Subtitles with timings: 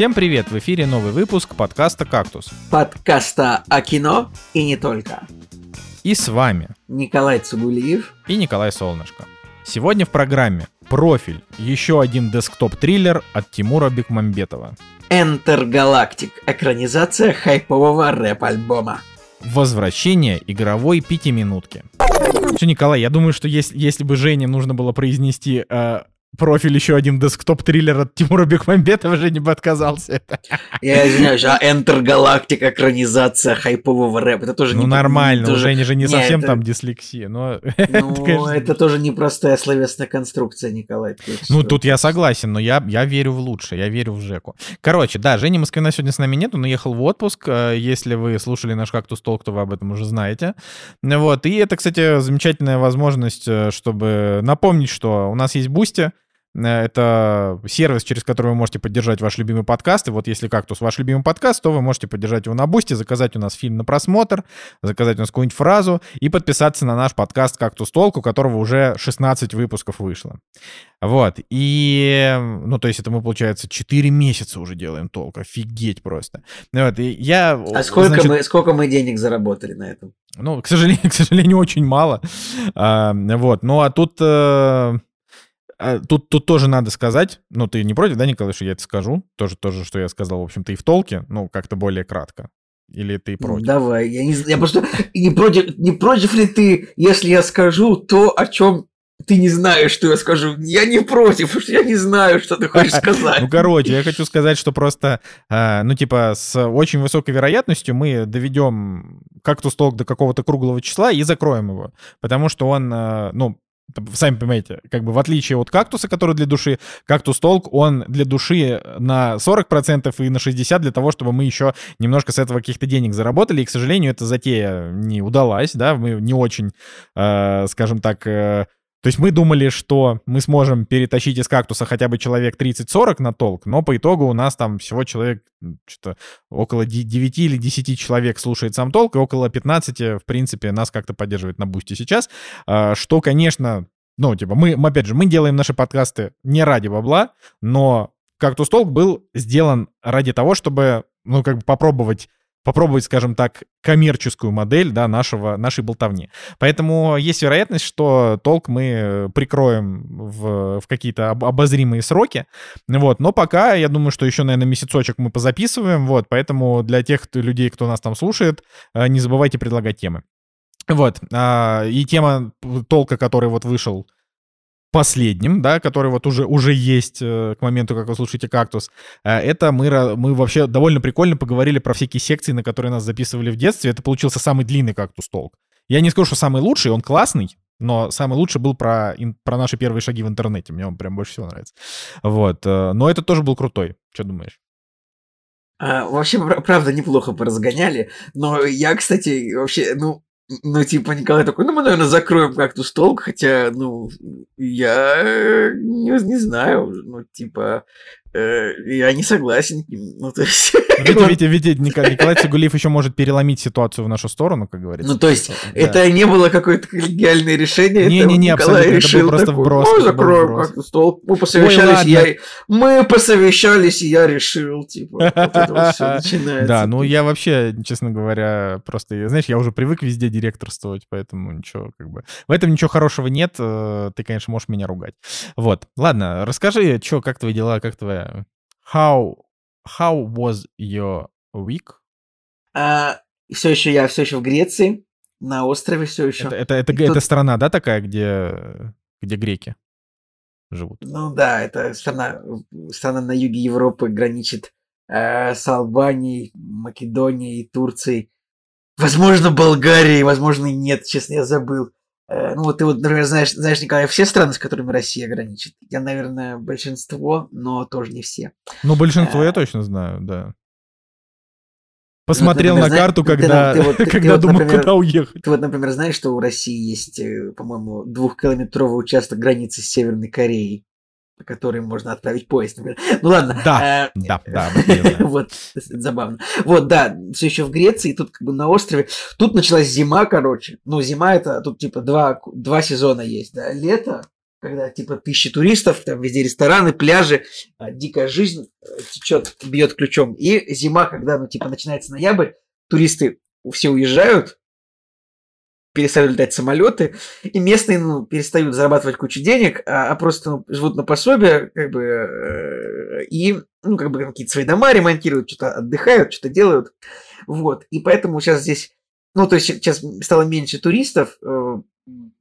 [0.00, 0.50] Всем привет!
[0.50, 2.48] В эфире новый выпуск подкаста «Кактус».
[2.70, 5.26] Подкаста о кино и не только.
[6.04, 9.26] И с вами Николай Цугулиев и Николай Солнышко.
[9.62, 14.74] Сегодня в программе «Профиль» еще один десктоп-триллер от Тимура Бекмамбетова.
[15.10, 16.30] Enter Galactic.
[16.46, 19.02] Экранизация хайпового рэп-альбома.
[19.40, 21.84] Возвращение игровой пятиминутки.
[22.56, 26.00] Все, Николай, я думаю, что если, если бы Жене нужно было произнести э,
[26.40, 30.22] профиль еще один десктоп-триллер от Тимура Бекмамбетова, Женя бы отказался.
[30.80, 34.88] Я извиняюсь, а Entergalactic экранизация хайпового рэпа, это тоже ну, не...
[34.88, 35.58] нормально, тоже...
[35.58, 37.60] у Жени же не, Не, совсем это- там дислексия, но...
[37.90, 41.16] Ну, это, конечно, это тоже непростая словесная конструкция, Николай.
[41.50, 44.56] Ну, тут я согласен, но я, я верю в лучшее, я верю в Жеку.
[44.80, 47.48] Короче, да, Женя Москвина сегодня с нами нету, но ехал в отпуск.
[47.48, 50.54] Э, Если вы слушали наш «Кактус Talk», то вы об этом уже знаете.
[51.02, 56.12] Вот, и это, кстати, замечательная возможность, э, чтобы напомнить, что у нас есть Boosty,
[56.54, 60.08] это сервис, через который вы можете поддержать ваш любимый подкаст.
[60.08, 63.36] И вот если «Кактус» ваш любимый подкаст, то вы можете поддержать его на Boosty, заказать
[63.36, 64.44] у нас фильм на просмотр,
[64.82, 68.94] заказать у нас какую-нибудь фразу и подписаться на наш подкаст «Кактус Talk», у которого уже
[68.96, 70.40] 16 выпусков вышло.
[71.00, 76.42] Вот, и, ну, то есть это мы, получается, 4 месяца уже делаем Talk, офигеть просто.
[76.72, 77.52] Вот, и я...
[77.52, 80.12] А сколько, значит, мы, сколько мы денег заработали на этом?
[80.36, 82.20] Ну, к сожалению, к сожалению, очень мало.
[82.74, 84.20] А, вот, ну, а тут...
[85.80, 88.82] а, Тут, тут тоже надо сказать, ну, ты не против, да, Николай, что я это
[88.82, 89.24] скажу?
[89.36, 92.50] Тоже, тоже, что я сказал, в общем-то, и в толке, ну, как-то более кратко.
[92.92, 93.66] Или ты Ну, против?
[93.66, 97.96] давай, я не знаю, я просто не против, не против ли ты, если я скажу
[97.96, 98.86] то, о чем
[99.26, 100.56] ты не знаешь, что я скажу?
[100.58, 103.42] Я не против, потому что я не знаю, что ты хочешь сказать.
[103.42, 108.24] Ну, короче, я хочу сказать, что просто, э, ну, типа, с очень высокой вероятностью мы
[108.26, 111.92] доведем кактус толк до какого-то круглого числа и закроем его.
[112.20, 113.58] Потому что он, э, ну,
[114.12, 118.24] сами понимаете, как бы в отличие от кактуса, который для души, кактус толк, он для
[118.24, 122.86] души на 40% и на 60% для того, чтобы мы еще немножко с этого каких-то
[122.86, 123.62] денег заработали.
[123.62, 126.70] И, к сожалению, эта затея не удалась, да, мы не очень,
[127.16, 128.66] э, скажем так, э,
[129.02, 133.32] то есть мы думали, что мы сможем перетащить из кактуса хотя бы человек 30-40 на
[133.32, 135.42] толк, но по итогу у нас там всего человек
[135.86, 136.16] что-то
[136.50, 140.90] около де- 9 или 10 человек слушает сам толк, и около 15, в принципе, нас
[140.90, 142.28] как-то поддерживает на бусте сейчас.
[142.66, 143.86] А, Что, конечно,
[144.18, 147.32] ну, типа, мы, опять же, мы делаем наши подкасты не ради бабла,
[147.62, 152.28] но кактус толк был сделан ради того, чтобы, ну, как бы попробовать
[152.64, 156.28] попробовать, скажем так, коммерческую модель да, нашего, нашей болтовни.
[156.58, 162.46] Поэтому есть вероятность, что толк мы прикроем в, в какие-то об- обозримые сроки.
[162.88, 163.20] Вот.
[163.20, 166.06] Но пока, я думаю, что еще, наверное, месяцочек мы позаписываем.
[166.06, 166.26] Вот.
[166.28, 168.62] Поэтому для тех кто- людей, кто нас там слушает,
[168.94, 170.22] э, не забывайте предлагать темы.
[170.88, 171.20] Вот.
[171.32, 172.52] а, И тема
[172.88, 174.06] толка, который вот вышел
[174.90, 178.90] последним, да, который вот уже, уже есть э, к моменту, как вы слушаете «Кактус»,
[179.24, 183.50] э, это мы, мы вообще довольно прикольно поговорили про всякие секции, на которые нас записывали
[183.50, 183.90] в детстве.
[183.90, 185.54] Это получился самый длинный «Кактус Толк».
[185.88, 189.76] Я не скажу, что самый лучший, он классный, но самый лучший был про, про наши
[189.76, 190.72] первые шаги в интернете.
[190.72, 191.74] Мне он прям больше всего нравится.
[192.22, 192.64] Вот.
[192.66, 193.96] э, Но это тоже был крутой.
[194.12, 194.60] Что думаешь?
[195.78, 198.10] А, вообще, пр- правда, неплохо поразгоняли.
[198.34, 200.22] Но я, кстати, вообще, ну,
[200.62, 204.10] ну, типа, Николай такой, ну, мы, наверное, закроем как-то столк, хотя, ну,
[204.56, 207.84] я не, не знаю, ну, типа,
[208.32, 209.84] я не согласен.
[209.88, 210.72] Ну, то есть...
[211.00, 214.82] Видите, вот, видите, видите, Ника- Николай Цигулиев еще может переломить ситуацию в нашу сторону, как
[214.82, 215.10] говорится.
[215.10, 215.80] Ну, то есть, Да.
[215.80, 218.02] это не было какое-то коллегиальное решение.
[218.02, 220.66] это Не-не-не, вот Николай абсолютно, это был решил просто такой, вброс, «Ну, закроем вброс».
[220.66, 221.22] как-то стол.
[221.26, 222.10] Мы посовещались, ладно.
[222.10, 222.34] я...
[222.68, 226.68] Мы посовещались, и я решил, типа, вот это вот все начинается.
[226.68, 231.92] Да, ну я вообще, честно говоря, просто, знаешь, я уже привык везде директорствовать, поэтому ничего,
[231.96, 232.24] как бы...
[232.46, 235.14] В этом ничего хорошего нет, э, ты, конечно, можешь меня ругать.
[235.56, 238.19] Вот, ладно, расскажи, что, как твои дела, как твоя...
[238.92, 239.36] How,
[239.98, 241.88] how was your week?
[242.74, 245.04] все еще я все еще в Греции,
[245.40, 246.46] на острове все еще.
[246.46, 249.74] Это, это, это, И тут- это страна, да, такая, где, где греки
[250.70, 250.98] живут?
[251.00, 252.42] Ну да, это страна,
[252.90, 254.72] страна на юге Европы граничит
[255.08, 258.30] э, с Албанией, Македонией, Турцией.
[258.96, 261.90] Возможно, Болгарией, возможно, нет, честно, я забыл.
[262.30, 265.74] Э, ну вот ты вот, например, знаешь, знаешь, Николай, все страны, с которыми Россия граничит.
[265.90, 268.52] Я, наверное, большинство, но тоже не все.
[268.84, 270.54] Ну, большинство я Э, точно знаю, да.
[272.26, 274.94] Посмотрел например, на карту, ты- ты- когда, ты ты- ты когда вот, думал, например, куда
[274.94, 275.42] уехать.
[275.42, 280.28] Ты вот, например, знаешь, что у России есть, э, по-моему, двухкилометровый участок границы с Северной
[280.28, 280.84] Кореей,
[281.40, 282.98] по которой можно отправить поезд, например.
[283.22, 283.58] Ну ладно.
[283.64, 284.70] Да, э, Да, да.
[285.20, 286.38] Вот, забавно.
[286.66, 289.08] Вот, да, все еще в Греции, тут как бы на острове.
[289.38, 290.76] Тут началась зима, короче.
[290.84, 293.72] Ну, зима это, тут типа два, два сезона есть, да.
[293.72, 294.20] Лето,
[294.60, 297.44] когда типа тысячи туристов, там везде рестораны, пляжи,
[297.78, 300.34] а, дикая жизнь э, течет, бьет ключом.
[300.34, 302.50] И зима, когда, ну, типа, начинается ноябрь,
[302.90, 303.38] туристы
[303.72, 304.58] все уезжают,
[305.92, 310.96] перестают летать самолеты, и местные ну, перестают зарабатывать кучу денег, а, а просто ну, живут
[310.96, 316.32] на пособие, как бы, э, и, ну, как бы какие-то свои дома ремонтируют, что-то отдыхают,
[316.32, 316.92] что-то делают.
[317.46, 317.86] Вот.
[317.90, 318.92] И поэтому сейчас здесь,
[319.34, 321.76] ну, то есть сейчас стало меньше туристов, э,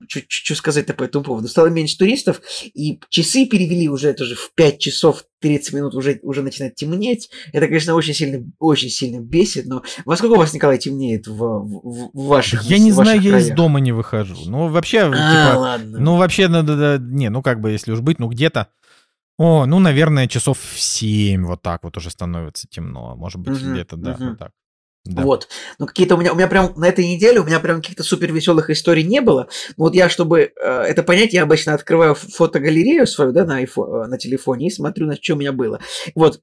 [0.08, 1.48] что сказать-то по этому поводу?
[1.48, 2.42] Стало меньше туристов,
[2.74, 7.30] и часы перевели уже тоже в 5 часов 30 минут уже, уже начинает темнеть.
[7.54, 11.38] Это, конечно, очень сильно, очень сильно бесит, но во сколько у вас, Николай, темнеет в,
[11.38, 13.48] в, в ваших Я не в знаю, я краях?
[13.48, 14.36] из дома не выхожу.
[14.50, 16.00] Ну, вообще, А, типа, ладно.
[16.00, 18.68] ну, вообще, надо, да, не, ну, как бы, если уж быть, ну, где-то,
[19.38, 23.16] о, ну, наверное, часов в 7 вот так вот уже становится темно.
[23.16, 24.30] Может быть, Мгм, где-то, да, мгм.
[24.32, 24.52] вот так.
[25.06, 25.24] Да.
[25.24, 25.48] Вот.
[25.80, 28.32] Ну, какие-то у меня, у меня прям на этой неделе у меня прям каких-то супер
[28.34, 29.48] веселых историй не было.
[29.78, 34.04] Но вот я, чтобы э, это понять, я обычно открываю фотогалерею свою, да, на, айфо-
[34.04, 35.80] э, на телефоне и смотрю, на что у меня было.
[36.16, 36.42] Вот.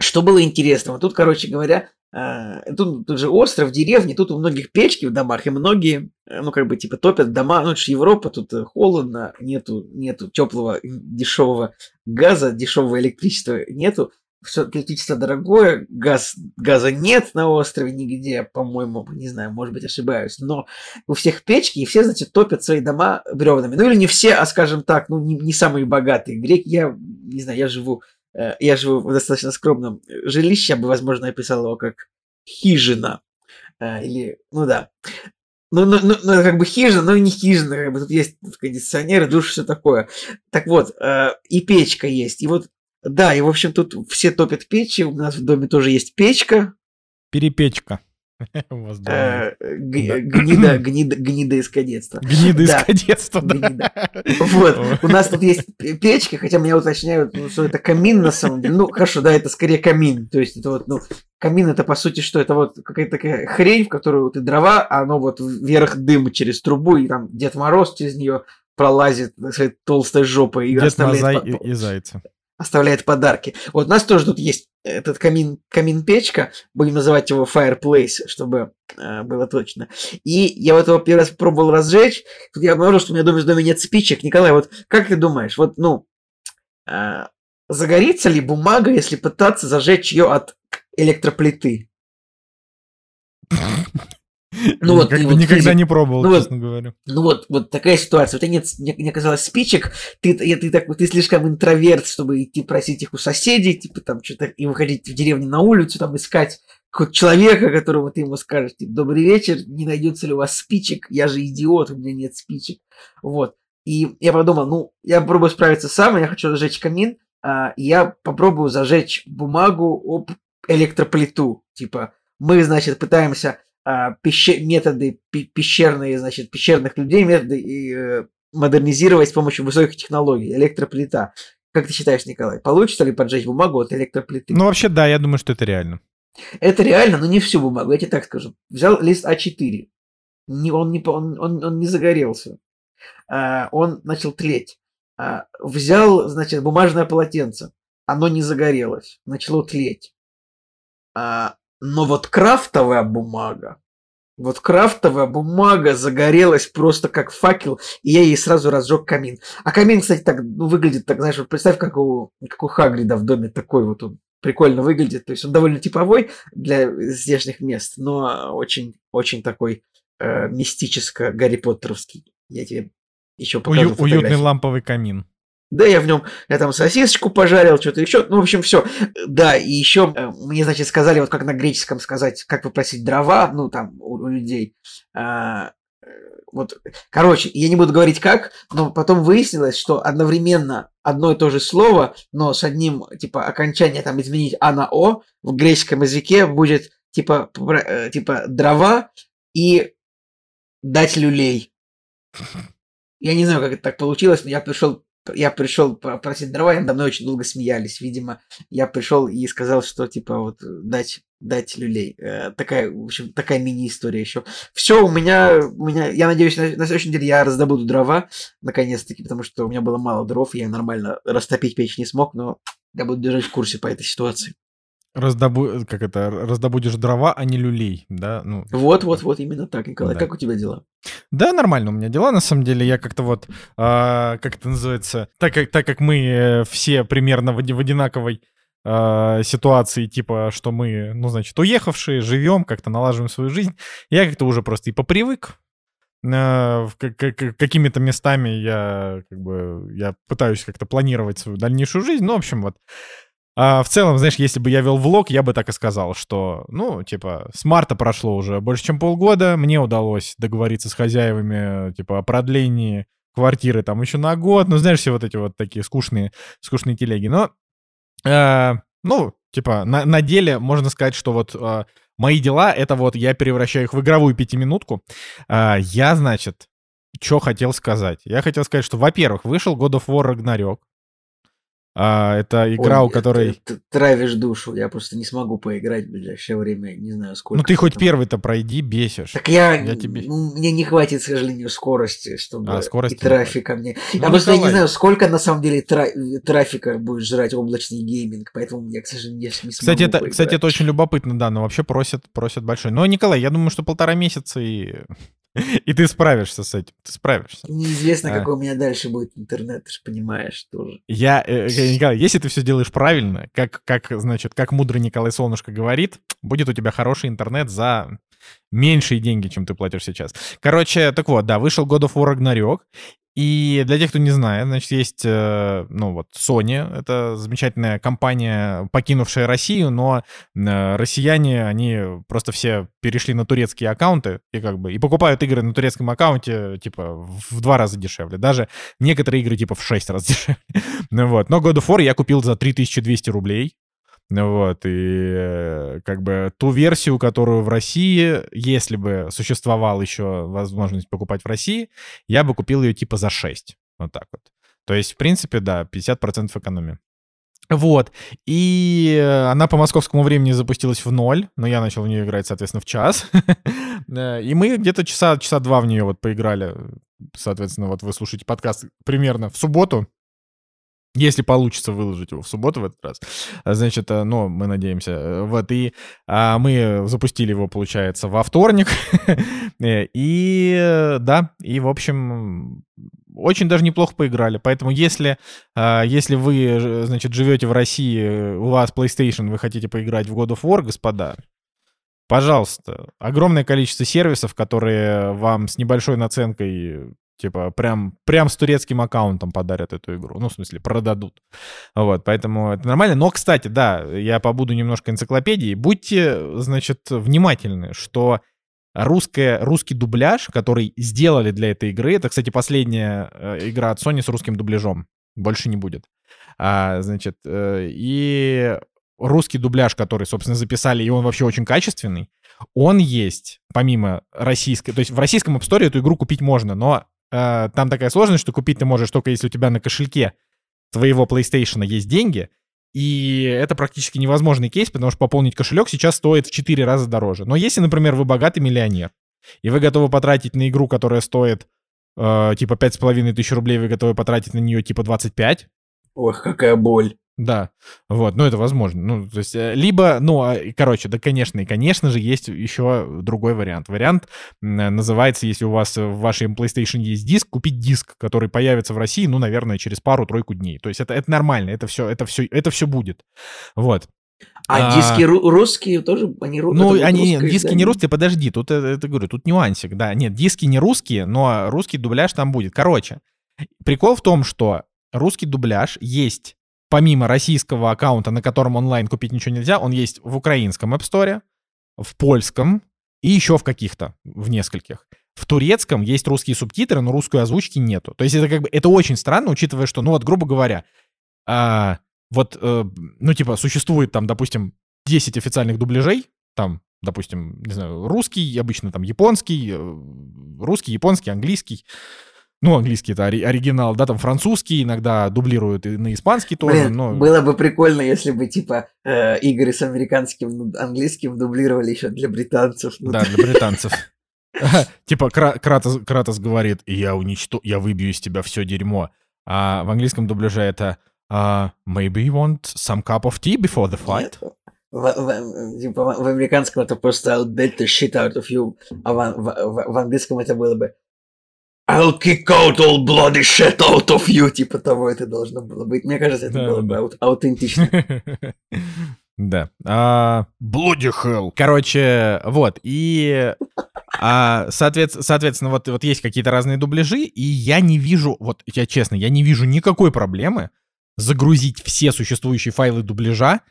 [0.00, 0.98] Что было интересного?
[0.98, 5.46] Тут, короче говоря, э, тут, тут же остров, деревни, тут у многих печки в домах,
[5.46, 7.62] и многие, э, ну, как бы, типа, топят дома.
[7.62, 11.74] Ну, это же Европа, тут холодно, нету, нету теплого, дешевого
[12.06, 14.10] газа, дешевого электричества нету
[14.44, 20.38] все электричество дорогое, газ, газа нет на острове нигде, по-моему, не знаю, может быть, ошибаюсь,
[20.38, 20.66] но
[21.06, 23.76] у всех печки, и все, значит, топят свои дома бревнами.
[23.76, 26.38] Ну, или не все, а, скажем так, ну, не, не самые богатые.
[26.38, 28.02] Греки, я, не знаю, я живу,
[28.34, 32.08] э, я живу в достаточно скромном жилище, я бы, возможно, описал его как
[32.48, 33.22] хижина.
[33.80, 34.90] Э, или, ну да.
[35.70, 39.26] Ну, ну, ну, ну, как бы хижина, но не хижина, как бы тут есть кондиционеры,
[39.26, 40.08] душ, все такое.
[40.50, 42.42] Так вот, э, и печка есть.
[42.42, 42.68] И вот
[43.04, 46.74] да, и, в общем, тут все топят печи, у нас в доме тоже есть печка,
[47.30, 47.98] Перепечка.
[48.70, 49.16] У вас дома.
[49.16, 50.20] э, гнида,
[50.78, 52.20] гнида, гнида из кадетства.
[52.20, 54.10] Гнида из кадетства, да.
[54.40, 58.30] Вот, у нас тут есть п- печка, хотя меня уточняют, ну, что это камин на
[58.32, 58.74] самом деле.
[58.74, 60.28] Ну, хорошо, да, это скорее камин.
[60.28, 61.00] То есть это вот, ну,
[61.38, 62.40] камин это по сути что?
[62.40, 66.60] Это вот какая-то такая хрень, в которую ты дрова, а оно вот вверх дым через
[66.62, 68.42] трубу, и там Дед Мороз через нее
[68.76, 72.22] пролазит сказать, толстой жопой и Дед оставляет Мазай и, и Зайца.
[72.56, 73.54] Оставляет подарки.
[73.72, 79.22] Вот у нас тоже тут есть этот камин, камин-печка, будем называть его fireplace, чтобы э,
[79.22, 79.88] было точно.
[80.24, 82.22] И я вот его первый раз пробовал разжечь,
[82.52, 84.22] тут я обнаружил, что у меня дома в доме нет спичек.
[84.22, 86.06] Николай, вот как ты думаешь, вот, ну,
[86.86, 87.26] э,
[87.68, 90.56] загорится ли бумага, если пытаться зажечь ее от
[90.96, 91.88] электроплиты?
[94.80, 96.94] Ну вот, бы вот никогда не пробовал, Ну вот, честно говоря.
[97.06, 98.38] Ну вот, вот такая ситуация.
[98.38, 102.42] У тебя нет, мне, мне казалось, спичек, ты, ты, ты, так, ты слишком интроверт, чтобы
[102.42, 106.14] идти просить их у соседей, типа там что-то, и выходить в деревню на улицу, там
[106.16, 106.60] искать
[106.90, 111.06] какого-то человека, которому ты ему скажешь, типа, добрый вечер, не найдется ли у вас спичек,
[111.10, 112.78] я же идиот, у меня нет спичек.
[113.22, 113.56] Вот.
[113.84, 118.14] И я подумал, ну, я попробую справиться сам, я хочу зажечь камин, а, и я
[118.22, 120.30] попробую зажечь бумагу об
[120.68, 121.64] электроплиту.
[121.74, 128.26] Типа, мы, значит, пытаемся а, пеще- методы пе- пещерные, значит, пещерных людей, методы и, э,
[128.52, 131.34] модернизировать с помощью высоких технологий, электроплита.
[131.72, 134.54] Как ты считаешь, Николай, получится ли поджечь бумагу от электроплиты?
[134.54, 136.00] Ну, вообще, да, я думаю, что это реально.
[136.60, 138.54] Это реально, но не всю бумагу, я тебе так скажу.
[138.70, 139.88] Взял лист А4,
[140.46, 142.58] не, он, не, он, он, он не загорелся,
[143.28, 144.78] А, он начал тлеть.
[145.16, 147.72] А, взял, значит, бумажное полотенце,
[148.06, 150.14] оно не загорелось, начало тлеть.
[151.14, 153.76] А, но вот крафтовая бумага,
[154.36, 159.38] вот крафтовая бумага загорелась просто как факел, и я ей сразу разжег камин.
[159.62, 163.16] А камин, кстати, так ну, выглядит, так знаешь, вот представь, как у, как у Хагрида
[163.16, 165.24] в доме такой вот он прикольно выглядит.
[165.26, 169.84] То есть он довольно типовой для здешних мест, но очень, очень такой
[170.18, 172.24] э, мистическо Гарри Поттеровский.
[172.48, 172.90] Я тебе
[173.36, 175.26] еще покажу Ую- уютный ламповый камин.
[175.74, 178.24] Да, я в нем, я там сосисочку пожарил, что-то еще.
[178.28, 178.84] Ну, в общем, все.
[179.26, 183.50] Да, и еще э, мне, значит, сказали, вот как на греческом сказать, как попросить дрова,
[183.52, 184.76] ну, там, у, у людей.
[185.16, 185.72] А,
[186.52, 191.50] вот, короче, я не буду говорить как, но потом выяснилось, что одновременно одно и то
[191.50, 196.46] же слово, но с одним, типа, окончание там изменить А на О в греческом языке
[196.46, 197.50] будет, типа,
[197.86, 199.10] э, типа, дрова
[199.54, 199.94] и
[200.82, 201.72] дать люлей.
[203.18, 205.02] Я не знаю, как это так получилось, но я пришел
[205.34, 208.00] я пришел просить дрова, и надо мной очень долго смеялись.
[208.00, 208.40] Видимо,
[208.70, 212.16] я пришел и сказал, что типа вот дать, дать люлей.
[212.18, 214.44] Э, такая, в общем, такая мини-история еще.
[214.72, 218.28] Все, у меня, у меня, я надеюсь, на, на следующей неделе я раздобуду дрова,
[218.60, 222.58] наконец-таки, потому что у меня было мало дров, я нормально растопить печь не смог, но
[222.94, 224.54] я буду держать в курсе по этой ситуации.
[225.14, 225.84] Раздобу...
[225.88, 226.30] Как это?
[226.30, 228.42] Раздобудешь дрова, а не люлей, да?
[228.44, 230.14] Ну, Вот, вот, вот, именно так, Николай.
[230.14, 230.20] Да.
[230.20, 230.84] Как у тебя дела?
[231.30, 232.84] Да, нормально у меня дела, на самом деле.
[232.86, 237.52] Я как-то вот, а, как это называется, так как, так как мы э, все примерно
[237.52, 238.42] в, в одинаковой
[238.84, 243.76] а, ситуации, типа, что мы, ну, значит, уехавшие, живем, как-то налаживаем свою жизнь,
[244.10, 245.58] я как-то уже просто и попривык.
[246.26, 252.24] А, какими-то местами я как бы я пытаюсь как-то планировать свою дальнейшую жизнь.
[252.24, 252.76] Ну, в общем, вот.
[253.56, 256.64] А в целом, знаешь, если бы я вел влог, я бы так и сказал, что,
[256.68, 262.18] ну, типа, с марта прошло уже больше, чем полгода, мне удалось договориться с хозяевами, типа,
[262.18, 266.32] о продлении квартиры там еще на год, ну, знаешь, все вот эти вот такие скучные,
[266.60, 267.28] скучные телеги.
[267.28, 267.50] Но,
[268.24, 271.84] э, ну, типа, на, на деле можно сказать, что вот э,
[272.16, 275.02] мои дела, это вот я превращаю их в игровую пятиминутку.
[275.48, 276.68] А, я, значит,
[277.20, 278.20] что хотел сказать?
[278.24, 280.78] Я хотел сказать, что, во-первых, вышел God of War Ragnarok.
[281.96, 283.52] А, это игра, Ой, у которой...
[283.64, 284.74] Ты, ты травишь душу.
[284.74, 286.96] Я просто не смогу поиграть в ближайшее время.
[286.96, 287.58] Не знаю, сколько.
[287.58, 289.30] Ну ты хоть первый-то пройди, бесишь.
[289.30, 293.18] Так я, Я тебе- ну, мне не хватит, к сожалению, скорости, чтобы А, скорости и
[293.18, 293.96] трафика мне.
[294.12, 296.10] Ну, я просто я не знаю, сколько на самом деле тра-
[296.44, 300.48] трафика будет жрать облачный гейминг, поэтому я, к сожалению, не, не Кстати, смогу это, кстати,
[300.48, 300.52] поиграть.
[300.58, 302.90] это очень любопытно, да, но вообще просят, просят большой.
[302.90, 304.94] Но, Николай, я думаю, что полтора месяца и,
[305.84, 306.94] и ты справишься с этим.
[307.02, 307.66] Ты справишься.
[307.68, 308.38] Неизвестно, А.
[308.38, 311.00] какой у меня дальше будет интернет, ты же понимаешь тоже.
[311.08, 315.32] Я, э, э, Николай, если ты все делаешь правильно, как, как, значит, как мудрый Николай
[315.32, 318.18] Солнышко говорит, будет у тебя хороший интернет за
[318.70, 320.34] меньшие деньги, чем ты платишь сейчас.
[320.60, 322.78] Короче, так вот, да, вышел God of War Ragnarok,
[323.34, 328.88] и для тех, кто не знает, значит, есть, э, ну вот, Sony, это замечательная компания,
[328.92, 330.22] покинувшая Россию, но
[330.54, 335.62] э, россияне, они просто все перешли на турецкие аккаунты и как бы, и покупают игры
[335.62, 338.38] на турецком аккаунте, типа, в два раза дешевле.
[338.38, 338.68] Даже
[339.00, 340.56] некоторые игры, типа, в шесть раз дешевле.
[341.10, 341.50] Ну вот.
[341.50, 343.76] Но God of War я купил за 3200 рублей.
[344.30, 351.08] Вот, и э, как бы ту версию, которую в России, если бы существовала еще возможность
[351.10, 351.90] покупать в России,
[352.26, 353.76] я бы купил ее типа за 6.
[353.98, 354.40] Вот так вот.
[354.86, 356.98] То есть, в принципе, да, 50% экономии.
[357.70, 358.12] Вот.
[358.46, 362.46] И э, она по московскому времени запустилась в ноль, но я начал в нее играть,
[362.46, 363.30] соответственно, в час.
[364.06, 366.74] Э, И мы где-то часа, часа два в нее вот поиграли.
[367.34, 370.06] Соответственно, вот вы слушаете подкаст примерно в субботу,
[371.14, 373.20] если получится выложить его в субботу в этот раз.
[373.64, 375.12] А, Значит, э, ну, мы надеемся.
[375.12, 375.94] э, Вот, и
[376.26, 378.88] а, мы запустили его, получается, во вторник.
[379.80, 382.84] Э, И, э, да, и, в общем,
[383.34, 384.58] очень даже неплохо поиграли.
[384.58, 385.36] Поэтому, если,
[385.74, 390.38] а, если вы, значит, живете в России, э, у вас PlayStation, вы хотите поиграть в
[390.38, 391.36] God of War, господа,
[392.28, 399.52] пожалуйста, огромное количество сервисов, которые вам с небольшой наценкой Типа, прям, прям с турецким аккаунтом
[399.52, 400.40] подарят эту игру.
[400.40, 401.42] Ну, в смысле, продадут.
[401.94, 403.16] Вот, поэтому это нормально.
[403.16, 405.74] Но, кстати, да, я побуду немножко энциклопедией.
[405.74, 408.40] Будьте, значит, внимательны, что
[408.94, 414.22] русская, русский дубляж, который сделали для этой игры, это, кстати, последняя э, игра от Sony
[414.22, 415.06] с русским дубляжом.
[415.36, 416.06] Больше не будет.
[416.56, 418.78] А, значит, э, и
[419.18, 422.30] русский дубляж, который, собственно, записали, и он вообще очень качественный,
[422.74, 424.92] он есть, помимо российской...
[424.92, 428.42] То есть в российском App Store эту игру купить можно, но э, там такая сложность,
[428.42, 430.34] что купить ты можешь только если у тебя на кошельке
[430.92, 432.48] твоего PlayStation есть деньги,
[432.92, 437.44] и это практически невозможный кейс, потому что пополнить кошелек сейчас стоит в 4 раза дороже.
[437.44, 439.10] Но если, например, вы богатый миллионер,
[439.62, 441.66] и вы готовы потратить на игру, которая стоит
[442.16, 445.68] э, типа 5,5 тысяч рублей, вы готовы потратить на нее типа 25,
[446.14, 447.16] Ох, какая боль.
[447.36, 447.70] Да,
[448.08, 449.02] вот, ну это возможно.
[449.02, 453.08] Ну, то есть, э, либо, ну, а, короче, да, конечно, и, конечно же, есть еще
[453.22, 453.88] другой вариант.
[453.88, 454.28] Вариант
[454.62, 458.94] э, называется, если у вас э, в вашем PlayStation есть диск, купить диск, который появится
[458.94, 460.78] в России, ну, наверное, через пару-тройку дней.
[460.78, 463.22] То есть это, это нормально, это все, это все, это все будет.
[463.74, 464.06] Вот.
[464.68, 464.96] А, А.
[464.96, 467.86] диски ру- русские тоже, они ру- Ну, они, нет, русское диски не издание?
[467.86, 470.14] русские, подожди, тут это, это говорю, тут нюансик, да.
[470.14, 472.72] Нет, диски не русские, но русский дубляж там будет.
[472.74, 473.18] Короче,
[473.84, 476.56] прикол в том, что русский дубляж есть
[476.94, 481.42] помимо российского аккаунта, на котором онлайн купить ничего нельзя, он есть в украинском App Store,
[481.96, 482.84] в польском
[483.20, 485.08] и еще в каких-то, в нескольких.
[485.34, 488.14] В турецком есть русские субтитры, но русской озвучки нету.
[488.16, 490.84] То есть это как бы, это очень странно, учитывая, что, ну вот, грубо говоря,
[491.48, 491.98] а,
[492.30, 492.84] вот, э,
[493.18, 494.74] ну типа, существует там, допустим,
[495.06, 499.96] 10 официальных дубляжей, там, допустим, не знаю, русский, обычно там японский, э,
[500.60, 501.84] русский, японский, английский.
[502.64, 506.92] Ну, английский это ори- оригинал, да, там французский иногда дублируют и на испанский тоже, Блин,
[506.94, 507.14] но...
[507.14, 512.26] было бы прикольно, если бы, типа, э, игры с американским, ну, английским дублировали еще для
[512.26, 512.94] британцев.
[513.00, 513.92] Ну, Да, для британцев.
[515.04, 519.10] Типа Кра- Кратос, говорит, я уничтожу, я выбью из тебя все дерьмо.
[519.46, 520.96] А в английском дубляже это
[521.28, 524.38] а, maybe you want some cup of tea before the fight?
[524.94, 529.12] в, в, типа, в американском это просто I'll beat the shit out of you, а
[529.12, 530.94] в, в, в английском это было бы
[531.86, 536.04] I'll kick out all bloody shit out of you, типа того это должно было быть.
[536.04, 536.88] Мне кажется, это да, было да.
[536.88, 537.88] бы ау- аутентично.
[539.36, 539.70] Да.
[539.84, 541.50] А, bloody hell.
[541.56, 542.78] Короче, вот.
[542.84, 543.52] И,
[544.20, 548.86] а, соответственно, соответственно вот, вот есть какие-то разные дубляжи, и я не вижу, вот я
[548.86, 550.70] честно, я не вижу никакой проблемы
[551.16, 553.62] загрузить все существующие файлы дубляжа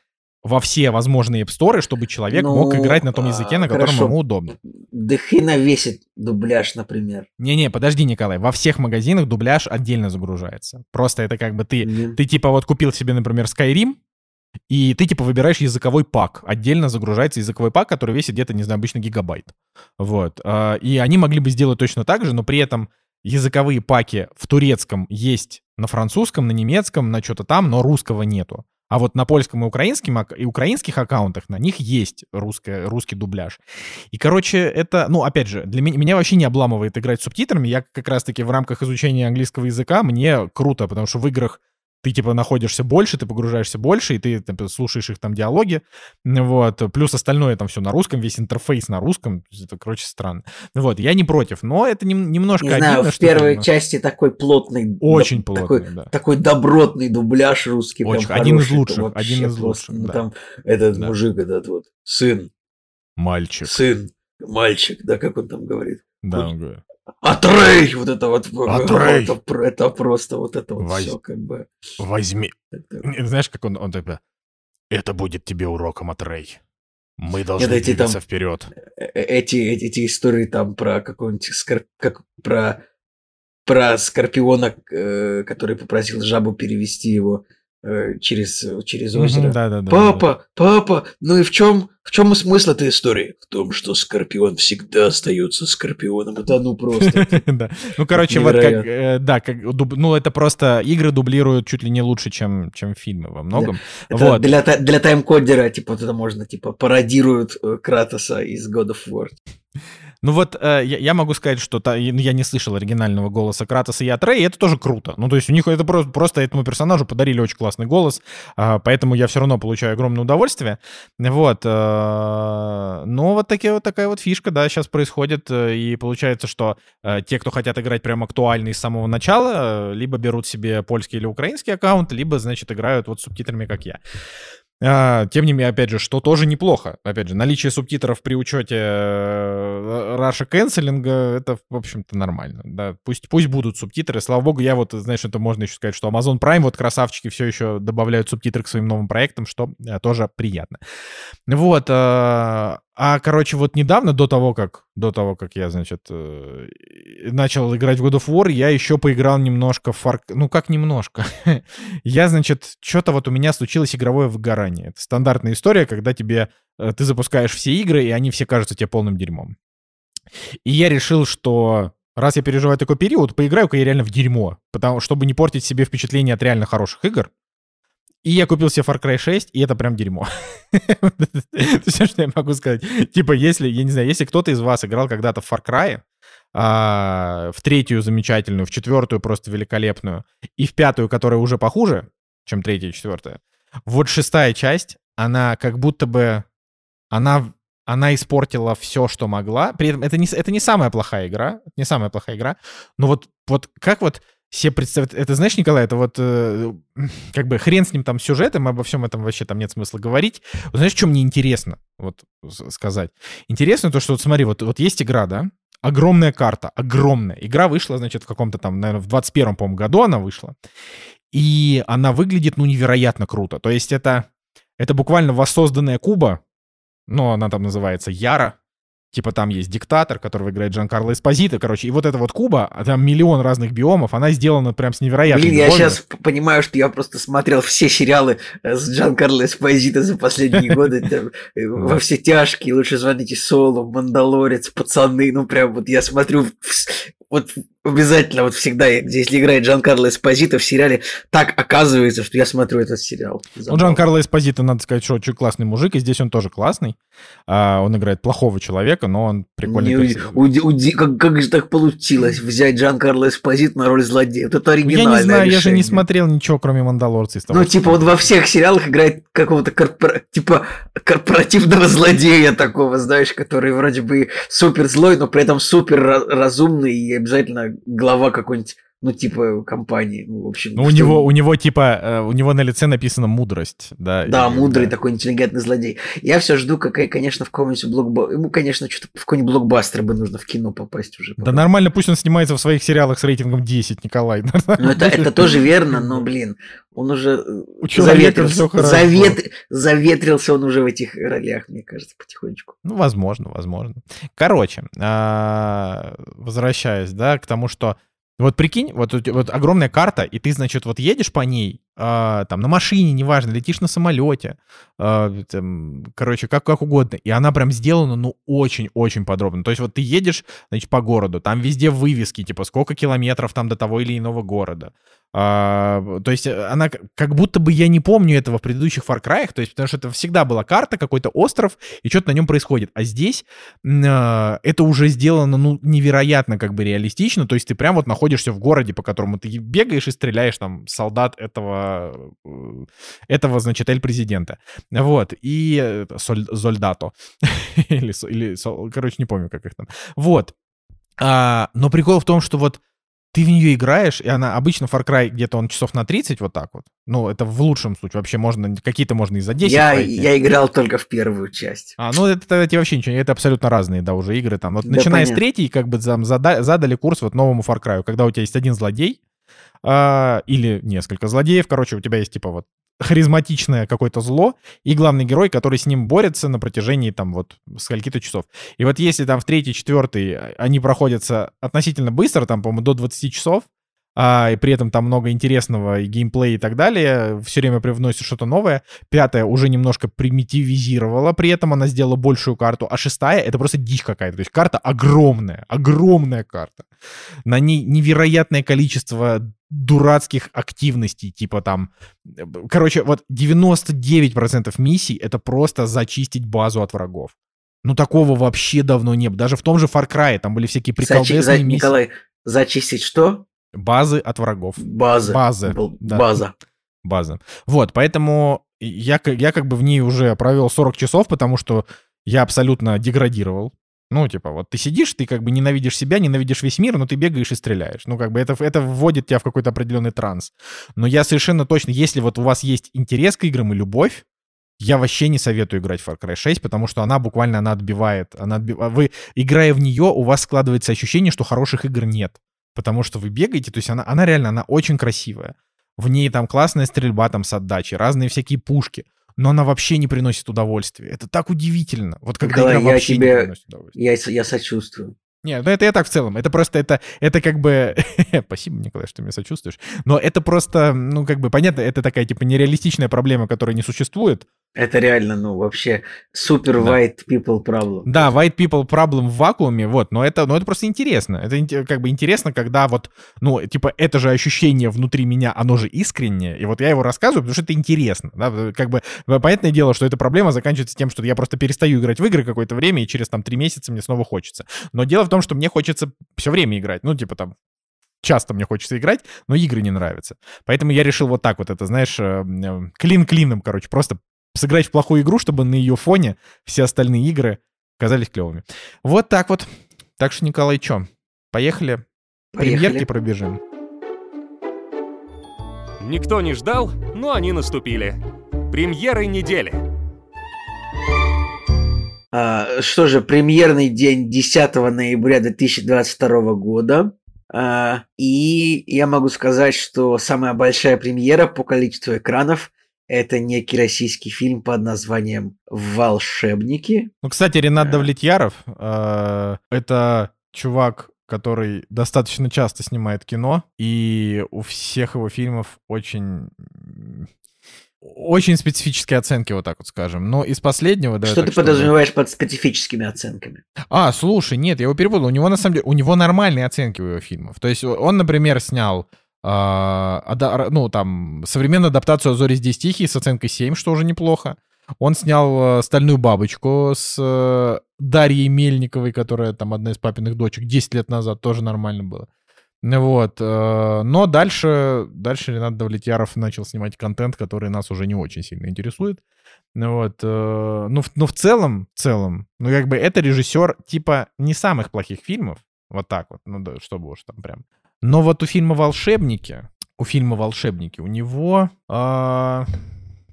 [0.43, 3.87] во все возможные App Store, чтобы человек ну, мог играть на том языке, на котором
[3.87, 4.05] хорошо.
[4.05, 4.57] ему удобно.
[4.91, 7.27] Да хрена весит дубляж, например.
[7.39, 10.83] Не-не, подожди, Николай, во всех магазинах дубляж отдельно загружается.
[10.91, 12.15] Просто это как бы ты, mm.
[12.15, 13.95] ты типа вот купил себе, например, Skyrim,
[14.69, 16.43] и ты типа выбираешь языковой пак.
[16.45, 19.53] Отдельно загружается языковой пак, который весит где-то, не знаю, обычно гигабайт.
[19.97, 20.41] Вот.
[20.43, 22.89] А, и они могли бы сделать точно так же, но при этом
[23.23, 28.65] языковые паки в турецком есть на французском, на немецком, на что-то там, но русского нету.
[28.93, 33.59] А вот на польском и украинском и украинских аккаунтах на них есть русская, русский дубляж.
[34.11, 37.67] И, короче, это, ну, опять же, для меня, меня вообще не обламывает играть с субтитрами.
[37.67, 41.59] Я как раз-таки в рамках изучения английского языка, мне круто, потому что в играх
[42.03, 45.81] ты, типа, находишься больше, ты погружаешься больше, и ты типа, слушаешь их там диалоги,
[46.25, 50.43] вот, плюс остальное там все на русском, весь интерфейс на русском, это, короче, странно.
[50.75, 54.35] Вот, я не против, но это не, немножко Не знаю, в первой там, части такой
[54.35, 54.97] плотный...
[54.99, 56.03] Очень да, плотный, такой, да.
[56.05, 58.03] Такой добротный дубляж русский.
[58.03, 60.13] Очень, один из лучших, один из лучших, ну, да.
[60.13, 60.33] Там
[60.65, 61.07] этот да.
[61.07, 62.51] мужик, этот вот, сын.
[63.15, 63.67] Мальчик.
[63.67, 64.09] Сын,
[64.41, 65.99] мальчик, да, как он там говорит.
[66.21, 66.83] Да, он говорит.
[67.21, 67.93] Атрей!
[67.95, 68.47] Вот это вот.
[68.47, 69.23] Атрей!
[69.23, 71.01] Это, это просто вот это вот Воз...
[71.01, 71.67] все как бы.
[71.99, 72.51] Возьми.
[72.71, 73.25] Это...
[73.25, 74.19] Знаешь, как он, он типа,
[74.89, 76.59] это будет тебе уроком, Атрей.
[77.17, 78.67] Мы должны Нет, эти, двигаться там, вперед.
[78.97, 81.87] Э, э, эти, эти, эти истории там про какого-нибудь скорп...
[81.97, 82.85] как про
[83.65, 87.45] про скорпиона, э, который попросил жабу перевести его
[88.21, 89.51] через, через озеро.
[89.51, 93.35] да, да, да, папа, да, папа, ну и в чем, в чем смысл этой истории?
[93.41, 96.37] В том, что Скорпион всегда остается Скорпионом.
[96.37, 97.27] Это ну просто.
[97.45, 97.69] да.
[97.97, 102.01] Ну, короче, вот как, э, да, как, ну это просто игры дублируют чуть ли не
[102.01, 103.79] лучше, чем, чем фильмы во многом.
[104.09, 104.41] вот.
[104.41, 109.27] Для, для таймкодера, типа, это можно, типа, пародируют э, Кратоса из God of War.
[110.23, 113.65] Ну вот э, я, я могу сказать, что та, ну, я не слышал оригинального голоса
[113.65, 115.13] Кратоса и Атрей, и это тоже круто.
[115.17, 118.21] Ну то есть у них это просто, просто этому персонажу подарили очень классный голос,
[118.55, 120.79] э, поэтому я все равно получаю огромное удовольствие.
[121.19, 121.65] Вот.
[121.65, 126.77] Э, но вот, такие, вот такая вот фишка, да, сейчас происходит, э, и получается, что
[127.03, 131.19] э, те, кто хотят играть прям актуальный с самого начала, э, либо берут себе польский
[131.19, 133.99] или украинский аккаунт, либо, значит, играют вот субтитрами, как я.
[134.85, 136.97] А, тем не менее, опять же, что тоже неплохо.
[137.03, 142.61] Опять же, наличие субтитров при учете э, Russia канцелинга, это, в общем-то, нормально.
[142.65, 144.19] Да, пусть, пусть будут субтитры.
[144.19, 147.45] Слава богу, я вот, знаешь, это можно еще сказать, что Amazon Prime, вот красавчики, все
[147.45, 150.79] еще добавляют субтитры к своим новым проектам, что э, тоже приятно.
[151.47, 151.89] Вот.
[152.95, 156.67] А, короче, вот недавно, до того, как, до того, как я, значит, э,
[157.31, 160.19] начал играть в God of War, я еще поиграл немножко в Far...
[160.29, 161.25] Ну, как немножко?
[162.03, 164.89] я, значит, что-то вот у меня случилось игровое выгорание.
[164.89, 166.49] Это стандартная история, когда тебе...
[166.77, 169.57] Э, ты запускаешь все игры, и они все кажутся тебе полным дерьмом.
[170.63, 174.99] И я решил, что раз я переживаю такой период, поиграю-ка я реально в дерьмо, потому
[174.99, 177.31] чтобы не портить себе впечатление от реально хороших игр.
[178.23, 180.27] И я купил себе Far Cry 6, и это прям дерьмо.
[181.85, 182.81] Все, что я могу сказать.
[183.11, 186.01] Типа, если, я не знаю, если кто-то из вас играл когда-то в Far Cry,
[186.53, 190.23] а, в третью замечательную, в четвертую просто великолепную,
[190.55, 192.09] и в пятую, которая уже похуже,
[192.45, 193.41] чем третья и четвертая,
[193.85, 196.45] вот шестая часть, она как будто бы,
[197.09, 197.53] она,
[197.85, 199.73] она испортила все, что могла.
[199.73, 202.55] При этом это не, это не самая плохая игра, не самая плохая игра,
[202.97, 204.21] но вот, вот как вот
[204.53, 205.15] все представляют...
[205.15, 206.73] Это, знаешь, Николай, это вот э,
[207.33, 210.43] как бы хрен с ним там сюжетом, обо всем этом вообще там нет смысла говорить.
[210.65, 212.23] Вот знаешь, что мне интересно вот
[212.69, 213.09] сказать?
[213.47, 215.49] Интересно то, что вот смотри, вот, вот есть игра, да?
[215.81, 217.35] Огромная карта, огромная.
[217.37, 220.53] Игра вышла, значит, в каком-то там, наверное, в 21-м, по году она вышла.
[221.31, 223.57] И она выглядит, ну, невероятно круто.
[223.57, 224.29] То есть это,
[224.77, 226.41] это буквально воссозданная Куба,
[227.07, 228.59] ну, она там называется Яра,
[229.13, 231.87] Типа там есть диктатор, которого играет Джан Карло Эспозито, короче.
[231.87, 235.49] И вот эта вот Куба, а там миллион разных биомов, она сделана прям с невероятной
[235.49, 240.01] Блин, я сейчас понимаю, что я просто смотрел все сериалы э, с Джан Карло Эспозито
[240.01, 241.31] за последние годы.
[241.55, 245.31] Э, во все тяжкие, лучше звоните Солу, Мандалорец, пацаны.
[245.31, 246.47] Ну прям вот я смотрю
[247.29, 247.51] вот
[247.83, 252.79] обязательно вот всегда, если играет Джан Карло Эспозито в сериале, так оказывается, что я смотрю
[252.79, 253.41] этот сериал.
[253.55, 256.95] Ну, Джан Карло Эспозито, надо сказать, что очень классный мужик, и здесь он тоже классный.
[257.45, 259.95] А, он играет плохого человека, но он прикольный.
[259.95, 264.45] Не, уди, уди, как, как же так получилось взять Джан Карло Эспозито на роль злодея?
[264.45, 265.55] Вот это оригинальное Я не знаю, решение.
[265.55, 267.41] я же не смотрел ничего, кроме Мандалорца.
[267.41, 270.21] Того, ну, типа, он во всех сериалах играет какого-то корпора...
[270.31, 270.65] типа
[271.03, 277.13] корпоративного злодея такого, знаешь, который вроде бы супер злой, но при этом супер разумный и
[277.13, 280.23] обязательно глава какой-нибудь ну, типа, компании.
[280.25, 283.27] Ну, в общем, ну, у него, у него, типа, э, у него на лице написано
[283.27, 284.25] мудрость, да.
[284.27, 284.91] Да, и, мудрый да.
[284.91, 285.99] такой интеллигентный злодей.
[286.21, 288.33] Я все жду, какая, конечно, в каком-нибудь блокбастер.
[288.35, 291.33] Ему, конечно, что-то в какой-нибудь блокбастер бы нужно в кино попасть уже.
[291.35, 294.41] Да нормально, пусть он снимается в своих сериалах с рейтингом 10, Николай.
[294.83, 296.55] Ну, это, это тоже верно, но, блин,
[296.95, 297.43] он уже
[297.97, 302.75] заветрился, завет, заветрился он уже в этих ролях, мне кажется, потихонечку.
[302.83, 303.95] Ну, возможно, возможно.
[304.35, 307.97] Короче, а, возвращаясь, да, к тому, что
[308.43, 312.59] вот прикинь, вот, вот огромная карта, и ты, значит, вот едешь по ней, э, там,
[312.59, 314.57] на машине, неважно, летишь на самолете,
[314.99, 319.63] э, там, короче, как, как угодно, и она прям сделана, ну, очень-очень подробно.
[319.63, 323.69] То есть вот ты едешь, значит, по городу, там везде вывески, типа, сколько километров там
[323.69, 324.93] до того или иного города,
[325.35, 329.19] а, то есть э, она как будто бы я не помню этого в предыдущих Far
[329.19, 332.45] Cry, то есть потому что это всегда была карта, какой-то остров, и что-то на нем
[332.45, 332.91] происходит.
[332.93, 333.43] А здесь
[333.83, 338.51] э, это уже сделано, ну, невероятно как бы реалистично, то есть ты прям вот находишься
[338.51, 342.85] в городе, по которому ты бегаешь и стреляешь там солдат этого, э,
[343.27, 344.59] этого значит, эль-президента.
[344.91, 347.11] Вот, и э, соль, Зольдато.
[347.89, 349.87] или, или, короче, не помню, как их там.
[350.15, 350.53] Вот.
[351.19, 352.79] А, но прикол в том, что вот
[353.33, 356.53] ты в нее играешь, и она обычно Far Cry где-то он часов на 30 вот
[356.53, 356.83] так вот.
[357.07, 358.19] Ну, это в лучшем случае.
[358.19, 360.13] Вообще можно, какие-то можно и за 10 я, пройти.
[360.13, 361.95] я играл только в первую часть.
[361.97, 364.75] А, ну это, это вообще ничего, это абсолютно разные, да, уже игры там.
[364.75, 365.35] Вот да, начиная понятно.
[365.35, 368.41] с третьей, как бы там зада, задали курс вот новому Far Cry, когда у тебя
[368.41, 369.19] есть один злодей,
[369.81, 372.67] а, или несколько злодеев, короче, у тебя есть типа вот
[372.99, 378.19] харизматичное какое-то зло и главный герой, который с ним борется на протяжении там вот скольки-то
[378.19, 378.45] часов.
[378.77, 382.93] И вот если там в третий, четвертый а, они проходятся относительно быстро, там, по-моему, до
[382.93, 383.63] 20 часов,
[384.15, 388.25] а, и при этом там много интересного и геймплея и так далее, все время привносит
[388.25, 388.83] что-то новое.
[389.09, 394.03] Пятая уже немножко примитивизировала, при этом она сделала большую карту, а шестая— это просто дичь
[394.03, 394.37] какая-то.
[394.37, 396.85] То есть карта огромная, огромная карта.
[397.43, 401.91] На ней невероятное количество дурацких активностей, типа там...
[402.69, 407.31] Короче, вот 99% миссий— это просто зачистить базу от врагов.
[407.83, 409.37] Ну, такого вообще давно не было.
[409.37, 411.57] Даже в том же Far Cry там были всякие приколдесные Зачи...
[411.57, 411.63] За...
[411.63, 411.75] миссии.
[411.75, 412.09] Николай,
[412.45, 413.45] зачистить что?
[413.73, 414.75] Базы от врагов.
[414.77, 415.33] Базы.
[415.33, 415.73] Базы.
[415.99, 416.17] Да.
[416.17, 416.53] База.
[417.03, 417.39] База.
[417.65, 421.85] Вот, поэтому я, я как бы в ней уже провел 40 часов, потому что
[422.25, 423.73] я абсолютно деградировал.
[424.11, 427.15] Ну, типа, вот ты сидишь, ты как бы ненавидишь себя, ненавидишь весь мир, но ты
[427.15, 428.03] бегаешь и стреляешь.
[428.05, 430.51] Ну, как бы это, это вводит тебя в какой-то определенный транс.
[430.95, 434.23] Но я совершенно точно, если вот у вас есть интерес к играм и любовь,
[434.79, 438.35] я вообще не советую играть в Far Cry 6, потому что она буквально, она отбивает,
[438.37, 438.93] она отбивает.
[438.93, 442.39] Вы, играя в нее, у вас складывается ощущение, что хороших игр нет.
[442.73, 445.55] Потому что вы бегаете, то есть она, она реально, она очень красивая.
[445.97, 449.05] В ней там классная стрельба там с отдачей, разные всякие пушки
[449.35, 451.09] но она вообще не приносит удовольствия.
[451.09, 452.17] Это так удивительно.
[452.21, 453.27] Вот когда Николай, игра вообще тебе...
[453.27, 454.03] не приносит удовольствия.
[454.03, 455.15] Я, я сочувствую.
[455.43, 456.37] Нет, ну это я так в целом.
[456.37, 457.95] Это просто, это, это как бы...
[458.45, 459.77] Спасибо, Николай, что ты мне сочувствуешь.
[460.05, 464.47] Но это просто, ну как бы, понятно, это такая типа нереалистичная проблема, которая не существует.
[464.73, 466.99] Это реально, ну, вообще супер да.
[466.99, 468.03] white people problem.
[468.05, 471.37] Да, white people problem в вакууме, вот, но это, но это просто интересно.
[471.37, 475.87] Это как бы интересно, когда вот, ну, типа, это же ощущение внутри меня, оно же
[475.87, 479.03] искреннее, и вот я его рассказываю, потому что это интересно, да, как бы,
[479.39, 482.73] понятное дело, что эта проблема заканчивается тем, что я просто перестаю играть в игры какое-то
[482.73, 484.65] время, и через там три месяца мне снова хочется.
[484.91, 487.55] Но дело в том, что мне хочется все время играть, ну, типа там,
[488.23, 490.37] часто мне хочется играть, но игры не нравятся.
[490.65, 494.17] Поэтому я решил вот так вот это, знаешь, э, э, клин клином, короче, просто
[494.55, 497.59] сыграть в плохую игру, чтобы на ее фоне все остальные игры
[497.97, 498.63] казались клевыми.
[499.03, 499.67] Вот так вот.
[500.17, 501.07] Так что, Николай, что,
[501.51, 502.05] поехали?
[502.53, 502.77] поехали.
[502.77, 503.59] Премьерки пробежим.
[506.01, 508.15] Никто не ждал, но они наступили.
[508.71, 509.73] Премьеры недели.
[512.31, 517.13] А, что же, премьерный день 10 ноября 2022 года.
[517.51, 522.71] А, и я могу сказать, что самая большая премьера по количеству экранов–
[523.07, 527.11] это некий российский фильм под названием «Волшебники».
[527.21, 535.15] Ну, кстати, Ренат Давлетьяров э,— это чувак, который достаточно часто снимает кино, и у всех
[535.15, 536.49] его фильмов очень
[538.05, 540.29] очень специфические оценки, вот так вот скажем.
[540.29, 541.27] Но из последнего, да.
[541.27, 543.63] Что ты подразумеваешь под специфическими оценками?
[543.89, 545.27] А, слушай, нет, я его перепутал.
[545.27, 547.59] У него на самом деле, у него нормальные оценки у его фильмов.
[547.61, 549.07] То есть он, например, снял
[549.43, 554.55] ну, там, современную адаптацию «Азори здесь тихие» с оценкой 7, что уже неплохо.
[554.99, 560.65] Он снял э, «Стальную бабочку» с э, Дарьей Мельниковой, которая там одна из папиных дочек,
[560.65, 562.27] 10 лет назад, тоже нормально было.
[562.81, 563.37] Вот.
[563.39, 568.67] э, Но дальше, дальше Ренат Давлетьяров начал снимать контент, который нас уже не очень сильно
[568.67, 569.19] интересует.
[569.75, 570.21] Вот.
[570.21, 574.91] Ну, в- ну, в целом, в целом, ну, как бы это режиссер типа не самых
[574.91, 577.63] плохих фильмов, вот так вот, ну, да, чтобы уж там прям.
[578.03, 581.69] Но вот у фильма «Волшебники», у фильма «Волшебники», у него...
[581.87, 582.65] а,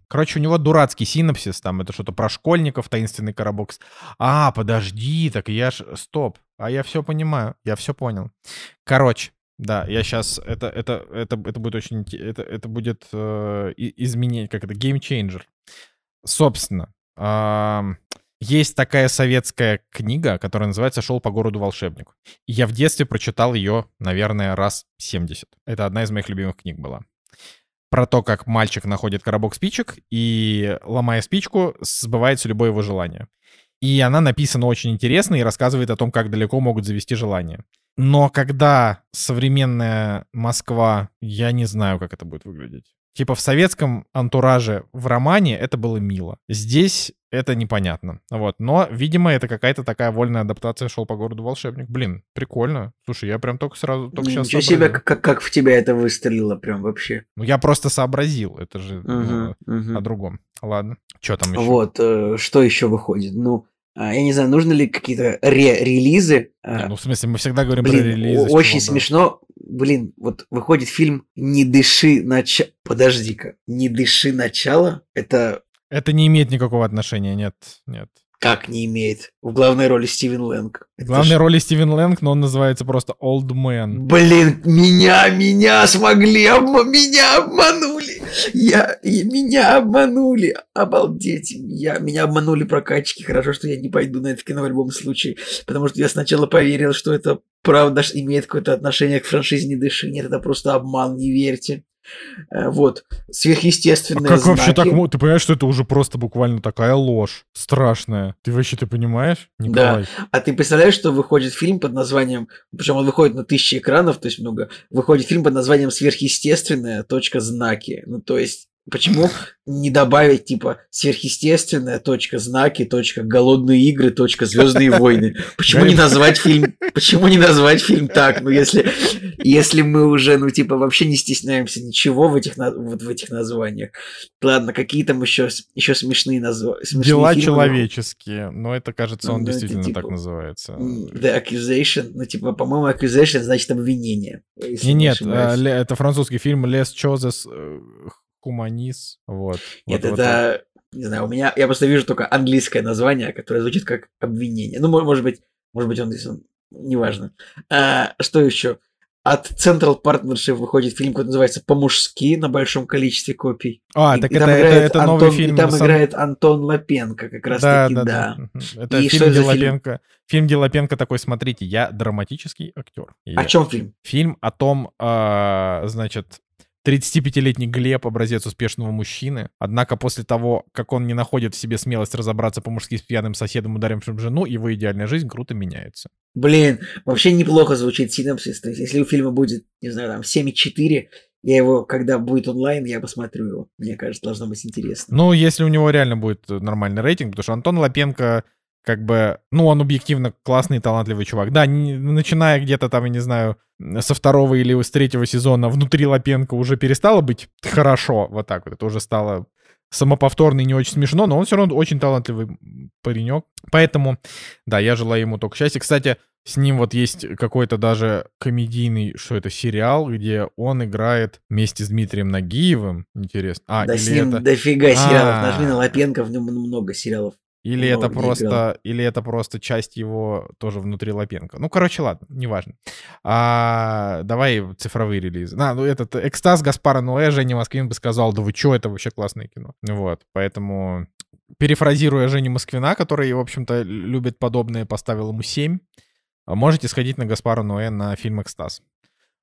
[0.06, 3.74] Короче, у него дурацкий синапсис, там это что-то про школьников, таинственный коробок.
[4.20, 5.84] А, подожди, так я ж...
[5.96, 8.30] Стоп, а я все понимаю, я все понял.
[8.84, 10.38] Короче, да, я сейчас...
[10.38, 12.04] Это, это, это, это будет очень...
[12.12, 15.48] Это, это будет э, изменение, как это, game changer.
[16.24, 17.98] Собственно, ам,
[18.40, 22.16] есть такая советская книга, которая называется «Шел по городу волшебник».
[22.46, 25.46] Я в детстве прочитал ее, наверное, раз 70.
[25.66, 27.02] Это одна из моих любимых книг была.
[27.90, 33.28] Про то, как мальчик находит коробок спичек и, ломая спичку, сбывается любое его желание.
[33.82, 37.64] И она написана очень интересно и рассказывает о том, как далеко могут завести желание.
[37.96, 42.94] Но когда современная Москва, я не знаю, как это будет выглядеть.
[43.12, 46.38] Типа в советском антураже в романе это было мило.
[46.48, 48.20] Здесь это непонятно.
[48.30, 48.56] Вот.
[48.58, 51.88] Но, видимо, это какая-то такая вольная адаптация «Шел по городу волшебник».
[51.88, 52.92] Блин, прикольно.
[53.04, 56.56] Слушай, я прям только сразу, только сейчас Ничего себе, как, как в тебя это выстрелило
[56.56, 57.24] прям вообще.
[57.36, 58.56] Ну, я просто сообразил.
[58.58, 59.96] Это же ну, Мгм, мгм.
[59.96, 60.40] о другом.
[60.62, 60.96] Ладно.
[61.20, 61.62] Что там еще?
[61.62, 63.34] Вот, э, что еще выходит?
[63.34, 66.52] Ну, а, я не знаю, нужны ли какие-то ре-релизы?
[66.62, 68.44] А, Не, ну, в смысле, мы всегда говорим про Блин, релизы.
[68.44, 69.40] о- с очень смешно.
[69.70, 72.70] Блин, вот выходит фильм «Не дыши начало».
[72.82, 73.54] Подожди-ка.
[73.66, 75.02] «Не дыши начало»?
[75.14, 77.54] Это Это не имеет никакого отношения, нет,
[77.86, 78.08] нет.
[78.40, 79.32] Как не имеет?
[79.42, 80.88] В главной роли Стивен Лэнг.
[80.98, 83.98] В главной ж- роли Стивен Лэнг, но он называется просто Old Man.
[83.98, 88.22] Блин, меня, меня смогли, обма- меня обманули.
[88.54, 90.56] Я, и меня обманули.
[90.74, 91.52] Обалдеть.
[91.54, 93.22] Я, меня обманули прокачки.
[93.22, 95.36] Хорошо, что я не пойду на это кино в любом случае.
[95.66, 100.10] Потому что я сначала поверил, что это правда имеет какое-то отношение к франшизе «Не дыши».
[100.10, 101.84] Нет, это просто обман, не верьте.
[102.50, 103.04] Э, Вот.
[103.10, 105.10] А Сверхъестественные как вообще так знаки.
[105.10, 108.34] Ты понимаешь, что это уже просто буквально такая ложь страшная.
[108.42, 110.06] Ты вообще ты понимаешь, Николай?
[110.30, 114.26] А ты представляешь, что выходит фильм под названием, причем он выходит на тысячи экранов, то
[114.26, 117.02] есть много, выходит фильм под названием «Сверхъестественная.
[117.02, 118.02] Точка знаки».
[118.06, 119.28] Ну, то есть, почему
[119.66, 121.98] не добавить, типа, «Сверхъестественная.
[121.98, 122.84] Точка знаки.
[122.84, 124.10] Точка голодные игры.
[124.10, 125.36] Точка звездные войны».
[125.56, 128.40] Почему не назвать фильм, почему не назвать фильм так?
[128.40, 128.90] Ну, если,
[129.38, 133.90] если мы уже, ну, типа, вообще не стесняемся ничего в этих, вот в этих названиях.
[134.42, 136.80] Ладно, какие там еще, еще смешные названия?
[136.92, 138.50] Дела человеческие.
[138.50, 140.72] Но это, кажется, он Ну, это действительно типа, так называется.
[140.72, 144.42] The Accusation, ну, типа, по-моему, Accusation значит обвинение.
[144.56, 147.46] Не, не нет, э, это французский фильм «Лес Чозес
[148.40, 149.18] Хуманис».
[149.26, 149.60] Вот.
[149.86, 153.60] Нет, Вот- вот это, не знаю, у меня, я просто вижу только английское название, которое
[153.60, 154.80] звучит как обвинение.
[154.80, 155.40] Ну, мо- может быть,
[155.72, 157.32] может быть, он здесь, он, неважно.
[157.70, 158.78] А, что еще?
[159.22, 163.82] От Central Partnership выходит фильм, который называется «По-мужски» на большом количестве копий.
[163.94, 165.54] А, И- так и это, это, это новый Антон- фильм.
[165.54, 168.36] И там с Ан- играет Антон Лапенко, как раз да, таки, да, да.
[168.54, 168.82] да.
[168.82, 169.82] Это И что фильм это за фильм?
[170.26, 173.12] Фильм Делапенко такой, смотрите, я драматический актер.
[173.26, 173.94] И О чем фильм?
[174.04, 176.40] Фильм о том, а, значит,
[176.86, 179.50] 35-летний Глеб, образец успешного мужчины.
[179.58, 183.76] Однако после того, как он не находит в себе смелость разобраться по-мужски с пьяным соседом,
[183.76, 186.08] ударившим жену, его идеальная жизнь круто меняется.
[186.34, 188.60] Блин, вообще неплохо звучит синапсис.
[188.60, 191.06] То есть, если у фильма будет, не знаю, там 7,4,
[191.42, 193.68] я его, когда будет онлайн, я посмотрю его.
[193.78, 195.16] Мне кажется, должно быть интересно.
[195.16, 198.44] Ну, если у него реально будет нормальный рейтинг, потому что Антон Лапенко,
[198.82, 201.52] как бы, ну, он объективно классный талантливый чувак.
[201.52, 203.56] Да, не- начиная где-то там, я не знаю,
[204.00, 208.74] со второго или с третьего сезона внутри Лапенко уже перестало быть хорошо, вот так вот.
[208.74, 209.46] Это уже стало
[209.90, 212.58] самоповторно и не очень смешно, но он все равно очень талантливый
[213.02, 213.44] паренек.
[213.70, 214.18] Поэтому,
[214.66, 215.80] да, я желаю ему только счастья.
[215.80, 221.84] Кстати, с ним вот есть какой-то даже комедийный, что это, сериал, где он играет вместе
[221.84, 223.06] с Дмитрием Нагиевым.
[223.14, 223.64] Интересно.
[223.66, 224.40] А, да или с ним это...
[224.40, 225.34] дофига сериалов.
[225.34, 225.42] А.
[225.50, 227.34] Нажми на Лапенко, в нем много сериалов.
[227.62, 228.74] Или Ну, это просто, играл.
[228.84, 231.58] или это просто часть его тоже внутри Лапенко.
[231.60, 232.74] Ну, короче, ладно, неважно.
[233.22, 235.56] А, давай цифровые релизы.
[235.60, 239.10] А, ну этот экстаз Гаспара Ноэ, Женя Москвин бы сказал, да вы чё, это вообще
[239.10, 239.74] классное кино.
[239.82, 241.06] Вот, поэтому,
[241.58, 245.78] перефразируя Женю Москвина, который, в общем-то, любит подобное, поставил ему 7,
[246.46, 248.80] можете сходить на Гаспара Ноэ на фильм «Экстаз».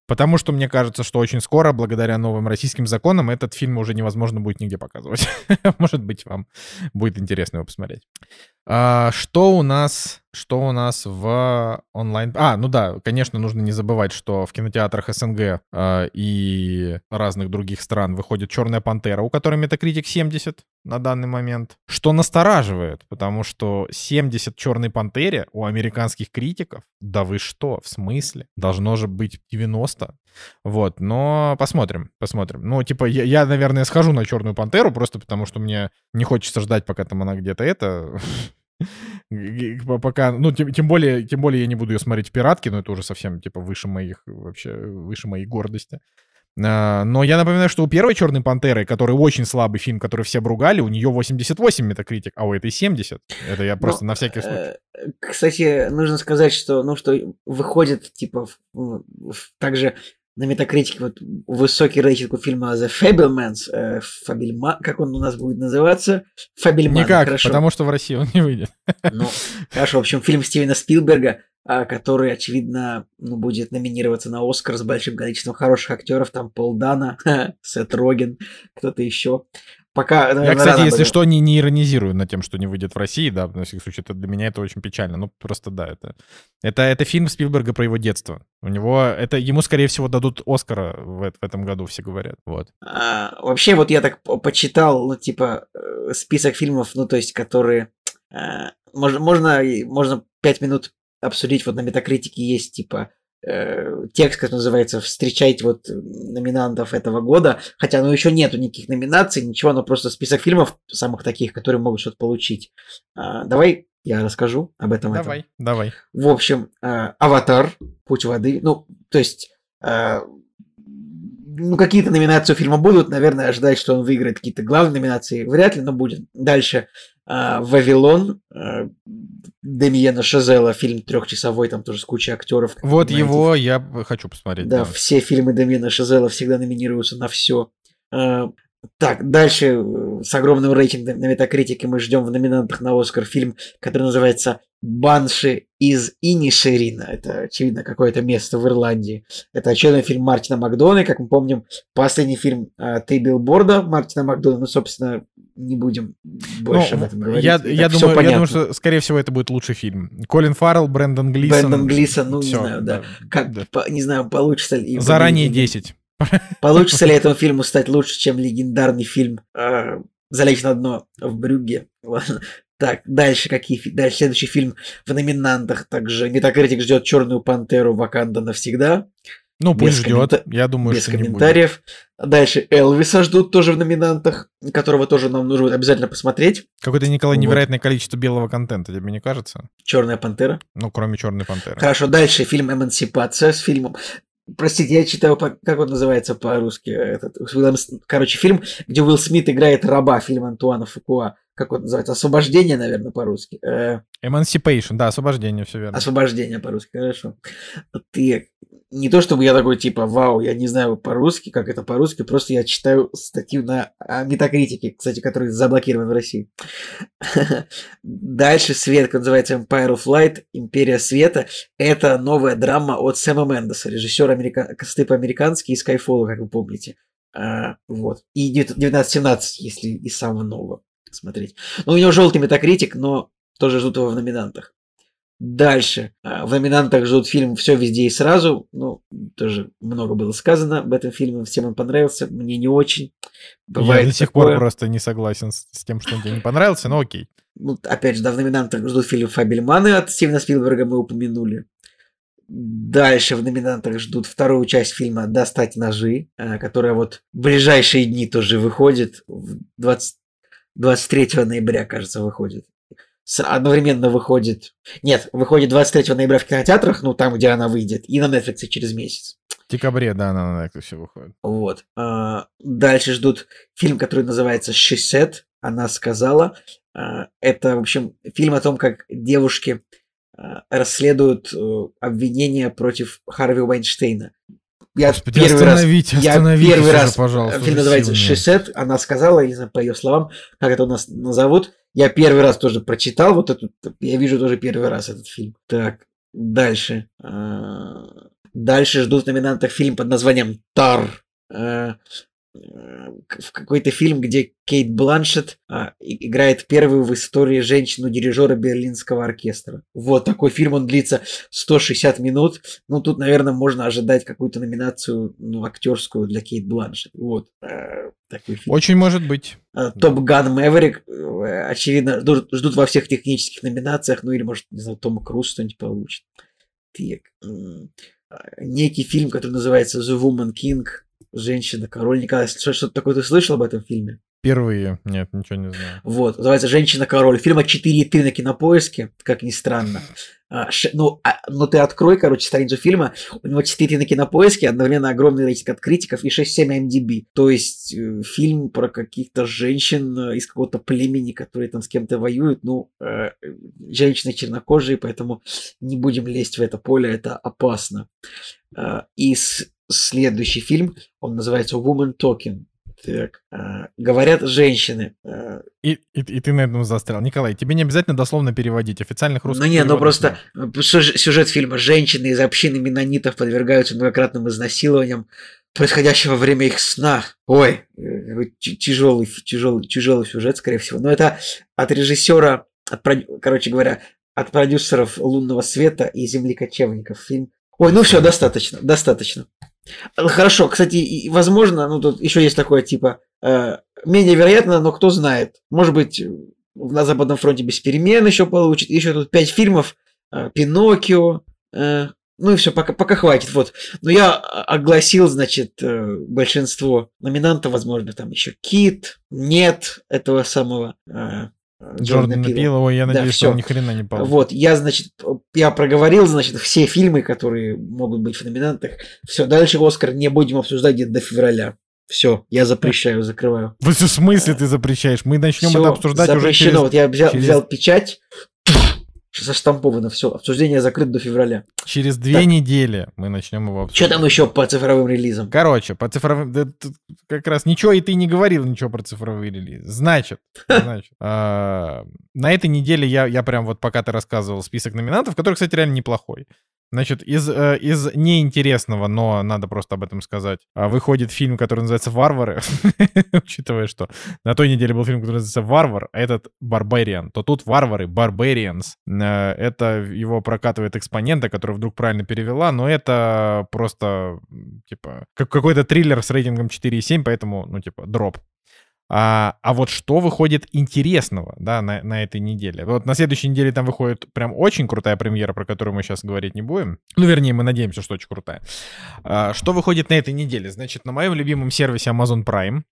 [0.07, 4.39] Потому что мне кажется, что очень скоро, благодаря новым российским законам, этот фильм уже невозможно
[4.39, 5.27] будет нигде показывать.
[5.77, 6.47] Может быть, вам
[6.93, 8.07] будет интересно его посмотреть.
[8.69, 12.33] А, что у нас, что у нас в онлайн...
[12.35, 17.79] А, ну да, конечно, нужно не забывать, что в кинотеатрах СНГ а, и разных других
[17.79, 23.87] стран выходит «Черная пантера», у которой метакритик 70 на данный момент, что настораживает, потому что
[23.89, 28.47] 70 «Черной пантере» у американских критиков, да вы что, в смысле?
[28.57, 30.13] Должно же быть 90.
[30.63, 32.61] Вот, но посмотрим, посмотрим.
[32.67, 36.59] Ну, типа, я, я наверное, схожу на «Черную пантеру», просто потому что мне не хочется
[36.59, 38.19] ждать, пока там она где-то это
[40.01, 42.79] пока, ну, тем, тем более, тем более я не буду ее смотреть в пиратке, но
[42.79, 45.99] это уже совсем, типа, выше моих, вообще, выше моей гордости.
[46.63, 50.39] А, но я напоминаю, что у первой «Черной пантеры», который очень слабый фильм, который все
[50.39, 53.21] обругали, у нее 88 метакритик, а у этой 70.
[53.49, 54.55] Это я просто но, на всякий случай.
[54.57, 59.95] Э, кстати, нужно сказать, что, ну, что выходит, типа, в, в, также
[60.37, 65.35] на метакритике вот высокий рейтинг у фильма The Fablemans, э, Фабельман, как он у нас
[65.35, 66.23] будет называться?
[66.61, 67.03] Фабельман.
[67.03, 67.49] Никак, хорошо.
[67.49, 68.69] потому что в России он не выйдет.
[69.11, 69.27] Ну,
[69.71, 74.83] хорошо, в общем, фильм Стивена Спилберга, а, который, очевидно, ну, будет номинироваться на Оскар с
[74.83, 77.17] большим количеством хороших актеров, там Пол Дана,
[77.61, 78.37] Сет Роген,
[78.75, 79.43] кто-то еще.
[79.97, 82.97] Пока, наверное, Я, кстати, если что, не, не иронизирую над тем, что не выйдет в
[82.99, 85.17] России, да, на всякий случай, это для меня это очень печально.
[85.17, 86.15] Ну, просто да, это,
[86.61, 88.45] это, это фильм Спилберга про его детство.
[88.61, 92.67] У него, это, ему, скорее всего, дадут Оскара в, в этом году, все говорят, вот.
[92.85, 97.89] А, вообще, вот я так почитал, ну, типа, э, список фильмов, ну, то есть, которые...
[98.31, 103.09] А, можно, можно, можно пять минут обсудить, вот на Метакритике есть, типа,
[103.49, 109.41] Э, текст, как называется, встречать вот номинантов этого года, хотя ну еще нету никаких номинаций,
[109.41, 112.73] ничего, но просто список фильмов самых таких, которые могут что-то получить.
[113.15, 115.13] А, давай я расскажу об этом.
[115.13, 115.51] Давай, этом.
[115.59, 115.93] давай.
[116.11, 117.71] В общем, а, Аватар,
[118.03, 119.51] Путь воды, ну, то есть
[121.57, 123.09] ну, какие-то номинации у фильма будут.
[123.09, 126.21] Наверное, ожидать, что он выиграет какие-то главные номинации, вряд ли, но будет.
[126.33, 126.87] Дальше.
[127.25, 128.41] Вавилон.
[129.61, 132.77] Демиена Шазела, фильм трехчасовой, там тоже с кучей актеров.
[132.81, 134.69] Вот его я хочу посмотреть.
[134.69, 137.69] Да, да, все фильмы Демиена Шазела всегда номинируются на все.
[138.97, 143.55] Так, дальше э, с огромным рейтингом на Метакритике мы ждем в номинантах на Оскар фильм,
[143.79, 147.03] который называется «Банши из Инишерина».
[147.03, 149.25] Это, очевидно, какое-то место в Ирландии.
[149.53, 151.03] Это очередной фильм Мартина Макдона.
[151.03, 154.59] Как мы помним, последний фильм э, «Ты билборда» Мартина Макдона.
[154.59, 155.23] Ну, собственно,
[155.57, 156.15] не будем
[156.61, 157.43] больше ну, об этом говорить.
[157.43, 160.11] Я, я, думаю, я думаю, что, скорее всего, это будет лучший фильм.
[160.27, 161.61] Колин Фаррелл, Брэндон Глисон.
[161.61, 162.97] Брэндон Глисон, ну, Всё, не знаю, да.
[162.99, 163.27] да.
[163.29, 163.65] Как, да.
[163.71, 164.99] По, не знаю, получится ли...
[164.99, 165.95] Заранее 10.
[166.61, 171.87] Получится ли этому фильму стать лучше, чем легендарный фильм э, «Залечь на дно в Брюгге»?
[172.79, 174.75] Так, дальше какие дальше следующий фильм
[175.05, 179.07] в номинантах также Метакритик ждет Черную пантеру Ваканда навсегда.
[179.59, 180.29] Ну, пусть ждет.
[180.29, 180.43] Коммента...
[180.45, 181.81] Я думаю, без что комментариев.
[182.17, 182.31] Не будет.
[182.31, 186.67] Дальше Элвиса ждут тоже в номинантах, которого тоже нам нужно обязательно посмотреть.
[186.79, 187.41] Какое-то, Николай, вот.
[187.41, 189.69] невероятное количество белого контента, тебе не кажется?
[189.83, 190.59] Черная пантера.
[190.75, 191.79] Ну, кроме Черной пантеры.
[191.79, 193.95] Хорошо, дальше фильм Эмансипация с фильмом.
[194.55, 196.89] Простите, я читаю, как он называется по-русски.
[196.89, 197.35] Этот,
[198.05, 203.11] короче, фильм, где Уилл Смит играет раба, фильм Антуана Фукуа как он называется, освобождение, наверное,
[203.11, 203.59] по-русски.
[203.65, 205.97] Э, Emancipation, да, освобождение, все верно.
[205.97, 207.35] Освобождение по-русски, хорошо.
[208.11, 208.51] Ты
[208.89, 212.53] не то чтобы я такой типа, вау, я не знаю по-русски, как это по-русски, просто
[212.53, 213.93] я читаю статью на
[214.25, 216.49] метакритике, кстати, который заблокирован в России.
[218.03, 221.47] Дальше свет, называется Empire of Light, Империя Света.
[221.77, 224.75] Это новая драма от Сэма Мендеса, режиссера америка...
[224.81, 226.95] стыпа американский и Skyfall, как вы помните.
[227.35, 228.23] А, вот.
[228.33, 231.55] И 1917, если из самого нового смотреть.
[231.85, 234.73] Ну, у него желтый метакритик, но тоже ждут его в номинантах.
[235.39, 236.13] Дальше.
[236.23, 238.67] А, в номинантах ждут фильм «Все везде и сразу».
[238.71, 239.03] Ну,
[239.35, 241.43] тоже много было сказано об этом фильме.
[241.43, 242.25] Всем он понравился.
[242.27, 243.13] Мне не очень.
[243.67, 244.47] Бывает Я до сих такое.
[244.47, 247.29] пор просто не согласен с, с тем, что он тебе не понравился, но окей.
[247.55, 251.65] Ну, опять же, да, в номинантах ждут фильм «Фабельманы» от Стивена Спилберга, мы упомянули.
[252.47, 258.25] Дальше в номинантах ждут вторую часть фильма «Достать ножи», а, которая вот в ближайшие дни
[258.25, 259.23] тоже выходит.
[259.27, 260.15] В 20,
[260.75, 262.65] 23 ноября, кажется, выходит.
[263.43, 264.73] Одновременно выходит...
[265.03, 268.93] Нет, выходит 23 ноября в кинотеатрах, ну, там, где она выйдет, и на Netflix через
[268.93, 269.37] месяц.
[269.67, 271.35] В декабре, да, она на Netflix выходит.
[271.43, 271.85] Вот.
[271.95, 276.57] А, дальше ждут фильм, который называется «She Said», она сказала.
[276.93, 279.81] А, это, в общем, фильм о том, как девушки
[280.37, 284.33] а, расследуют э, обвинения против Харви Уайнштейна.
[284.97, 287.59] Я Господи, первый остановите, раз, остановите я первый раз, пожалуйста.
[287.61, 291.73] Фильм называется «Шесет», она сказала, или по ее словам, как это у нас назовут.
[291.93, 295.55] Я первый раз тоже прочитал вот этот, я вижу тоже первый раз этот фильм.
[295.67, 297.07] Так, дальше.
[297.23, 298.05] А,
[298.57, 301.23] Дальше ждут в номинантах фильм под названием «Тар».
[302.57, 309.83] Э, в какой-то фильм, где Кейт Бланшет а, играет первую в истории женщину-дирижера Берлинского оркестра.
[309.93, 312.61] Вот такой фильм, он длится 160 минут.
[312.87, 317.11] Ну, тут, наверное, можно ожидать какую-то номинацию ну, актерскую для Кейт Бланшет.
[317.13, 318.73] Вот э, такой фильм.
[318.73, 319.57] Очень может быть.
[319.99, 324.97] Топ Ган Мэверик, очевидно, ждут, ждут во всех технических номинациях, ну или, может, не знаю,
[324.97, 326.25] Тома Круз что-нибудь получит.
[326.93, 327.19] Так.
[328.59, 330.83] Некий фильм, который называется The Woman King–
[331.33, 332.47] Женщина, король Николай.
[332.47, 334.19] Что-то такое ты слышал об этом фильме?
[334.39, 334.99] Впервые.
[335.03, 336.01] Нет, ничего не знаю.
[336.03, 336.37] Вот.
[336.37, 337.39] Называется «Женщина-король».
[337.39, 340.01] Фильма 4,3 на кинопоиске, как ни странно.
[340.49, 343.13] А, ш, ну, а, ну, ты открой, короче, страницу фильма.
[343.43, 347.25] У него 4 на кинопоиске, одновременно огромный рейтинг от критиков и 6,7 MDB.
[347.33, 352.17] То есть э, фильм про каких-то женщин э, из какого-то племени, которые там с кем-то
[352.17, 352.63] воюют.
[352.63, 353.31] Ну, э,
[353.89, 355.43] женщины чернокожие, поэтому
[355.81, 358.07] не будем лезть в это поле, это опасно.
[358.73, 362.65] Э, из следующий фильм, он называется Woman Talking.
[363.05, 365.15] Так, э, говорят женщины.
[365.23, 367.21] Э, и, и, и ты на этом застрял.
[367.21, 370.83] Николай, тебе не обязательно дословно переводить официальных русских Ну не, ну просто нет.
[370.83, 371.77] сюжет фильма.
[371.77, 375.27] Женщины из общины менонитов подвергаются многократным изнасилованиям,
[375.75, 377.23] происходящего во время их сна.
[377.45, 377.81] Ой,
[378.59, 380.99] тяжелый, тяжелый, тяжелый сюжет, скорее всего.
[380.99, 381.37] Но это
[381.75, 383.05] от режиссера, от,
[383.43, 384.01] короче говоря,
[384.33, 387.19] от продюсеров «Лунного света» и «Земли кочевников».
[387.19, 389.45] Фильм Ой, ну все, достаточно, достаточно.
[390.15, 395.57] Хорошо, кстати, возможно, ну тут еще есть такое типа э, менее вероятно, но кто знает.
[395.69, 396.23] Может быть,
[396.75, 398.89] на Западном фронте без перемен еще получит.
[398.89, 399.95] Еще тут пять фильмов.
[400.31, 401.41] Э, Пиноккио.
[401.73, 402.07] Э,
[402.39, 403.53] ну и все, пока, пока хватит.
[403.53, 403.73] Вот.
[404.01, 411.47] Но я огласил, значит, э, большинство номинантов, возможно, там еще Кит, нет этого самого э,
[411.99, 412.79] Джордана Пила.
[412.79, 414.29] Ой, я надеюсь, да, что он ни хрена не получит.
[414.29, 415.07] Вот, я, значит,
[415.53, 418.91] я проговорил, значит, все фильмы, которые могут быть в номинантах.
[419.27, 421.75] Все, дальше Оскар не будем обсуждать где-то до февраля.
[422.07, 423.75] Все, я запрещаю, закрываю.
[423.79, 425.25] В смысле ты запрещаешь?
[425.25, 426.49] Мы начнем Всё, это обсуждать запрещено.
[426.49, 426.79] уже через...
[426.79, 427.43] Вот я взял, через...
[427.43, 428.19] взял печать,
[429.33, 431.63] заштамповано, все, обсуждение закрыто до февраля.
[431.85, 432.45] Через две так.
[432.45, 434.07] недели мы начнем его обсуждать.
[434.07, 435.49] Что там еще по цифровым релизам?
[435.49, 436.51] Короче, по цифровым...
[436.51, 436.65] Да,
[437.27, 439.89] как раз ничего, и ты не говорил ничего про цифровые релизы.
[439.89, 445.35] Значит, значит а, на этой неделе я, я прям вот пока ты рассказывал список номинантов,
[445.35, 446.47] который, кстати, реально неплохой.
[446.91, 451.81] Значит, из, э, из неинтересного, но надо просто об этом сказать, а, выходит фильм, который
[451.81, 452.61] называется «Варвары»,
[453.33, 454.07] учитывая, что
[454.45, 458.95] на той неделе был фильм, который называется «Варвар», а этот «Барбариан», то тут «Варвары», «Барбарианс».
[459.05, 464.39] Э, это его прокатывает экспонента, которая вдруг правильно перевела, но это просто,
[464.87, 468.37] типа, как какой-то триллер с рейтингом 4,7, поэтому, ну, типа, дроп.
[469.09, 472.85] А, а вот что выходит интересного, да, на, на этой неделе?
[472.85, 476.55] Вот на следующей неделе там выходит прям очень крутая премьера, про которую мы сейчас говорить
[476.55, 476.99] не будем.
[477.15, 478.61] Ну, вернее, мы надеемся, что очень крутая.
[479.23, 480.69] А, что выходит на этой неделе?
[480.71, 482.83] Значит, на моем любимом сервисе Amazon Prime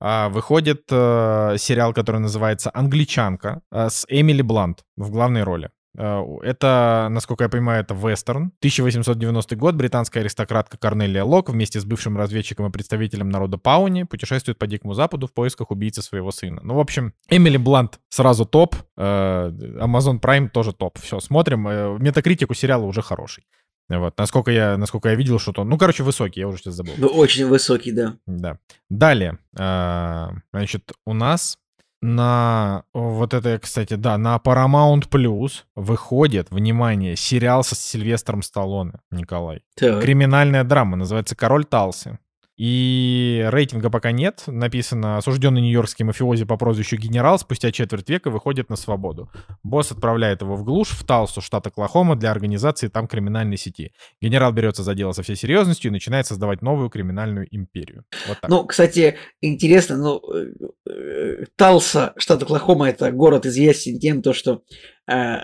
[0.00, 5.70] а, выходит а, сериал, который называется «Англичанка» а, с Эмили Блант в главной роли.
[5.96, 8.52] Э, это, насколько я понимаю, это вестерн.
[8.58, 9.74] 1890 год.
[9.74, 14.94] Британская аристократка Корнелия Лок вместе с бывшим разведчиком и представителем народа Пауни путешествует по Дикому
[14.94, 16.60] Западу в поисках убийцы своего сына.
[16.62, 18.76] Ну, в общем, Эмили Блант сразу топ.
[18.96, 20.98] Э, Amazon Prime тоже топ.
[20.98, 21.66] Все, смотрим.
[21.68, 23.44] Э, метакритику сериала уже хороший.
[23.88, 25.64] Вот, насколько я, насколько я видел, что-то...
[25.64, 26.92] Ну, короче, высокий, я уже сейчас забыл.
[26.98, 28.16] Ну, очень высокий, да.
[28.26, 28.58] Да.
[28.90, 29.38] Далее.
[29.54, 31.58] Значит, у нас
[32.00, 39.62] на вот это, кстати, да, на Paramount Plus выходит, внимание, сериал со Сильвестром Сталлоне, Николай.
[39.76, 40.02] Так.
[40.02, 42.18] Криминальная драма, называется «Король Талси».
[42.58, 44.42] И рейтинга пока нет.
[44.48, 49.30] Написано, осужденный нью-йоркский мафиози по прозвищу Генерал спустя четверть века выходит на свободу.
[49.62, 53.92] Босс отправляет его в глушь, в Талсу, штат Оклахома, для организации там криминальной сети.
[54.20, 58.02] Генерал берется за дело со всей серьезностью и начинает создавать новую криминальную империю.
[58.26, 58.50] Вот так.
[58.50, 60.46] Ну, кстати, интересно, ну, э,
[60.90, 64.62] э, Талса, штат Оклахома, это город известен тем, то, что
[65.08, 65.42] э,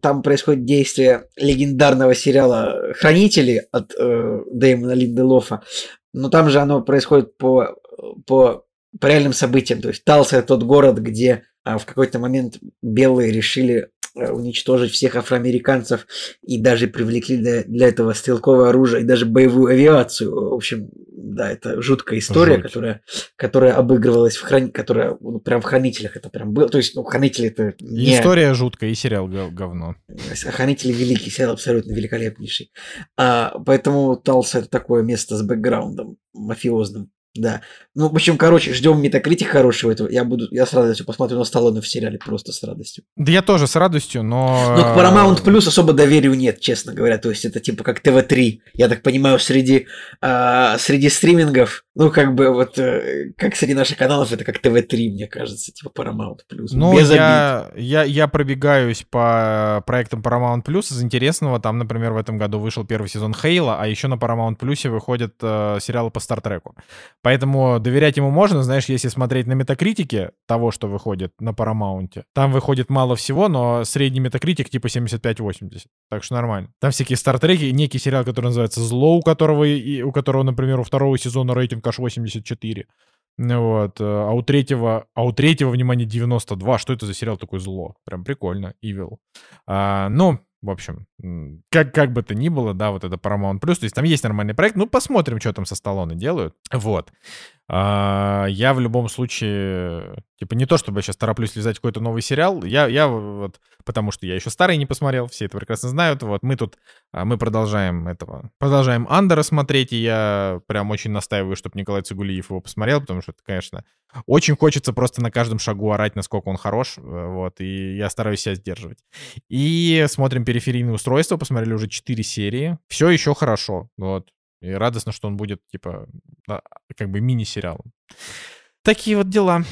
[0.00, 5.60] там происходит действие легендарного сериала «Хранители» от э, Дэймона Линделофа
[6.16, 7.76] но там же оно происходит по,
[8.26, 8.64] по,
[8.98, 9.82] по реальным событиям.
[9.82, 15.16] То есть Талса– это тот город, где а, в какой-то момент белые решили уничтожить всех
[15.16, 16.06] афроамериканцев
[16.42, 20.32] и даже привлекли для, для этого стрелковое оружие и даже боевую авиацию.
[20.32, 23.02] В общем, да, это жуткая история, которая,
[23.36, 24.70] которая обыгрывалась в храни...
[24.70, 26.68] которая ну, прям в хранителях это прям было.
[26.68, 28.14] То есть, ну, хранители это не...
[28.14, 29.96] История жуткая, и сериал говно.
[30.46, 32.70] Хранители великий, сериал абсолютно великолепнейший.
[33.16, 37.10] А, поэтому Талса это такое место с бэкграундом мафиозным.
[37.36, 37.60] Да.
[37.94, 40.08] Ну, в общем, короче, ждем метакритик хорошего этого.
[40.08, 43.04] Я буду, я с радостью посмотрю на Сталлоне в сериале, просто с радостью.
[43.16, 44.74] Да я тоже с радостью, но...
[44.76, 47.18] Но к Paramount Plus особо доверию нет, честно говоря.
[47.18, 48.58] То есть это типа как ТВ-3.
[48.74, 49.86] Я так понимаю, среди,
[50.20, 55.12] а, среди стримингов, ну, как бы вот, э, как среди наших каналов, это как ТВ-3,
[55.12, 56.68] мне кажется, типа Paramount Plus.
[56.72, 61.60] Ну, я, я, я пробегаюсь по проектам Paramount Plus из интересного.
[61.60, 65.36] Там, например, в этом году вышел первый сезон Хейла, а еще на Paramount Plus выходят
[65.40, 66.74] э, сериалы по Стартреку.
[67.26, 72.52] Поэтому доверять ему можно, знаешь, если смотреть на метакритике того, что выходит на Paramount, там
[72.52, 75.86] выходит мало всего, но средний метакритик типа 75-80.
[76.08, 76.70] Так что нормально.
[76.80, 80.84] Там всякие стартреки, некий сериал, который называется «Зло», у которого, и, у которого, например, у
[80.84, 82.86] второго сезона рейтинг аж 84.
[83.38, 84.00] Вот.
[84.00, 86.78] А у третьего, а у третьего, внимание, 92.
[86.78, 87.96] Что это за сериал такое зло?
[88.04, 88.74] Прям прикольно.
[88.84, 89.16] Evil.
[89.66, 91.06] А, ну, в общем,
[91.70, 94.54] как, как бы то ни было, да, вот это Paramount то есть там есть нормальный
[94.54, 96.54] проект, ну, посмотрим, что там со Сталлоне делают.
[96.72, 97.12] Вот.
[97.68, 102.22] А, я в любом случае, типа, не то чтобы я сейчас тороплюсь лизать какой-то новый
[102.22, 106.22] сериал, я, я вот, потому что я еще старый не посмотрел, все это прекрасно знают,
[106.22, 106.78] вот, мы тут,
[107.12, 112.50] а, мы продолжаем этого, продолжаем Андера смотреть, и я прям очень настаиваю, чтобы Николай Цигулиев
[112.50, 113.84] его посмотрел, потому что это, конечно,
[114.26, 118.42] очень хочется просто на каждом шагу орать, насколько он хорош, э, вот, и я стараюсь
[118.42, 118.98] себя сдерживать.
[119.48, 124.30] И смотрим периферийные устройства, посмотрели уже 4 серии, все еще хорошо, вот,
[124.66, 126.08] и радостно, что он будет, типа,
[126.96, 127.92] как бы мини-сериалом.
[128.82, 129.64] Такие вот дела.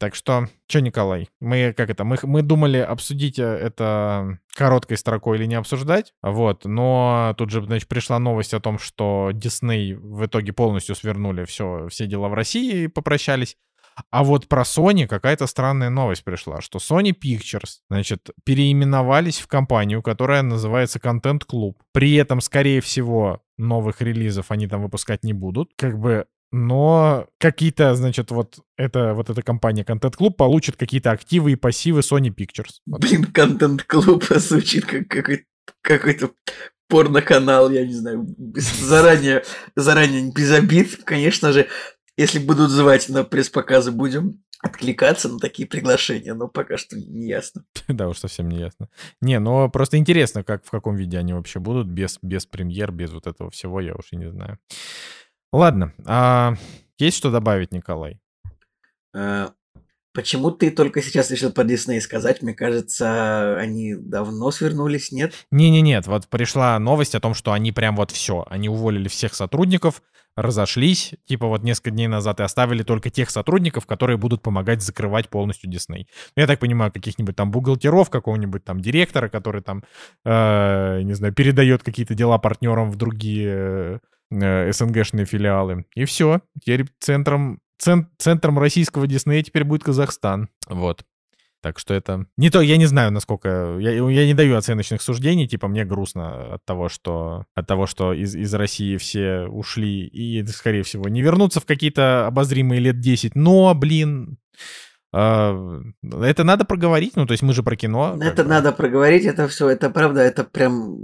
[0.00, 5.36] Так что, что, Николай, мы как это, мы, мы думали обсудить э, это короткой строкой
[5.36, 10.24] или не обсуждать, вот, но тут же, значит, пришла новость о том, что Дисней в
[10.24, 13.58] итоге полностью свернули все, все дела в России и попрощались.
[14.10, 20.02] А вот про Sony какая-то странная новость пришла, что Sony Pictures, значит, переименовались в компанию,
[20.02, 21.74] которая называется Content Club.
[21.92, 25.70] При этом, скорее всего, новых релизов они там выпускать не будут.
[25.76, 31.52] Как бы но какие-то, значит, вот эта, вот эта компания Content Club получит какие-то активы
[31.52, 32.80] и пассивы Sony Pictures.
[32.86, 35.44] Блин, Content Club звучит как какой-то
[35.82, 36.30] какой-то
[36.88, 39.44] порно-канал, я не знаю, заранее,
[39.76, 41.68] заранее без обид, конечно же,
[42.16, 47.64] если будут звать на пресс-показы, будем откликаться на такие приглашения, но пока что не ясно.
[47.88, 48.88] Да уж совсем не ясно.
[49.20, 53.10] Не, но просто интересно, как в каком виде они вообще будут, без, без премьер, без
[53.10, 54.58] вот этого всего, я уж и не знаю.
[55.52, 56.54] Ладно, а
[56.98, 58.20] есть что добавить, Николай?
[59.12, 59.52] А,
[60.12, 62.42] почему ты только сейчас решил по Дисней сказать?
[62.42, 65.34] Мне кажется, они давно свернулись, нет?
[65.50, 70.02] Не-не-нет, вот пришла новость о том, что они прям вот все, они уволили всех сотрудников,
[70.36, 75.28] разошлись, типа вот несколько дней назад, и оставили только тех сотрудников, которые будут помогать закрывать
[75.28, 76.08] полностью Дисней.
[76.36, 79.84] Ну, я так понимаю, каких-нибудь там бухгалтеров, какого-нибудь там директора, который там,
[80.24, 84.00] э, не знаю, передает какие-то дела партнерам в другие
[84.30, 85.84] э, СНГшные филиалы.
[85.94, 86.40] И все.
[86.60, 90.48] Теперь центром, цен, центром российского Диснея теперь будет Казахстан.
[90.68, 91.04] Вот.
[91.62, 92.26] Так что это...
[92.38, 93.76] Не то, я не знаю, насколько...
[93.78, 98.14] Я, я не даю оценочных суждений, типа мне грустно от того, что, от того, что
[98.14, 103.34] из, из России все ушли и, скорее всего, не вернутся в какие-то обозримые лет 10.
[103.34, 104.38] Но, блин,
[105.12, 108.16] э, это надо проговорить, ну, то есть мы же про кино.
[108.18, 110.96] Это надо проговорить, это все, это правда, это прям,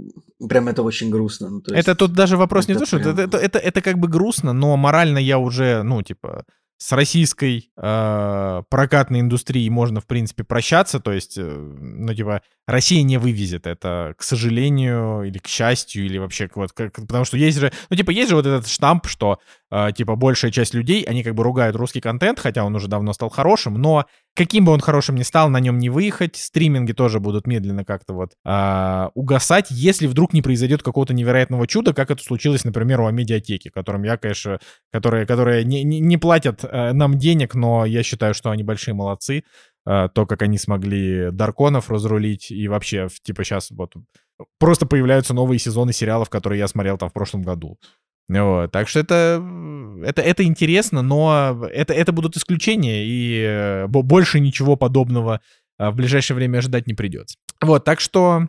[0.49, 1.49] прям это очень грустно.
[1.51, 3.11] Ну, есть, это тут даже вопрос не то, что прям...
[3.11, 6.45] это, это, это, это как бы грустно, но морально я уже, ну, типа,
[6.77, 10.99] с российской э, прокатной индустрией можно, в принципе, прощаться.
[10.99, 16.19] То есть, э, ну, типа, Россия не вывезет это, к сожалению, или к счастью, или
[16.19, 19.39] вообще, вот, как, потому что есть же, ну, типа, есть же вот этот штамп, что,
[19.71, 23.11] э, типа, большая часть людей, они как бы ругают русский контент, хотя он уже давно
[23.13, 24.05] стал хорошим, но
[24.37, 28.13] каким бы он хорошим ни стал, на нем не выехать, стриминги тоже будут медленно как-то
[28.13, 33.07] вот э, угасать, если вдруг не произойдет какого-то невероятного чуда, как это случилось, например, у
[33.07, 34.59] Амедиатеки, которым я, конечно,
[34.91, 38.93] которые, которые не, не, не платят э, нам денег, но я считаю, что они большие
[38.93, 39.43] молодцы,
[39.87, 43.93] Э, то, как они смогли Дарконов разрулить, и вообще, типа, сейчас вот
[44.59, 47.79] просто появляются новые сезоны сериалов, которые я смотрел там в прошлом году.
[48.29, 49.41] Вот, так что это,
[50.03, 55.39] это, это интересно, но это, это будут исключения, и э, больше ничего подобного
[55.79, 57.37] э, в ближайшее время ожидать не придется.
[57.61, 58.47] Вот, так что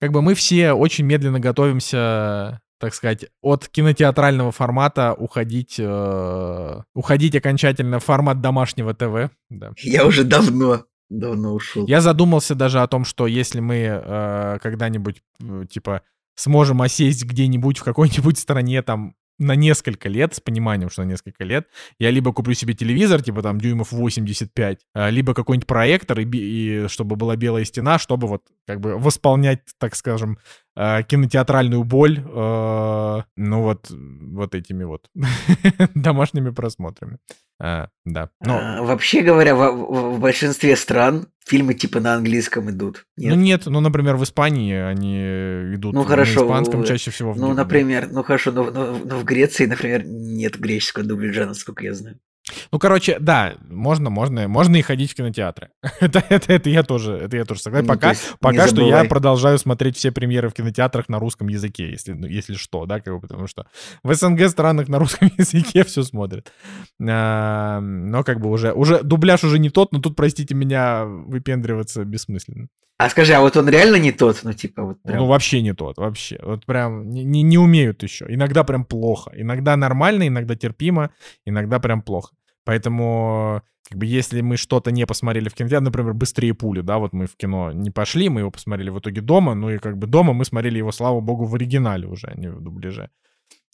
[0.00, 7.34] как бы мы все очень медленно готовимся так сказать, от кинотеатрального формата уходить, э, уходить
[7.34, 9.32] окончательно в формат домашнего ТВ.
[9.48, 9.72] Да.
[9.78, 11.86] Я уже давно, давно ушел.
[11.86, 16.02] Я задумался даже о том, что если мы э, когда-нибудь, э, типа,
[16.36, 21.44] сможем осесть где-нибудь в какой-нибудь стране, там, на несколько лет, с пониманием, что на несколько
[21.44, 21.68] лет,
[21.98, 26.88] я либо куплю себе телевизор, типа там дюймов 85, а, либо какой-нибудь проектор, и, и
[26.88, 30.38] чтобы была белая стена, чтобы вот как бы восполнять, так скажем,
[30.76, 35.08] кинотеатральную боль, э, ну вот, вот этими вот
[35.94, 37.18] домашними просмотрами.
[37.58, 38.28] А, да.
[38.42, 38.58] Но...
[38.60, 43.06] А, вообще говоря, в, в, в большинстве стран фильмы типа на английском идут.
[43.16, 43.34] Нет?
[43.34, 45.16] Ну нет, ну, например, в Испании они
[45.74, 47.32] идут ну, хорошо, на испанском чаще всего.
[47.32, 51.84] В ну, например, ну хорошо, но, но, но в Греции, например, нет греческого дубляжа, насколько
[51.84, 52.18] я знаю.
[52.70, 55.70] Ну, короче, да, можно, можно, можно и ходить в кинотеатры.
[56.00, 57.86] это, это, это я тоже, это я тоже согласен.
[57.86, 62.12] Ну, пока, пока что я продолжаю смотреть все премьеры в кинотеатрах на русском языке, если,
[62.12, 63.66] ну, если что, да, как бы, потому что
[64.02, 66.52] в СНГ странах на русском языке все смотрят.
[67.00, 72.04] А, но как бы уже, уже дубляж уже не тот, но тут, простите меня, выпендриваться
[72.04, 72.68] бессмысленно.
[72.98, 74.40] А скажи, а вот он реально не тот?
[74.42, 75.18] Ну, типа, вот прям...
[75.18, 76.38] Ну, вообще не тот, вообще.
[76.42, 78.24] Вот прям не, не, не умеют еще.
[78.28, 79.32] Иногда прям плохо.
[79.36, 81.10] Иногда нормально, иногда терпимо,
[81.44, 82.34] иногда прям плохо.
[82.64, 87.12] Поэтому, как бы, если мы что-то не посмотрели в кинотеатре, например, «Быстрее пули», да, вот
[87.12, 90.06] мы в кино не пошли, мы его посмотрели в итоге дома, ну и как бы
[90.06, 93.10] дома мы смотрели его, слава богу, в оригинале уже, а не в дубляже.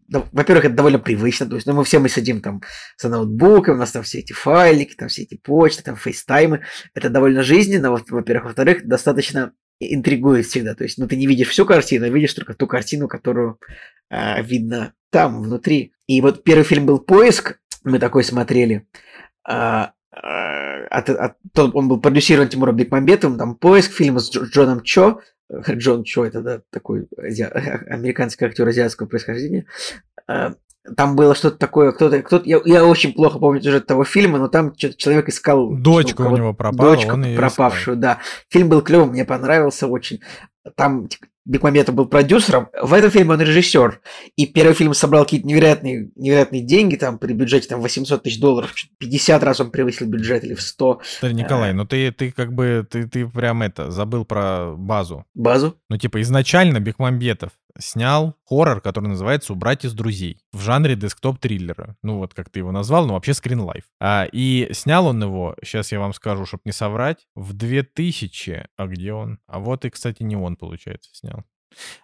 [0.09, 2.61] во-первых, это довольно привычно, то есть, ну, мы все мы сидим там
[3.01, 6.63] за ноутбуком, у нас там все эти файлики, там все эти почты, там фейстаймы,
[6.93, 11.65] это довольно жизненно, во-первых, во-вторых, достаточно интригует всегда, то есть, ну, ты не видишь всю
[11.65, 13.59] картину, а видишь только ту картину, которую
[14.09, 15.93] э, видно там, внутри.
[16.07, 18.87] И вот первый фильм был «Поиск», мы такой смотрели,
[19.43, 25.21] а, а, от, от, он был продюсирован Тимуром Бекмамбетовым, там «Поиск», фильм с Джоном Чо,
[25.51, 27.43] Джон Чо, это да, такой ази...
[27.43, 29.65] американский актер азиатского происхождения.
[30.97, 34.47] Там было что-то такое, кто-то, кто-то, я, я очень плохо помню сюжет того фильма, но
[34.47, 38.01] там что-то человек искал дочку у него пропала, дочку пропавшую, искал.
[38.01, 38.19] да.
[38.49, 40.21] Фильм был клевый, мне понравился очень.
[40.75, 41.07] Там
[41.43, 43.99] Бекмамбетов был продюсером, в этом фильме он режиссер.
[44.35, 48.73] И первый фильм собрал какие-то невероятные, невероятные деньги, там при бюджете там 800 тысяч долларов,
[48.99, 51.01] 50 раз он превысил бюджет или в 100.
[51.19, 51.73] Смотри, Николай, а...
[51.73, 55.25] ну ты, ты как бы, ты, ты прям это, забыл про базу.
[55.33, 55.77] Базу?
[55.89, 61.95] Ну типа изначально Бекмамбетов снял хоррор, который называется «Убрать из друзей» в жанре десктоп-триллера.
[62.03, 63.83] Ну вот как ты его назвал, но вообще скринлайф.
[63.99, 68.67] А, и снял он его, сейчас я вам скажу, чтобы не соврать, в 2000...
[68.75, 69.39] А где он?
[69.47, 71.43] А вот и, кстати, не он, получается, снял.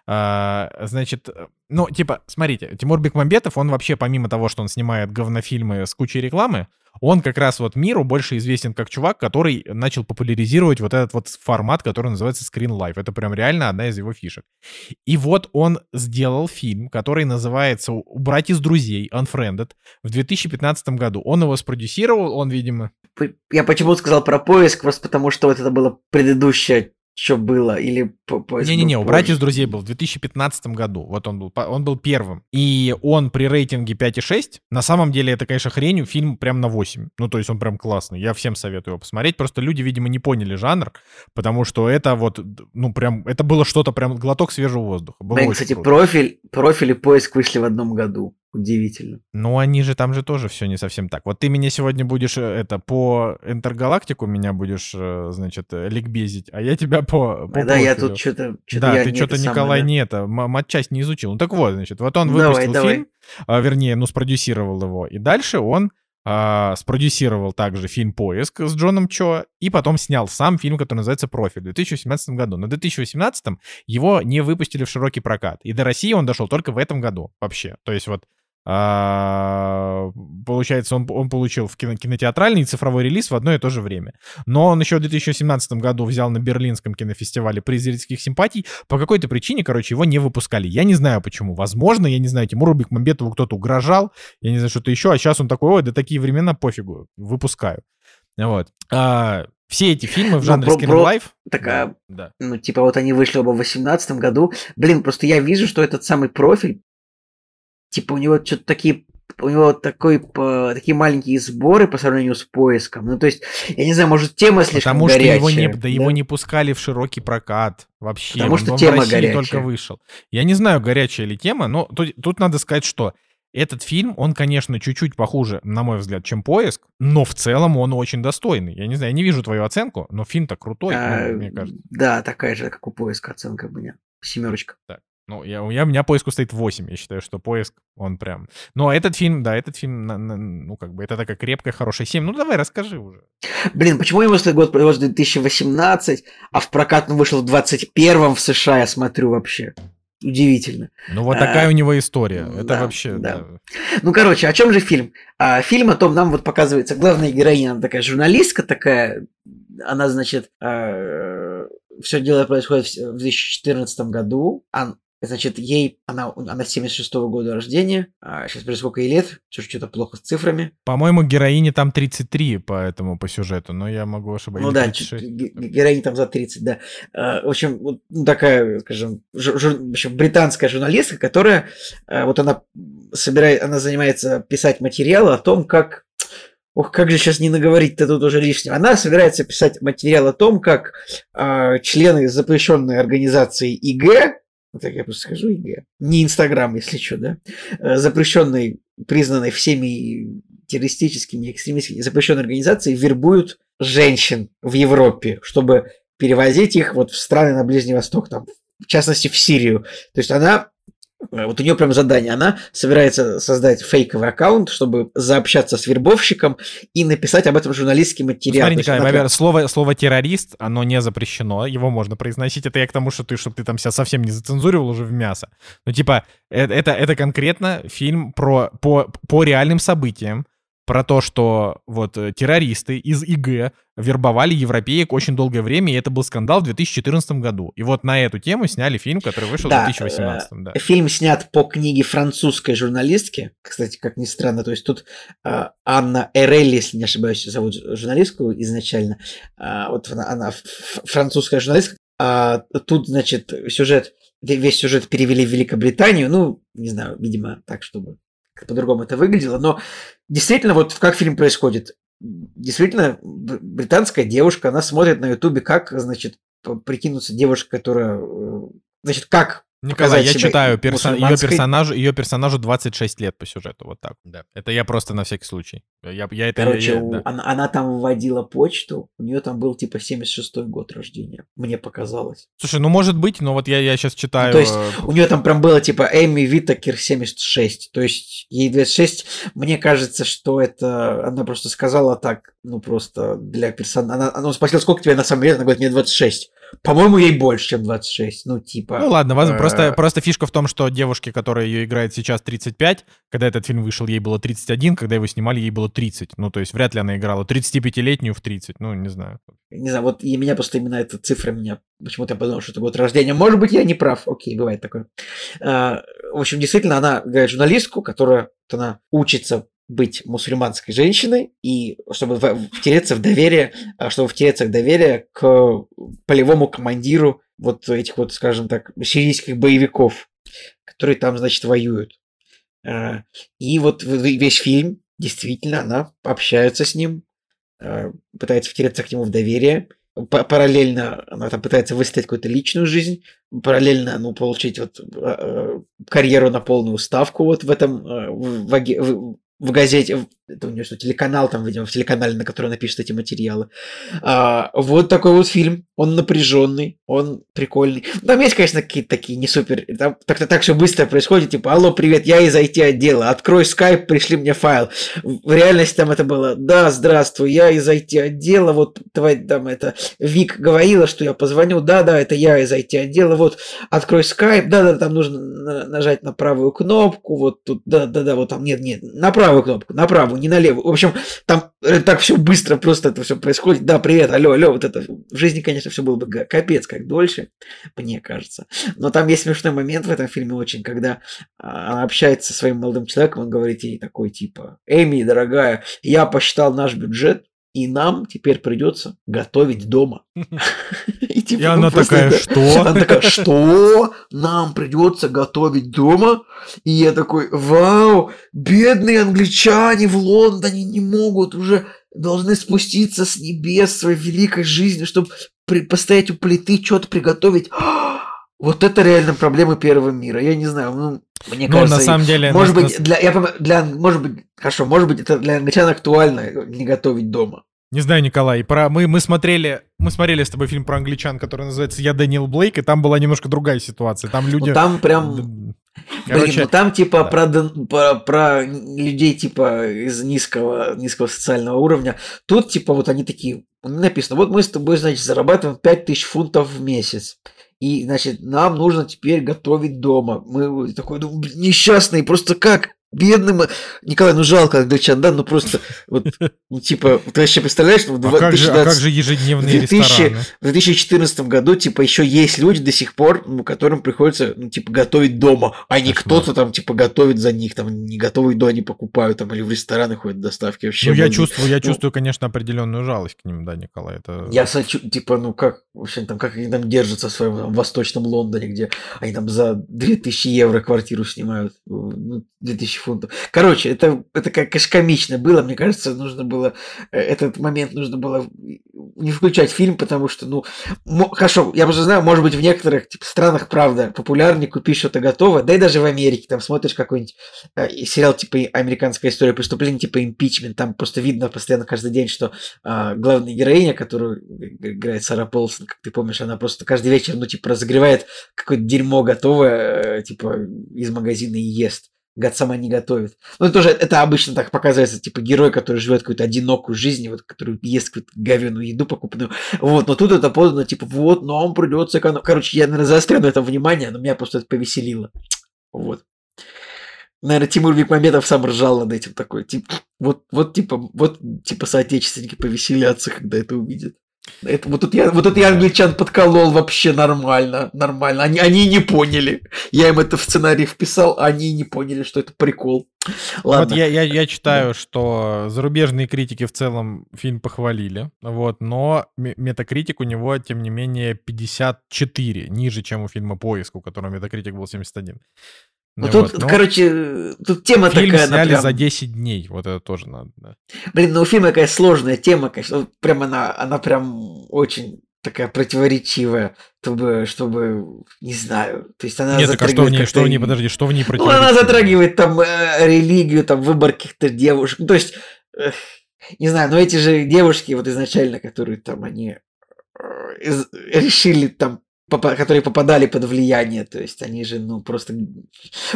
[0.06, 1.28] А, значит,
[1.68, 6.20] ну, типа, смотрите, Тимур Бекмамбетов, он вообще, помимо того, что он снимает говнофильмы с кучей
[6.20, 6.66] рекламы,
[7.00, 11.28] он как раз вот миру больше известен как чувак, который начал популяризировать вот этот вот
[11.28, 12.94] формат, который называется Screen Life.
[12.96, 14.44] Это прям реально одна из его фишек.
[15.04, 19.70] И вот он сделал фильм, который называется «Убрать из друзей», Unfriended,
[20.02, 21.20] в 2015 году.
[21.24, 22.90] Он его спродюсировал, он, видимо...
[23.52, 27.74] Я почему сказал про поиск, просто потому что вот это была предыдущая что было?
[27.74, 31.04] Или Не-не-не, был у «Братьев из друзей» был в 2015 году.
[31.04, 32.44] Вот он был, он был первым.
[32.52, 34.60] И он при рейтинге 5,6.
[34.70, 36.04] На самом деле это, конечно, хрень.
[36.06, 37.08] Фильм прям на 8.
[37.18, 38.20] Ну, то есть он прям классный.
[38.20, 39.36] Я всем советую его посмотреть.
[39.36, 40.92] Просто люди, видимо, не поняли жанр,
[41.34, 42.38] потому что это вот,
[42.72, 45.24] ну, прям, это было что-то прям глоток свежего воздуха.
[45.24, 45.90] Было очень кстати, круто.
[45.90, 48.36] профиль, профиль и поиск вышли в одном году.
[48.52, 49.20] Удивительно.
[49.34, 51.26] Ну, они же там же тоже все не совсем так.
[51.26, 56.48] Вот ты меня сегодня будешь, э, это, по Интергалактику меня будешь, э, значит, э, ликбезить,
[56.52, 58.56] а я тебя по, по да, я тут что-то...
[58.72, 61.32] Да, ты что-то, Николай, не это, матчасть не изучил.
[61.32, 62.94] Ну так вот, значит, вот он выпустил давай.
[62.94, 63.06] фильм,
[63.46, 65.90] а, вернее, ну, спродюсировал его, и дальше он
[66.30, 71.26] а, спродюсировал также фильм «Поиск» с Джоном Чо, и потом снял сам фильм, который называется
[71.26, 72.56] «Профиль» в 2018 году.
[72.58, 76.70] Но в 2018 его не выпустили в широкий прокат, и до России он дошел только
[76.70, 77.76] в этом году вообще.
[77.82, 78.24] То есть вот
[78.66, 80.10] а,
[80.46, 83.80] получается, он, он получил в кино- кинотеатральный и цифровой релиз в одно и то же
[83.80, 84.12] время.
[84.46, 88.66] Но он еще в 2017 году взял на Берлинском кинофестивале приз зрительских симпатий.
[88.86, 90.68] По какой-то причине, короче, его не выпускали.
[90.68, 91.54] Я не знаю почему.
[91.54, 95.40] Возможно, я не знаю, Тимуру Бекмамбетову кто-то угрожал, я не знаю, что-то еще, а сейчас
[95.40, 97.82] он такой, ой, да такие времена, пофигу, выпускаю.
[98.36, 98.68] Вот.
[98.92, 101.34] А, все эти фильмы в Ну, жанре скин про- лайф.
[101.50, 102.32] Так, а, да.
[102.38, 104.52] ну, типа, вот они вышли оба в 2018 году.
[104.76, 106.80] Блин, просто я вижу, что этот самый профиль,
[107.90, 109.04] типа, у него что-то такие
[109.40, 113.06] у него такой, по- такие маленькие сборы по сравнению с поиском.
[113.06, 115.36] Ну, то есть, я не знаю, может, тема слишком Потому что горячая.
[115.36, 118.32] его не, да, его не пускали в широкий прокат вообще.
[118.34, 119.34] Потому Он- что он тема горячая.
[119.34, 120.00] только вышел.
[120.32, 123.12] Я не знаю, горячая ли тема, но тут, тут надо сказать, что
[123.52, 127.92] этот фильм, он, конечно, чуть-чуть похуже, на мой взгляд, чем «Поиск», но в целом он
[127.92, 128.74] очень достойный.
[128.74, 131.80] Я не знаю, я не вижу твою оценку, но фильм-то крутой, ну, А, мне кажется.
[131.90, 133.94] Да, такая же, как у поиска оценка у меня.
[134.20, 134.74] Семерочка.
[135.28, 136.90] Ну, я, у, меня, у меня поиску стоит 8.
[136.90, 138.48] Я считаю, что поиск, он прям...
[138.74, 142.24] Но этот фильм, да, этот фильм, ну, как бы, это такая крепкая, хорошая 7.
[142.24, 143.20] Ну, давай, расскажи уже.
[143.74, 148.78] Блин, почему его год производства 2018, а в прокат он вышел в 21 в США,
[148.78, 149.74] я смотрю вообще.
[150.24, 150.88] Удивительно.
[151.12, 152.48] Ну, вот А, такая у него история.
[152.52, 153.36] Это да, вообще, да.
[153.38, 153.46] да.
[154.02, 155.12] Ну, короче, о чем же фильм?
[155.38, 159.26] А, фильм о том, нам вот показывается главная героиня, она такая журналистка такая,
[159.84, 166.64] она, значит, все дело происходит в с- в 2014 году, а, значит, ей, она, она
[166.64, 168.08] 76 года рождения,
[168.46, 173.18] сейчас скажу, сколько ей лет, что-то плохо с цифрами, По-моему, героине там 33 по этому,
[173.18, 174.66] по сюжету, но я могу ошибаться.
[174.66, 175.10] Ну да, 36.
[175.24, 176.78] чуть- ге- ге- героиня там за 30, да.
[177.12, 181.66] Э, В общем, вот, такая, скажем, жур- в общем, британская журналистка, которая,
[182.06, 182.62] э, вот она
[183.12, 186.04] собирает, она занимается писать материалы о том, как
[186.74, 188.76] Ох, как же сейчас не наговорить-то тут уже лишнего.
[188.76, 190.92] Она собирается писать материал о том, как
[191.36, 194.34] э, члены запрещенной организации ИГ,
[194.80, 197.38] так я просто скажу ИГ, не Инстаграм, если что, да,
[197.78, 206.94] э, запрещенной, признанной всеми террористическими, экстремистскими, запрещенной организацией, вербуют женщин в Европе, чтобы перевозить их
[206.94, 208.46] вот в страны на Ближний Восток, там,
[208.78, 209.84] в частности, в Сирию.
[210.12, 210.70] То есть она
[211.30, 212.32] вот у нее прям задание.
[212.32, 216.56] Она собирается создать фейковый аккаунт, чтобы заобщаться с вербовщиком
[216.94, 218.66] и написать об этом журналистский материал.
[218.66, 222.66] Смотри, Николай, она прям- слово, слово террорист, оно не запрещено, его можно произносить.
[222.66, 225.12] Это я к тому, что ты, чтобы ты там себя совсем не зацензуривал уже в
[225.12, 225.48] мясо.
[225.86, 230.46] Ну, типа, э- это, это конкретно фильм про, по, по реальным событиям,
[230.88, 236.08] про то, что вот э, террористы из ИГ вербовали европеек очень долгое время, и это
[236.08, 237.72] был скандал в 2014 году.
[237.76, 240.48] И вот на эту тему сняли фильм, который вышел Да, в 2018.
[240.50, 240.72] Да.
[240.78, 243.50] Фильм снят по книге французской журналистки.
[243.60, 245.04] Кстати, как ни странно, то есть тут
[245.44, 249.18] э, Анна Эрелли, если не ошибаюсь, зовут журналистку изначально.
[249.58, 250.52] А, вот она, она
[251.04, 251.98] французская журналистка.
[252.18, 256.30] А тут, значит, сюжет, ве- весь сюжет перевели в Великобританию.
[256.30, 258.16] Ну, не знаю, видимо, так, чтобы
[258.66, 259.58] по-другому это выглядело.
[259.58, 259.80] Но
[260.28, 261.96] действительно, вот как фильм происходит.
[262.20, 266.38] Действительно, британская девушка, она смотрит на Ютубе, как, значит,
[266.84, 268.60] прикинуться девушка, которая, э,
[269.04, 271.14] значит, как Николай, я себя читаю, персон...
[271.14, 274.14] ее, персонажу, ее персонажу 26 лет по сюжету, вот так.
[274.24, 274.42] Да.
[274.54, 275.82] Это я просто на всякий случай.
[276.02, 276.64] Я, я это...
[276.64, 277.22] Короче, я- у- да.
[277.24, 282.48] она, она там вводила почту, у нее там был типа 76-й год рождения, мне показалось.
[282.56, 284.52] Слушай, ну может быть, но вот я, я сейчас читаю...
[284.52, 288.70] то есть э, У нее там прям было типа Эми Витакер 76, то есть ей
[288.70, 289.26] 26.
[289.54, 294.14] Мне кажется, что это она просто сказала так, ну просто для персонажа.
[294.14, 296.50] Она, она спросила, сколько тебе на самом деле, она говорит, мне 26.
[296.82, 298.46] По-моему, ей больше, чем 26.
[298.46, 298.98] Ну, типа...
[298.98, 302.40] Ну ладно, возможно, э, просто, просто фишка в том, что девушке, которая ее играет сейчас
[302.42, 306.36] 35, когда этот фильм вышел, ей было 31, когда его снимали, ей было 30.
[306.36, 309.40] Ну, то есть вряд ли она играла 35-летнюю в 30, ну, не знаю.
[309.70, 312.80] Не знаю, вот и меня просто именно эта цифра меня почему-то я подумал, что это
[312.80, 313.34] год рождения.
[313.34, 314.26] Может быть, я не прав.
[314.26, 315.06] Окей, бывает такое.
[315.60, 316.02] А,
[316.32, 322.38] В общем, действительно, она играет журналистку, которая вот она учится быть мусульманской женщиной и чтобы
[322.72, 325.86] втереться в доверие, а, чтобы втереться в доверие к
[326.26, 330.28] полевому командиру вот этих вот, скажем так, сирийских боевиков,
[330.84, 332.20] которые там, значит, воюют.
[332.86, 333.22] А,
[333.58, 337.22] И вот весь фильм, действительно, она общается с ним,
[337.80, 339.88] а, пытается втереться к нему в доверие.
[340.30, 343.22] Параллельно она там пытается выстроить какую-то личную жизнь,
[343.62, 345.00] параллельно, ну, получить вот
[346.08, 350.96] карьеру на полную ставку вот в этом, в, в в- газете, это у нее что,
[350.96, 353.68] телеканал там, видимо, в телеканале, на который она эти материалы.
[354.22, 358.04] А, вот такой вот фильм, он напряженный, он прикольный.
[358.26, 361.92] Там есть, конечно, какие-то такие не супер, там так-то так все быстро происходит, типа, алло,
[361.92, 364.88] привет, я из IT-отдела, открой скайп, пришли мне файл.
[365.22, 370.58] В реальности там это было, да, здравствуй, я из IT-отдела, вот твоя там это, Вик
[370.58, 373.58] говорила, что я позвоню, да-да, это я из IT-отдела, вот,
[373.90, 378.64] открой скайп, да-да, там нужно на- нажать на правую кнопку, вот тут, да-да-да, вот там,
[378.64, 380.86] нет, нет, на правую кнопку, на правую, не на левую.
[380.86, 381.12] В общем,
[381.46, 383.84] там э, так все быстро просто это все происходит.
[383.84, 385.04] Да, привет, алло, алло, вот это.
[385.30, 387.48] В жизни, конечно, все было бы капец как дольше,
[387.96, 388.66] мне кажется.
[388.96, 391.20] Но там есть смешной момент в этом фильме очень, когда
[391.58, 396.26] а, она общается со своим молодым человеком, он говорит ей такой, типа, Эми, дорогая, я
[396.26, 400.24] посчитал наш бюджет, и нам теперь придется готовить дома.
[401.20, 402.80] И, типа, И ну, она такая, это- что?
[402.80, 404.14] она такая, что?
[404.30, 406.42] Нам придется готовить дома?
[406.84, 413.96] И я такой, вау, бедные англичане в Лондоне не могут уже, должны спуститься с небес
[413.96, 415.28] своей великой жизни, чтобы
[415.88, 417.68] постоять у плиты, что-то приготовить.
[418.58, 420.40] Вот это реально проблемы первого мира.
[420.42, 421.20] Я не знаю, ну,
[421.54, 422.52] мне Ну, кажется, на самом деле...
[422.52, 425.88] может на- быть, для, я понимаю, для, может быть, хорошо, может быть, это для англичан
[425.88, 427.62] актуально не готовить дома.
[427.90, 428.88] Не знаю, Николай, про...
[428.90, 432.76] мы, мы, смотрели, мы смотрели с тобой фильм про англичан, который называется «Я Дэниел Блейк»,
[432.78, 434.28] и там была немножко другая ситуация.
[434.30, 434.68] Там люди...
[434.70, 435.74] Ну, там прям Д- Блин,
[436.26, 437.24] Короче, ну там типа да.
[437.24, 437.46] про,
[437.86, 442.16] про, про людей типа из низкого, низкого социального уровня.
[442.46, 446.80] Тут типа вот они такие, написано, вот мы с тобой, значит, зарабатываем 5000 фунтов в
[446.82, 447.38] месяц.
[447.80, 450.42] И, значит, нам нужно теперь готовить дома.
[450.44, 452.97] Мы такой, ну, несчастные, просто как?
[453.10, 453.62] Бедным.
[454.02, 455.32] Николай, ну жалко англичан, да?
[455.32, 456.26] Ну просто, вот,
[456.68, 460.02] ну типа, ты вообще представляешь, ну, а как, же, а как 2019 же ежедневные 2000
[460.02, 460.36] рестораны?
[460.60, 464.92] в 2014 году, типа, еще есть люди до сих пор, ну, которым приходится, ну, типа,
[464.92, 468.82] готовить дома, а не кто-то там, типа, готовит за них, там, не готовую еду они
[468.82, 471.10] покупают, там, или в рестораны ходят доставки вообще.
[471.10, 474.18] Ну, я чувствую, я Ну, чувствую, конечно, определенную жалость к ним, да, Николай.
[474.18, 474.48] Это...
[474.50, 477.72] Я сочу, типа, ну как, в общем, там, как они там держатся в своем там,
[477.72, 478.90] восточном Лондоне, где
[479.20, 483.30] они там за 2000 евро квартиру снимают, ну, 2000 фунтов.
[483.50, 486.74] Короче, это, это как, конечно, комично было, мне кажется, нужно было,
[487.12, 488.46] э, этот момент нужно было
[489.16, 490.64] не включать фильм, потому что, ну,
[491.30, 495.62] хорошо, я уже знаю, может быть, в некоторых типа, странах, правда, популярнее купить что-то готовое,
[495.62, 497.36] да и даже в Америке, там смотришь какой-нибудь
[497.76, 502.52] э, сериал типа «Американская история преступлений», типа «Импичмент», там просто видно постоянно каждый день, что
[502.82, 504.42] а, главная героиня, которую
[504.80, 509.22] играет Сара Полсон, как ты помнишь, она просто каждый вечер, ну, типа, разогревает какое-то дерьмо
[509.22, 510.56] готовое, э, типа,
[510.94, 512.10] из магазина и ест.
[512.54, 513.36] Сама не готовит.
[513.58, 517.42] Ну, это тоже, это обычно так показывается, типа, герой, который живет какую-то одинокую жизнь, вот,
[517.42, 519.50] который ест какую-то говяную еду покупную.
[519.80, 522.42] Вот, но тут это подано, типа, вот, нам придется эконом...
[522.42, 525.30] Короче, я, наверное, заострю на это внимание, но меня просто это повеселило.
[525.92, 526.22] Вот.
[527.42, 529.64] Наверное, Тимур Бекмамбетов сам ржал над этим такой.
[529.64, 534.14] Типа, вот, вот, типа, вот, типа, соотечественники повеселятся, когда это увидят.
[534.64, 538.42] Это, вот тут я, вот это я англичан подколол вообще нормально, нормально.
[538.42, 539.62] Они, они не поняли.
[539.92, 543.08] Я им это в сценарий вписал, а они не поняли, что это прикол.
[543.64, 543.94] Ладно.
[543.94, 549.54] Вот я, я, я читаю, что зарубежные критики в целом фильм похвалили, вот, но ме-
[549.56, 554.74] метакритик у него, тем не менее, 54, ниже, чем у фильма «Поиск», у которого метакритик
[554.74, 555.40] был 71.
[556.18, 558.48] Ну, Ну тут, вот, но короче, тут тема фильм такая.
[558.48, 560.50] сняли прям- за 10 дней, вот это тоже надо.
[560.56, 560.74] да.
[561.14, 563.06] Блин, ну у фильма такая сложная тема, конечно.
[563.20, 568.04] Прям она, она прям очень такая противоречивая, чтобы, чтобы,
[568.40, 570.58] не знаю, то есть она Нет, так а что в ней, затрагивает что в ней,
[570.58, 574.98] подожди, что в ней Ну, она затрагивает там э, религию, там выбор каких-то девушек.
[574.98, 575.34] Ну, то есть,
[575.76, 575.94] эх,
[576.58, 579.56] не знаю, но эти же девушки вот изначально, которые там, они
[580.18, 580.74] э,
[581.12, 585.34] решили там, которые попадали под влияние, то есть они же, ну, просто...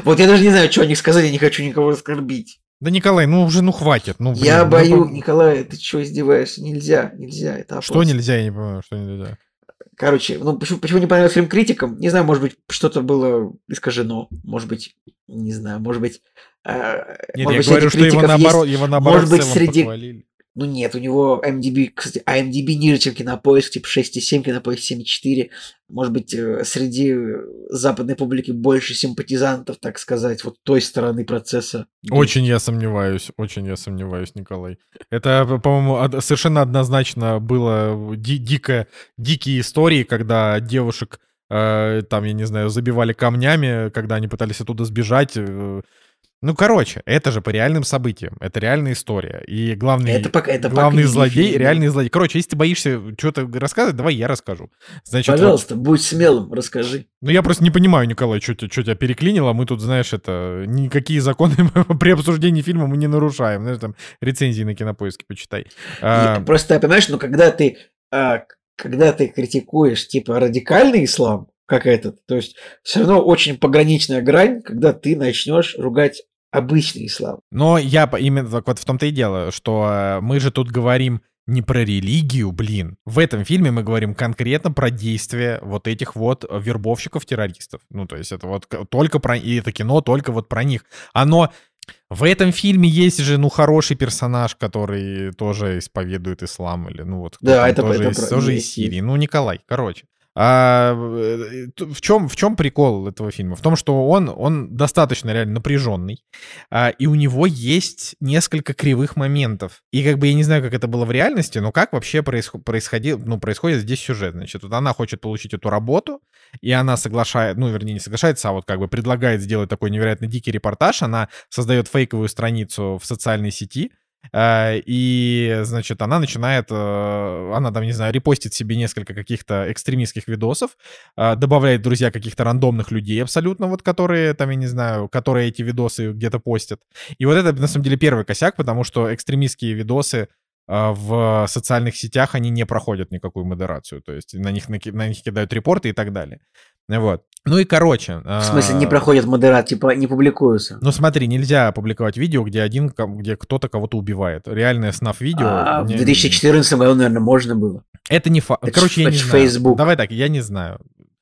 [0.04, 2.60] Вот я даже не знаю, что о них сказать, я не хочу никого оскорбить.
[2.80, 4.16] Да, Николай, ну уже, ну хватит.
[4.18, 6.62] Ну, блин, я ну, бою, по- Николай, ты что издеваешься?
[6.62, 9.38] Нельзя, нельзя, это Что нельзя, я не понимаю, что нельзя.
[9.96, 11.98] Короче, ну почему, почему не понравился фильм критикам?
[12.00, 14.28] Не знаю, может быть, что-то было искажено.
[14.42, 14.96] Может быть,
[15.28, 16.22] не знаю, может быть...
[16.64, 19.82] э, Нет, может я быть, говорю, что его наоборот, есть- его наоборот может быть, среди-
[19.82, 20.26] похвалили.
[20.54, 25.48] Ну нет, у него MDB, кстати, а MDB ниже, чем кинопоиск, типа 6,7, кинопоиск 7,4.
[25.88, 27.14] Может быть, э, среди
[27.70, 31.86] западной публики больше симпатизантов, так сказать, вот той стороны процесса.
[32.10, 34.76] Очень я сомневаюсь, очень я сомневаюсь, Николай.
[35.10, 42.44] Это, по-моему, совершенно однозначно было ди- дико, дикие истории, когда девушек э, там, я не
[42.44, 45.38] знаю, забивали камнями, когда они пытались оттуда сбежать.
[46.42, 48.36] Ну, короче, это же по реальным событиям.
[48.40, 49.42] Это реальная история.
[49.46, 52.10] И главный, Это пока- это главный книге злодей, реальный злодей.
[52.10, 54.70] Короче, если ты боишься что-то рассказывать, давай я расскажу.
[55.04, 57.06] Значит, вот- Пожалуйста, будь смелым, расскажи.
[57.20, 59.52] ну, я просто не понимаю, Николай, что тебя, что тебя переклинило.
[59.52, 60.64] Мы тут, знаешь, это...
[60.66, 61.54] Никакие законы
[62.00, 63.62] при обсуждении фильма мы не нарушаем.
[63.62, 65.66] Знаешь, там рецензии на кинопоиске почитай.
[66.00, 67.78] А, Просто, понимаешь, ну когда ты,
[68.10, 68.42] а,
[68.76, 74.60] когда ты критикуешь, типа, радикальный ислам, как этот, то есть все равно очень пограничная грань,
[74.60, 77.40] когда ты начнешь ругать обычный ислам.
[77.50, 81.22] Но я именно так вот в том-то и дело, что э, мы же тут говорим
[81.46, 82.96] не про религию, блин.
[83.04, 87.80] В этом фильме мы говорим конкретно про действия вот этих вот вербовщиков-террористов.
[87.90, 89.36] Ну, то есть это вот только про...
[89.36, 90.84] И это кино только вот про них.
[91.12, 91.50] Оно...
[92.08, 97.38] В этом фильме есть же, ну, хороший персонаж, который тоже исповедует ислам, или, ну, вот,
[97.40, 99.00] Да, это- тоже, это из, про- тоже из Сирии.
[99.00, 100.04] Ну, Николай, короче.
[100.34, 103.54] А, э, в чем в чем прикол этого фильма?
[103.54, 106.24] В том, что он он достаточно реально напряженный,
[106.70, 109.82] а, и у него есть несколько кривых моментов.
[109.92, 112.64] И как бы я не знаю, как это было в реальности, но как вообще происход,
[112.64, 114.32] происходил, ну, происходит здесь сюжет.
[114.32, 116.20] Значит, вот она хочет получить эту работу,
[116.62, 120.26] и она соглашает, ну, вернее, не соглашается, а вот как бы предлагает сделать такой невероятно
[120.26, 121.02] дикий репортаж.
[121.02, 123.92] Она создает фейковую страницу в социальной сети,
[124.34, 130.76] и, значит, она начинает, э, она там, не знаю, репостит себе несколько каких-то экстремистских видосов,
[131.16, 135.62] э, добавляет друзья каких-то рандомных людей абсолютно, вот которые, там, я не знаю, которые эти
[135.62, 136.80] видосы где-то постят.
[137.18, 140.28] И вот это, на самом деле, первый косяк, потому что экстремистские видосы
[140.68, 145.08] э, в социальных сетях, они не проходят никакую модерацию, то есть на них, наки- на
[145.08, 146.40] них кидают репорты и так далее.
[146.88, 147.22] Вот.
[147.44, 148.22] Ну и короче.
[148.24, 150.78] В смысле, не а, проходит модерат, типа, не публикуются.
[150.80, 154.46] Ну смотри, нельзя опубликовать видео, где один, где кто-то кого-то убивает.
[154.46, 155.46] Реальное снаф видео.
[155.46, 157.82] А в не- 2014 году, наверное, можно было.
[158.08, 158.72] Это не факт.
[158.72, 159.44] Короче, я не знаю.
[159.44, 159.76] Facebook.
[159.76, 160.80] Давай так, я не знаю.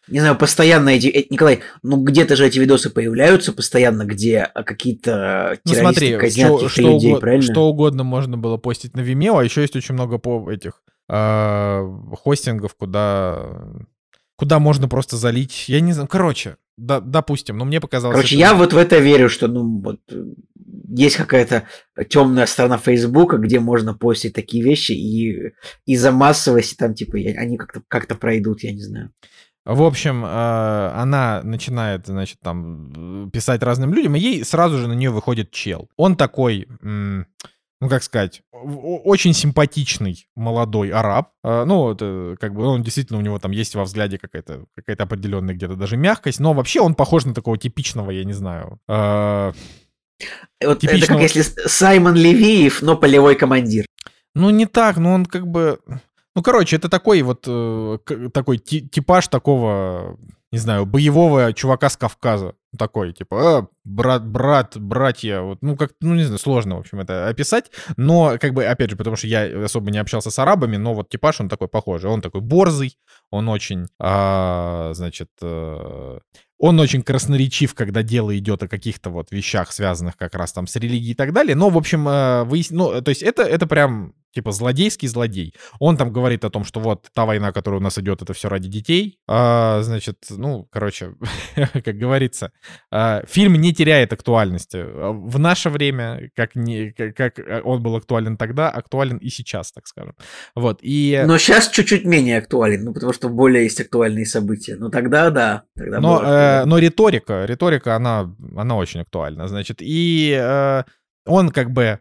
[0.08, 1.06] Не знаю, постоянно эти...
[1.06, 6.16] э, Николай, ну где-то же эти видосы появляются постоянно, где а, какие-то Ну террористы смотри,
[6.16, 7.42] казнят что, что людей, угодно, правильно?
[7.42, 11.82] что угодно можно было постить на Vimeo, а еще есть очень много по этих э,
[12.24, 13.38] хостингов, куда
[14.40, 15.68] куда можно просто залить.
[15.68, 16.08] Я не знаю.
[16.08, 18.16] Короче, да, допустим, но мне показалось.
[18.16, 20.24] Короче, это- я вот в это верю, что ну вот э,
[20.88, 21.64] есть какая-то
[22.08, 25.52] темная сторона Фейсбука, где можно постить такие вещи, и
[25.84, 29.10] из-за массовости там типа они как-то как пройдут, я не знаю.
[29.66, 30.28] В общем, э,
[30.94, 35.50] она начинает, значит, там э, писать разным людям, и ей сразу же на нее выходит
[35.50, 35.90] чел.
[35.98, 36.66] Он такой,
[37.80, 41.30] ну как сказать, очень симпатичный молодой араб.
[41.42, 44.64] Э, Ну, вот, э, как бы он действительно у него там есть во взгляде какая-то
[44.76, 48.78] какая-то определенная где-то даже мягкость, но вообще он похож на такого типичного, я не знаю.
[48.88, 49.52] э,
[50.60, 53.86] И Вот это Типичного- как если Саймон Левиев, но полевой командир.
[54.34, 55.78] Ну, не так, но он как бы...
[56.36, 57.98] Ну, короче, это такой вот э,
[58.32, 60.18] такой ти- типаж такого,
[60.52, 62.54] не знаю, боевого чувака с Кавказа.
[62.78, 67.00] Такой, типа, «А, брат, брат, братья, вот, ну, как, ну, не знаю, сложно, в общем,
[67.00, 70.76] это описать, но, как бы, опять же, потому что я особо не общался с арабами,
[70.76, 72.96] но вот типаж, он такой похожий, он такой борзый,
[73.30, 76.18] он очень, а, значит, э,
[76.58, 80.76] он очень красноречив, когда дело идет о каких-то вот вещах, связанных как раз там с
[80.76, 81.56] религией и так далее.
[81.56, 85.54] Но, в общем, э, выяс- ну, то есть это, это прям типа злодейский злодей.
[85.78, 88.48] Он там говорит о том, что вот та война, которая у нас идет, это все
[88.48, 89.18] ради детей.
[89.28, 91.14] А, значит, ну, короче,
[91.84, 92.52] как говорится,
[92.90, 94.76] а, фильм не теряет актуальности.
[94.76, 99.72] А В наше время, как, не, как, как он был актуален тогда, актуален и сейчас,
[99.72, 100.14] так скажем.
[100.54, 101.22] Вот, и...
[101.26, 104.76] Но сейчас чуть-чуть менее актуален, ну потому что более есть актуальные события.
[104.76, 105.64] Но тогда да.
[105.76, 109.78] Тогда Но, э, но риторика, риторика, она, она очень актуальна, значит.
[109.80, 110.84] И э,
[111.26, 112.00] он как бы,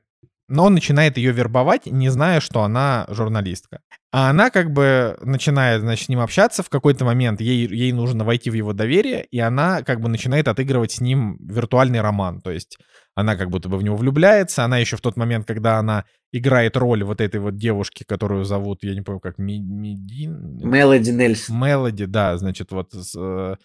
[0.50, 3.80] но он начинает ее вербовать, не зная, что она журналистка.
[4.12, 6.64] А она как бы начинает, значит, с ним общаться.
[6.64, 10.48] В какой-то момент ей, ей нужно войти в его доверие, и она как бы начинает
[10.48, 12.42] отыгрывать с ним виртуальный роман.
[12.42, 12.78] То есть
[13.16, 14.64] она как будто бы в него влюбляется.
[14.64, 18.80] Она еще в тот момент, когда она играет роль вот этой вот девушки, которую зовут,
[18.84, 20.58] я не помню, как Ми- Медин...
[20.68, 21.60] Мелоди Нельсон.
[21.60, 22.92] Мелоди, да, значит, вот...
[22.94, 23.56] с, э,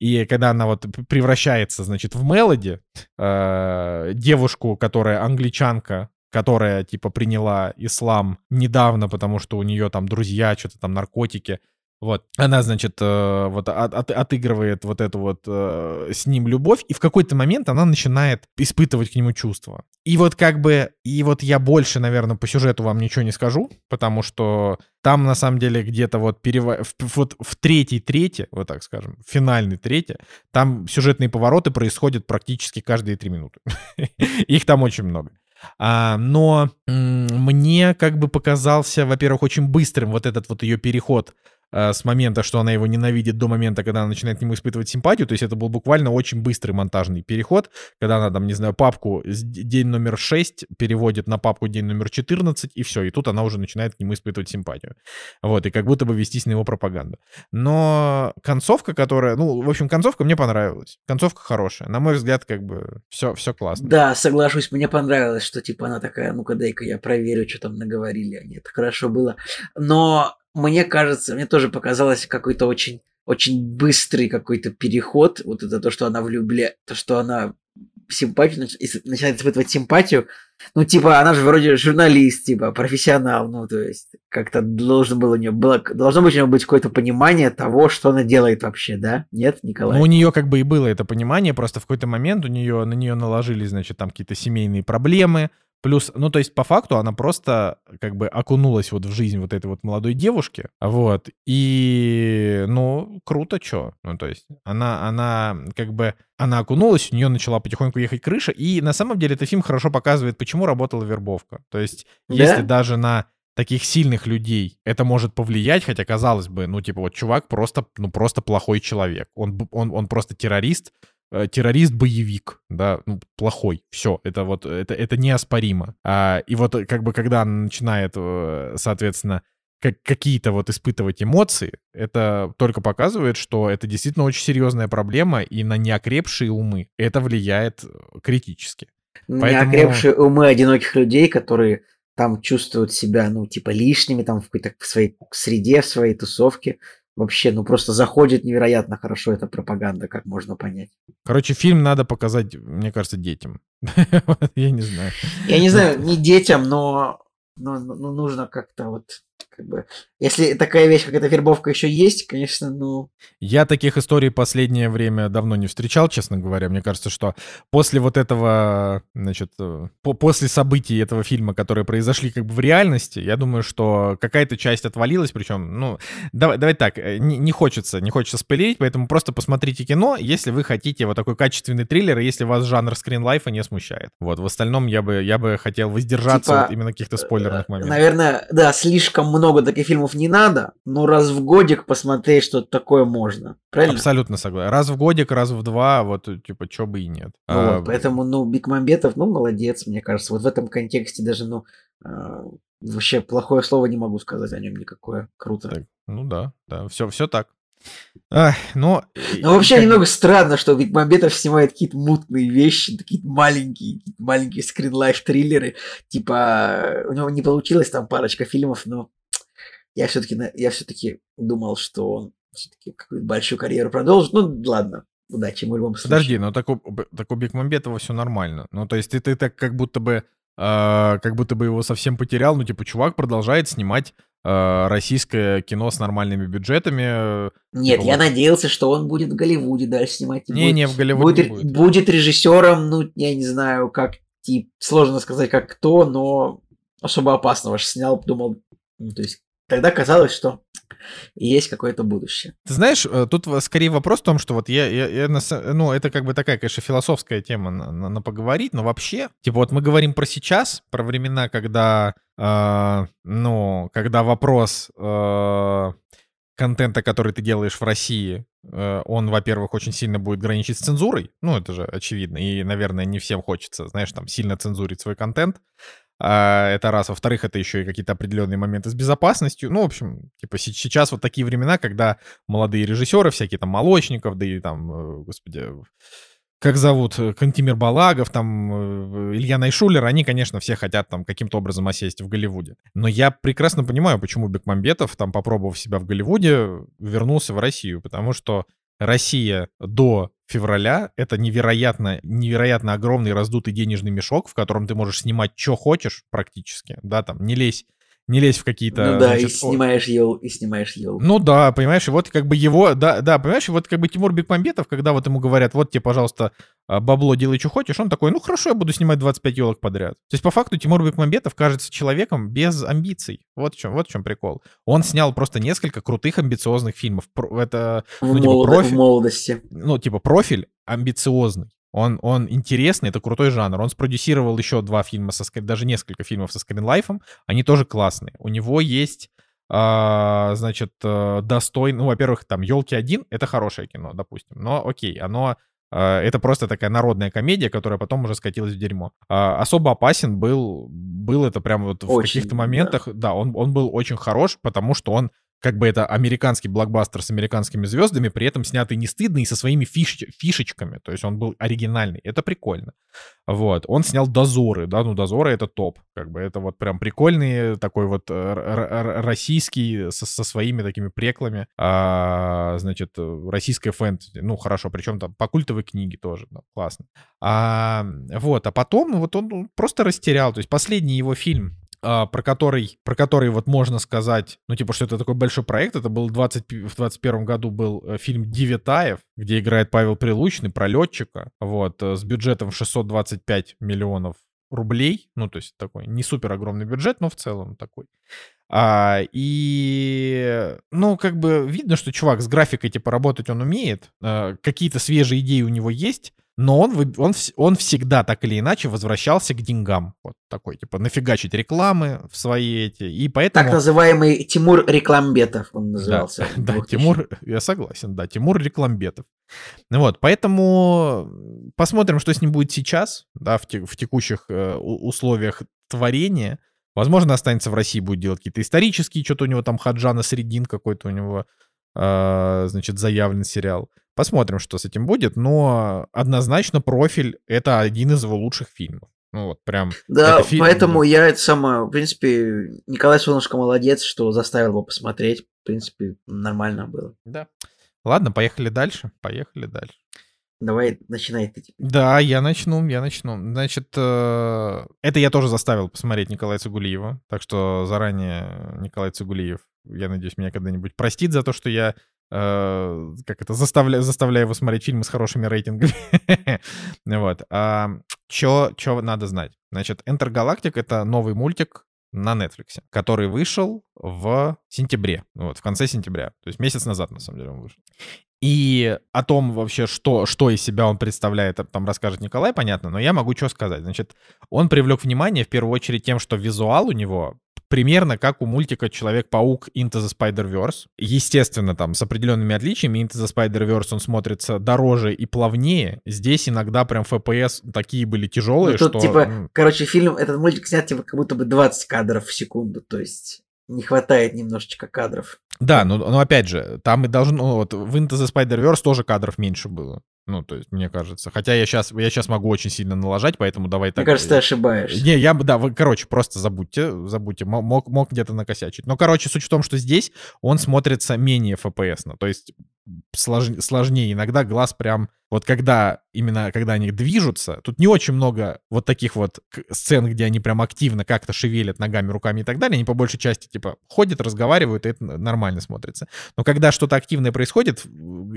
[0.00, 2.80] И когда она вот превращается, значит, в Мелоди,
[3.18, 10.56] э, девушку, которая англичанка, которая, типа, приняла ислам недавно, потому что у нее там друзья,
[10.58, 11.60] что-то там наркотики,
[12.00, 12.24] Вот.
[12.36, 16.92] Она, значит, э, вот от, от, отыгрывает вот эту вот э, с ним любовь, и
[16.92, 19.84] в какой-то момент она начинает испытывать к нему чувства.
[20.04, 23.70] И вот как бы, и вот я больше, наверное, по сюжету вам ничего не скажу,
[23.88, 26.82] потому что там, на самом деле, где-то вот, перево...
[27.14, 30.16] вот в третьей трети, вот так скажем, финальной трети,
[30.50, 33.60] там сюжетные повороты происходят практически каждые три минуты.
[34.48, 35.30] Их там очень много.
[35.78, 41.34] А, но мне как бы показался, во-первых, очень быстрым вот этот вот ее переход
[41.74, 45.26] с момента, что она его ненавидит, до момента, когда она начинает к нему испытывать симпатию.
[45.26, 47.70] То есть это был буквально очень быстрый монтажный переход,
[48.00, 52.70] когда она там, не знаю, папку день номер 6 переводит на папку день номер 14,
[52.74, 54.94] и все, и тут она уже начинает к нему испытывать симпатию.
[55.42, 57.18] Вот, и как будто бы вестись на его пропаганду.
[57.50, 60.98] Но концовка, которая, ну, в общем, концовка мне понравилась.
[61.08, 61.88] Концовка хорошая.
[61.88, 63.88] На мой взгляд, как бы все, все классно.
[63.88, 68.36] Да, соглашусь, мне понравилось, что типа она такая, ну-ка дай-ка я проверю, что там наговорили
[68.36, 68.58] они.
[68.58, 69.36] Это хорошо было.
[69.76, 75.40] Но мне кажется, мне тоже показалось какой-то очень, очень быстрый какой-то переход.
[75.44, 77.54] Вот это то, что она влюбляет, то, что она
[78.08, 78.68] симпатию,
[79.04, 80.26] начинает испытывать симпатию.
[80.74, 85.36] Ну, типа, она же вроде журналист, типа, профессионал, ну, то есть, как-то должно было у
[85.36, 89.26] нее было, должно быть у нее быть какое-то понимание того, что она делает вообще, да?
[89.32, 89.98] Нет, Николай?
[89.98, 92.84] Ну, у нее как бы и было это понимание, просто в какой-то момент у нее,
[92.84, 95.50] на нее наложили, значит, там какие-то семейные проблемы,
[95.84, 99.52] Плюс, ну, то есть, по факту, она просто как бы окунулась вот в жизнь вот
[99.52, 105.92] этой вот молодой девушки, вот, и, ну, круто, чё, ну, то есть, она, она как
[105.92, 109.60] бы, она окунулась, у нее начала потихоньку ехать крыша, и на самом деле этот фильм
[109.60, 111.62] хорошо показывает, почему работала вербовка.
[111.70, 112.34] То есть, да?
[112.34, 117.14] если даже на таких сильных людей это может повлиять, хотя казалось бы, ну, типа, вот
[117.14, 119.28] чувак просто, ну, просто плохой человек.
[119.34, 120.92] Он, он, он просто террорист,
[121.50, 125.94] террорист-боевик, да, ну, плохой, все, это вот, это, это неоспоримо.
[126.04, 129.42] А, и вот э, как бы когда она начинает, э, соответственно,
[129.80, 135.64] как, какие-то вот испытывать эмоции, это только показывает, что это действительно очень серьезная проблема, и
[135.64, 137.84] на неокрепшие умы это влияет
[138.22, 138.88] критически.
[139.28, 139.72] Поэтому...
[139.72, 141.82] Неокрепшие умы одиноких людей, которые
[142.16, 146.78] там чувствуют себя, ну, типа, лишними, там, в какой-то в своей среде, в своей тусовке,
[147.16, 150.90] вообще, ну просто заходит невероятно хорошо эта пропаганда, как можно понять.
[151.24, 153.60] Короче, фильм надо показать, мне кажется, детям.
[154.54, 155.12] Я не знаю.
[155.46, 157.20] Я не знаю, не детям, но,
[157.56, 159.04] но, но нужно как-то вот
[159.56, 159.84] как бы,
[160.18, 163.10] если такая вещь, как эта вербовка еще есть, конечно, ну...
[163.40, 166.68] Я таких историй последнее время давно не встречал, честно говоря.
[166.68, 167.34] Мне кажется, что
[167.70, 172.60] после вот этого, значит, э, по после событий этого фильма, которые произошли как бы в
[172.60, 175.98] реальности, я думаю, что какая-то часть отвалилась, причем, ну,
[176.32, 180.50] давай, давай так, э, не, не хочется, не хочется спойлерить, поэтому просто посмотрите кино, если
[180.50, 184.10] вы хотите вот такой качественный триллер, и если вас жанр скринлайфа не смущает.
[184.20, 187.90] Вот, в остальном я бы, я бы хотел воздержаться типа, от именно каких-то спойлерных моментов.
[187.90, 192.66] Наверное, да, слишком много много таких фильмов не надо, но раз в годик посмотреть что-то
[192.68, 193.56] такое можно.
[193.70, 193.96] Правильно?
[193.96, 194.70] Абсолютно согласен.
[194.70, 197.32] Раз в годик, раз в два, вот типа, чё бы и нет.
[197.46, 200.32] Ну, а, вот, поэтому, ну, Бекмамбетов, ну, молодец, мне кажется.
[200.32, 201.64] Вот в этом контексте даже, ну,
[202.04, 202.44] а,
[202.80, 205.28] вообще плохое слово не могу сказать о нем никакое.
[205.36, 205.68] Круто.
[205.68, 207.48] Так, ну да, да, все, все так.
[208.30, 209.04] Ах, но...
[209.40, 209.84] Ну, вообще как...
[209.84, 215.74] немного странно, что Бекмамбетов снимает какие-то мутные вещи, такие маленькие, маленькие скринлайф-триллеры.
[216.08, 219.10] Типа, у него не получилось там парочка фильмов, но
[219.94, 224.32] я все-таки я все-таки думал, что он все-таки какую-то большую карьеру продолжит.
[224.32, 226.10] Ну, ладно, удачи ему в любом случае.
[226.10, 226.80] Подожди, но так у,
[227.16, 228.66] так у Бекмамбетова все нормально.
[228.70, 230.22] Ну, то есть ты, ты так как будто бы э,
[230.56, 232.56] как будто бы его совсем потерял.
[232.56, 234.14] Ну, типа, чувак продолжает снимать
[234.44, 237.50] э, российское кино с нормальными бюджетами.
[237.72, 238.24] Нет, типа, я вот...
[238.24, 240.48] надеялся, что он будет в Голливуде дальше снимать.
[240.48, 241.76] Не, будет, не, в Голливуде будет, будет.
[241.76, 246.60] Будет режиссером, ну, я не знаю, как, тип, сложно сказать, как кто, но
[247.00, 248.56] особо опасного же снял, думал,
[248.98, 250.62] ну, то есть тогда казалось, что
[251.34, 252.54] есть какое-то будущее.
[252.66, 256.10] Ты знаешь, э, тут скорее вопрос в том, что вот я, я, я ну, это
[256.10, 259.80] как бы такая, конечно, философская тема на, на, на поговорить, но вообще, типа вот мы
[259.80, 265.92] говорим про сейчас, про времена, когда, э, ну, когда вопрос э,
[266.56, 271.30] контента, который ты делаешь в России, э, он, во-первых, очень сильно будет граничить с цензурой,
[271.42, 275.60] ну, это же очевидно, и, наверное, не всем хочется, знаешь, там, сильно цензурить свой контент,
[276.20, 277.08] а, это раз.
[277.08, 279.70] Во-вторых, это еще и какие-то определенные моменты с безопасностью.
[279.70, 284.46] Ну, в общем, типа сейчас вот такие времена, когда молодые режиссеры, всякие там Молочников, да
[284.46, 285.68] и там, э, господи,
[286.60, 291.86] как зовут, Кантимир Балагов, там, э, Илья Найшулер, они, конечно, все хотят там каким-то образом
[291.88, 292.76] осесть в Голливуде.
[292.94, 298.32] Но я прекрасно понимаю, почему Бекмамбетов, там, попробовав себя в Голливуде, вернулся в Россию, потому
[298.32, 298.64] что
[298.98, 305.52] Россия до февраля— это невероятно, невероятно огромный раздутый денежный мешок, в котором ты можешь снимать,
[305.56, 307.84] что хочешь практически, да, там, не лезь
[308.26, 309.04] не лезь в какие-то...
[309.12, 311.20] Ну да, и значит, о- снимаешь ел, и снимаешь ел.
[311.20, 314.08] Ну да, понимаешь, и вот как бы его, да, да, понимаешь, и вот как бы
[314.08, 316.52] Тимур Бекмамбетов, когда вот ему говорят, вот тебе, пожалуйста,
[316.86, 320.14] а, бабло, делай, что хочешь, он такой, ну хорошо, я буду снимать 25 елок подряд.
[320.30, 323.40] То есть по факту Тимур Бекмамбетов кажется человеком без амбиций.
[323.56, 324.62] Вот в чем, вот в чем прикол.
[324.86, 327.24] Он снял просто несколько крутых амбициозных фильмов.
[327.58, 329.62] Это, в, ну, типа, молодо- профи- в молодости.
[329.70, 331.68] ну, типа, профиль амбициозный.
[331.96, 333.80] Он, он интересный, это крутой жанр.
[333.80, 337.22] Он спродюсировал еще два фильма, со, даже несколько фильмов со скринлайфом.
[337.46, 338.34] Они тоже классные.
[338.40, 339.30] У него есть,
[339.70, 341.98] а, значит, э, достойный...
[341.98, 344.56] Ну, во-первых, там «Елки один»— это хорошее кино, допустим.
[344.60, 345.56] Но окей, оно...
[345.92, 349.12] э, Это просто такая народная комедия, которая потом уже скатилась в дерьмо.
[349.28, 352.56] А, Особо опасен был, был это прям вот в Очень, каких-то да.
[352.56, 353.08] моментах.
[353.14, 355.30] Да, он, он был очень хорош, потому что он
[355.64, 359.56] как бы это американский блокбастер с американскими звездами, при этом снятый не стыдно и со
[359.56, 360.98] своими фиш- фишечками.
[361.02, 362.20] То есть он был оригинальный.
[362.22, 362.92] Это прикольно.
[363.46, 363.86] Вот.
[363.88, 366.00] Он снял «Дозоры», да, ну «Дозоры»— это топ.
[366.14, 371.66] Как бы это вот прям прикольный такой вот э, российский со, со своими такими преклами,
[371.78, 374.40] а, значит, российская фэнтези.
[374.40, 377.06] Ну, хорошо, причем там по культовой книге тоже, да, классно.
[377.40, 378.04] А,
[378.38, 380.52] вот, а потом вот он ну, просто растерял.
[380.52, 385.04] То есть последний его фильм, про который, про который вот можно сказать, ну, типа, что
[385.04, 389.20] это такой большой проект, это был 20, пи- в 21 году был э, фильм «Девятаев»,
[389.36, 394.36] где играет Павел Прилучный, про летчика, вот, э, с бюджетом в 625 миллионов
[394.70, 398.06] рублей, ну, то есть такой не супер огромный бюджет, но в целом такой.
[398.68, 404.56] А, и, ну, как бы видно, что чувак с графикой, типа, работать он умеет, а,
[404.62, 409.54] какие-то свежие идеи у него есть, но он, он, он всегда так или иначе возвращался
[409.54, 410.14] к деньгам.
[410.22, 413.04] Вот такой, типа, нафигачить рекламы в свои эти.
[413.04, 413.64] И поэтому...
[413.64, 416.46] Так называемый Тимур Рекламбетов он назывался.
[416.56, 416.86] Да, 2000-х.
[416.86, 419.26] Тимур, я согласен, да, Тимур Рекламбетов.
[419.90, 421.28] Вот, поэтому
[421.76, 426.60] посмотрим, что с ним будет сейчас, да, в, те- в текущих э, условиях творения.
[426.94, 431.08] Возможно, останется в России, будет делать какие-то исторические, что-то у него там Хаджана Средин какой-то
[431.08, 431.46] у него,
[431.96, 433.90] э, значит, заявлен сериал.
[434.14, 439.08] Посмотрим, что с этим будет, но однозначно профиль— это один из его лучших фильмов.
[439.32, 439.90] Ну вот, прям...
[440.06, 441.06] Да, фильм, поэтому да.
[441.06, 445.40] я это самое, в принципе, Николай Солнышко молодец, что заставил его посмотреть.
[445.62, 447.16] В принципе, нормально было.
[447.24, 447.48] Да.
[448.04, 449.94] Ладно, поехали дальше, поехали дальше.
[450.60, 451.62] Давай, начинай ты.
[451.62, 451.74] теперь.
[451.90, 453.36] Да, я начну, я начну.
[453.36, 460.08] Значит, э, это я тоже заставил посмотреть Николая Цигулиева, так что заранее Николай Цигулиев, я
[460.08, 461.96] надеюсь, меня когда-нибудь простит за то, что я
[462.30, 465.92] как это заставляю, заставляю его смотреть фильмы с хорошими рейтингами.
[467.06, 467.42] Вот.
[467.50, 467.90] А,
[468.28, 469.52] Чё, чё надо знать?
[469.70, 476.28] Значит, Galactic— это новый мультик на Netflix, который вышел в сентябре, вот, в конце сентября,
[476.42, 477.78] то есть месяц назад, на самом деле, он вышел.
[478.40, 482.98] И о том вообще, что, что из себя он представляет, там расскажет Николай, понятно, но
[482.98, 483.82] я могу что сказать.
[483.82, 484.14] Значит,
[484.50, 487.38] он привлек внимание в первую очередь тем, что визуал у него
[487.74, 490.86] примерно как у мультика «Человек-паук Into the Spider-Verse».
[490.96, 493.00] Естественно, там с определенными отличиями.
[493.00, 496.00] Into the Spider-Verse он смотрится дороже и плавнее.
[496.06, 499.00] Здесь иногда прям FPS такие были тяжелые, Ну, тут, что...
[499.00, 502.80] типа, Короче, фильм, этот мультик снят, типа, как будто бы 20 кадров в секунду.
[502.80, 505.40] То есть не хватает немножечко кадров.
[505.60, 507.36] Да, но, но опять же, там и должно...
[507.38, 510.02] ну, Вот, в Into the Spider-Verse тоже кадров меньше было.
[510.26, 511.30] Ну, то есть, мне кажется.
[511.30, 513.98] Хотя я сейчас, я сейчас могу очень сильно налажать, поэтому давай так...
[513.98, 515.04] Мне кажется, ты ошибаешься.
[515.04, 518.86] Не, я бы, да, вы, короче, просто забудьте, забудьте, мо- мог, мог где-то накосячить.
[518.86, 522.54] Но, короче, суть в том, что здесь он смотрится менее FPS, то есть
[523.16, 524.12] слож- сложнее.
[524.12, 529.16] Иногда глаз прям, вот когда, именно когда они движутся, тут не очень много вот таких
[529.16, 529.40] вот
[529.70, 532.76] сцен, где они прям активно как-то шевелят ногами, руками и так далее.
[532.76, 536.08] Они по большей части, типа, ходят, разговаривают, и это нормально смотрится.
[536.36, 537.84] Но когда что-то активное происходит,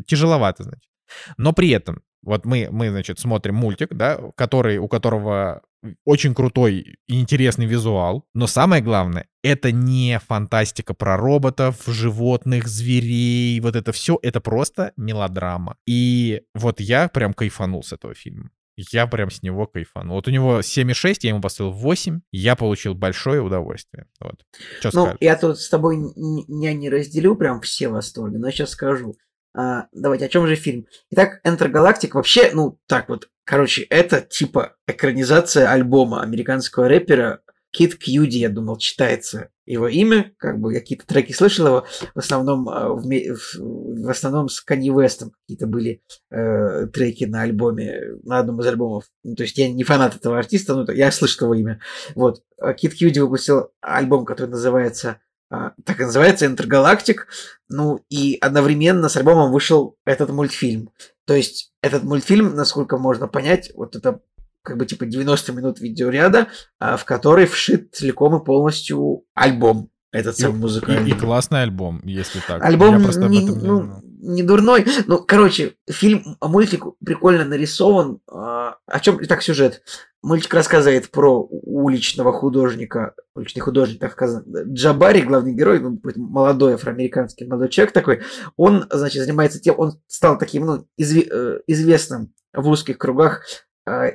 [0.07, 0.89] тяжеловато, значит.
[1.37, 5.61] Но при этом, вот мы, мы, значит, смотрим мультик, да, который, у которого
[6.05, 13.59] очень крутой и интересный визуал, но самое главное, это не фантастика про роботов, животных, зверей,
[13.61, 15.77] вот это все, это просто мелодрама.
[15.87, 18.49] И вот я прям кайфанул с этого фильма.
[18.91, 20.15] Я прям с него кайфанул.
[20.17, 24.05] Вот у него 7,6, я ему поставил 8, я получил большое удовольствие.
[24.19, 24.35] Вот.
[24.79, 25.17] Что Ну, скажешь?
[25.21, 29.15] я тут с тобой н- н- я не разделю прям все восторги, но сейчас скажу.
[29.55, 30.85] А, давайте, о чем же фильм?
[31.11, 37.41] Итак, Enter Galactic вообще, ну, так вот, короче, это типа экранизация альбома американского рэпера
[37.71, 42.69] Кид Кьюди, я думал, читается его имя, как бы какие-то треки слышал его, в основном,
[42.69, 46.01] а, в, в основном с Канье Вестом какие-то были
[46.31, 49.03] э, треки на альбоме, на одном из альбомов.
[49.23, 51.81] Ну, то есть я не фанат этого артиста, но я слышал его имя.
[52.15, 52.41] Вот.
[52.57, 55.17] А Кид Кьюди выпустил альбом, который называется а,
[55.49, 57.27] так и называется Интергалактик.
[57.69, 60.89] Ну и одновременно с альбомом вышел этот мультфильм.
[61.25, 64.21] То есть этот мультфильм, насколько можно понять, вот это
[64.63, 66.47] как бы типа 90 минут видеоряда,
[66.79, 71.11] а, в который вшит целиком и полностью альбом этот самый музыкальный.
[71.11, 72.63] И, и классный альбом, если так.
[72.63, 74.85] Альбом не, ну, не дурной.
[75.05, 78.19] Ну, короче, фильм, мультик прикольно нарисован.
[78.29, 79.81] А, о чем так сюжет?
[80.23, 87.47] Мультик рассказывает про уличного художника, уличный художник, так сказать, Джабари, главный герой, ну, молодой афроамериканский
[87.47, 88.21] молодой человек такой.
[88.55, 93.43] Он, значит, занимается тем, он стал таким, ну, изве, э, известным в узких кругах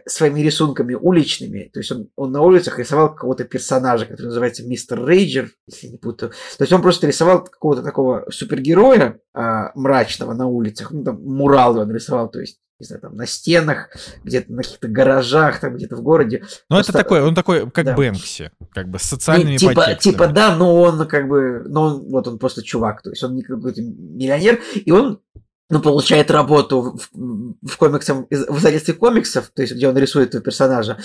[0.07, 1.70] своими рисунками уличными.
[1.73, 5.99] То есть он, он на улицах рисовал какого-то персонажа, который называется Мистер Рейджер, если не
[5.99, 6.32] путаю.
[6.59, 10.90] То есть он просто рисовал какого-то такого супергероя а, мрачного на улицах.
[10.90, 13.90] Ну, там муралы он рисовал, то есть не знаю, там на стенах,
[14.24, 16.43] где-то на каких-то гаражах, там где-то в городе.
[16.69, 17.94] Ну, это такой, он такой, как да.
[17.94, 20.12] Бэнкси, как бы с социальными типа, подтекстами.
[20.12, 23.36] Типа, да, но он как бы, но он, вот он просто чувак, то есть он
[23.36, 25.20] не какой-то миллионер, и он
[25.73, 30.44] ну, получает работу в, в комиксах, в издательстве комиксов, то есть где он рисует этого
[30.44, 30.99] персонажа.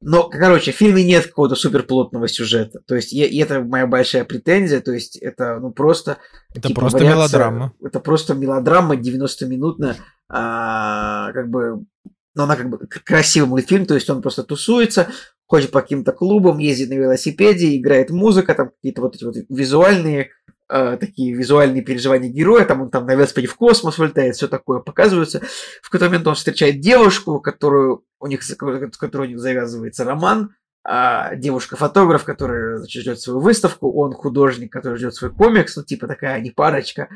[0.00, 2.78] Но, короче, в фильме нет какого-то суперплотного сюжета.
[2.86, 4.80] То есть, и, и это моя большая претензия.
[4.80, 6.18] То есть, это ну просто...
[6.54, 7.72] Это типа, просто вариация, мелодрама.
[7.82, 9.96] Это просто мелодрама 90-минутная,
[10.28, 11.84] а, как бы...
[12.36, 15.08] Но она как бы красивый мультфильм, то есть он просто тусуется,
[15.46, 20.30] ходит по каким-то клубам, ездит на велосипеде, играет музыка, там какие-то вот эти вот визуальные
[20.68, 24.80] э, такие визуальные переживания героя, там он там на велосипеде в космос вылетает, все такое
[24.80, 25.40] показывается.
[25.82, 30.54] В какой-то момент он встречает девушку, которую у них, с которой у них завязывается роман,
[30.84, 36.08] а девушка-фотограф, которая значит, ждет свою выставку, он художник, который ждет свой комикс, ну, типа
[36.08, 37.08] такая не парочка.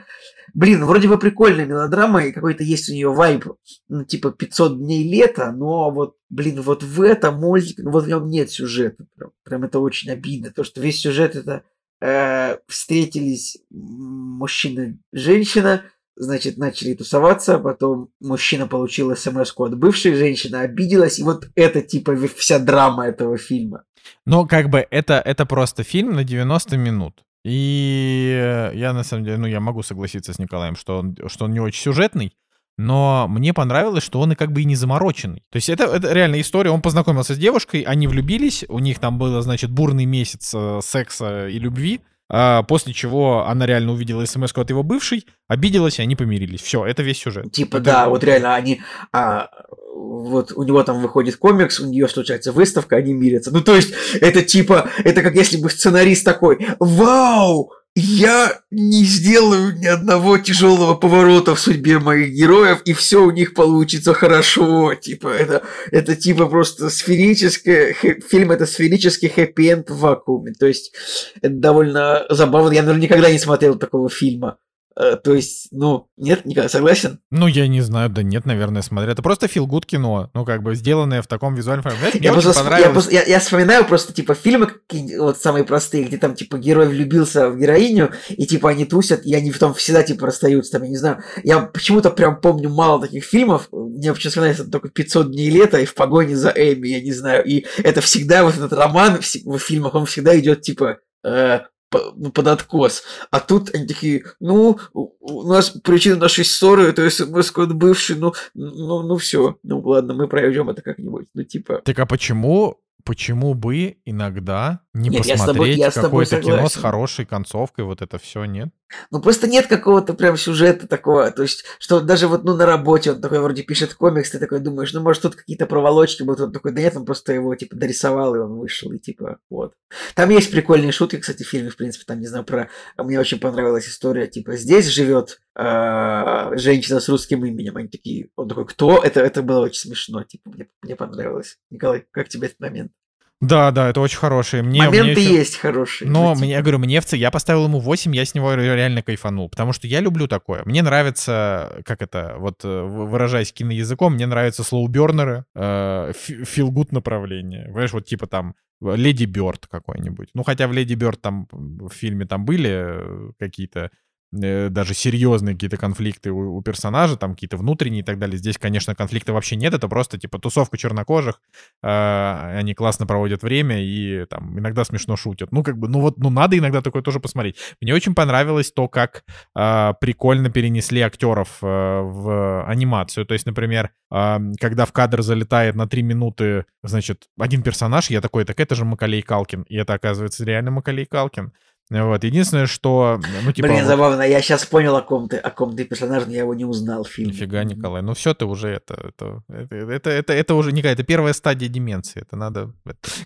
[0.55, 3.45] Блин, вроде бы прикольная мелодрама, и какой-то есть у нее вайб,
[3.89, 8.09] ну, типа 500 дней лета, но вот, блин, вот в этом мультике, ну, вот в
[8.09, 9.05] нем нет сюжета.
[9.17, 11.65] Прям, прям это очень обидно, то, что весь сюжет это
[12.01, 15.85] э, встретились мужчина женщина,
[16.17, 22.17] значит, начали тусоваться, потом мужчина получил смс от бывшей, женщина обиделась, и вот это типа
[22.37, 23.85] вся драма этого фильма.
[24.25, 27.25] Но как бы это, это просто фильм на 90 минут.
[27.45, 31.53] И я на самом деле, ну, я могу согласиться с Николаем, что он, что он
[31.53, 32.33] не очень сюжетный,
[32.79, 35.43] но мне понравилось, что он и как бы и не замороченный.
[35.51, 36.71] То есть это, это реальная история.
[36.71, 41.49] Он познакомился с девушкой, они влюбились, у них там было, значит, бурный месяц э, секса
[41.49, 46.17] и любви, а после чего она реально увидела смс от его бывшей, обиделась, и они
[46.17, 46.61] помирились.
[46.61, 47.53] Все, это весь сюжет.
[47.53, 47.85] Типа, это...
[47.85, 48.81] да, вот реально они...
[49.13, 49.49] А,
[49.95, 53.51] вот у него там выходит комикс, у нее случается выставка, они мирятся.
[53.51, 59.75] Ну, то есть, это типа, это как если бы сценарист такой, вау, я не сделаю
[59.79, 64.95] ни одного тяжелого поворота в судьбе моих героев, и все у них получится хорошо.
[64.95, 70.53] Типа, это, это типа просто сферическое, фильм это сферический хэппи-энд в вакууме.
[70.53, 70.93] То есть,
[71.41, 72.73] это довольно забавно.
[72.73, 74.59] Я, наверное, никогда не смотрел такого фильма.
[74.99, 77.21] Э, то есть, ну, нет, никогда согласен?
[77.31, 79.11] Ну, я не знаю, да нет, наверное, смотрю.
[79.11, 82.19] Это просто фил гуд кино, ну, как бы сделанное в таком визуальном формате.
[82.23, 83.11] Я просто.
[83.11, 86.89] Я, я, я вспоминаю просто, типа, фильмы какие вот самые простые, где там, типа, герой
[86.89, 90.89] влюбился в героиню, и, типа, они тусят, и они потом всегда, типа, расстаются, там, я
[90.89, 91.19] не знаю.
[91.45, 95.85] Я почему-то прям помню мало таких фильмов, мне вообще вспоминается только 500 дней лета и
[95.85, 97.45] в погоне за Эми, я не знаю.
[97.45, 101.61] И это всегда, вот этот роман в, в фильмах, он всегда идет, типа, э,
[101.91, 103.03] под откос.
[103.31, 109.03] А тут они такие, ну, у нас причина нашей ссоры, это смс-код бывший, ну, ну,
[109.03, 111.83] ну все, ну ладно, мы пройдем это как-нибудь, ну типа.
[111.85, 118.03] Так а почему почему бы иногда не нет, посмотреть какое-то кино с хорошей концовкой, вот
[118.03, 118.69] это все, нет?
[119.11, 123.13] Ну, просто нет какого-то прям сюжета такого, то есть, что даже вот, ну, на работе
[123.13, 126.53] он такой вроде пишет комикс, ты такой думаешь, ну, может, тут какие-то проволочки будут, он
[126.53, 129.75] такой, да нет, он просто его, типа, дорисовал, и он вышел, и типа, вот.
[130.15, 132.69] Там есть прикольные шутки, кстати, в фильме, в принципе, там, не знаю, про...
[132.97, 138.49] Мне очень понравилась история, типа, здесь живет э, женщина с русским именем, они такие, он
[138.49, 139.03] такой, кто?
[139.03, 141.59] Это, это было очень смешно, типа, мне, мне понравилось.
[141.71, 142.93] Николай, как тебе этот момент?
[143.41, 144.63] Да, да, это очень хороший.
[144.63, 145.35] Мне, Моменты мне еще...
[145.35, 146.11] есть хорошие.
[146.11, 149.51] Но мне, я говорю, мне в я поставил ему 8, я с него реально кайфанул,
[149.51, 150.63] потому что я люблю такое.
[150.65, 157.65] Мне нравится, как это, вот э, выражаясь киноязыком, мне нравятся слоубернеры, э, филгут направление.
[157.67, 160.31] Понимаешь, вот типа там Леди Бёрд какой-нибудь.
[160.35, 163.91] Ну, хотя в Леди Бёрд там в фильме там были э, какие-то
[164.33, 168.39] даже серьезные какие-то конфликты у, у персонажа, там какие-то внутренние и так далее.
[168.39, 171.41] Здесь, конечно, конфликта вообще нет, это просто типа тусовка чернокожих,
[171.83, 175.53] э, они классно проводят время и там иногда смешно шутят.
[175.53, 177.57] Ну, как бы, ну вот, ну надо иногда такое тоже посмотреть.
[177.81, 179.25] Мне очень понравилось то, как
[179.57, 183.27] э, прикольно перенесли актеров э, в анимацию.
[183.27, 188.21] То есть, например, э, когда в кадр залетает на три минуты, значит, один персонаж, я
[188.21, 191.53] такой, так это же Макалей Калкин, и это оказывается реально Макалей Калкин.
[191.89, 192.25] Вот.
[192.25, 193.69] Единственное, что, ну, типа...
[193.69, 196.55] Блин, забавно, я сейчас понял, о ком ты, о ком ты персонаж, но я его
[196.55, 197.33] не узнал в фильме.
[197.33, 198.03] Нифига, Николай.
[198.03, 201.69] Ну все, ты уже это, это, это, это, это, это уже, Николай, это первая стадия
[201.69, 202.23] деменции.
[202.23, 202.73] Это надо...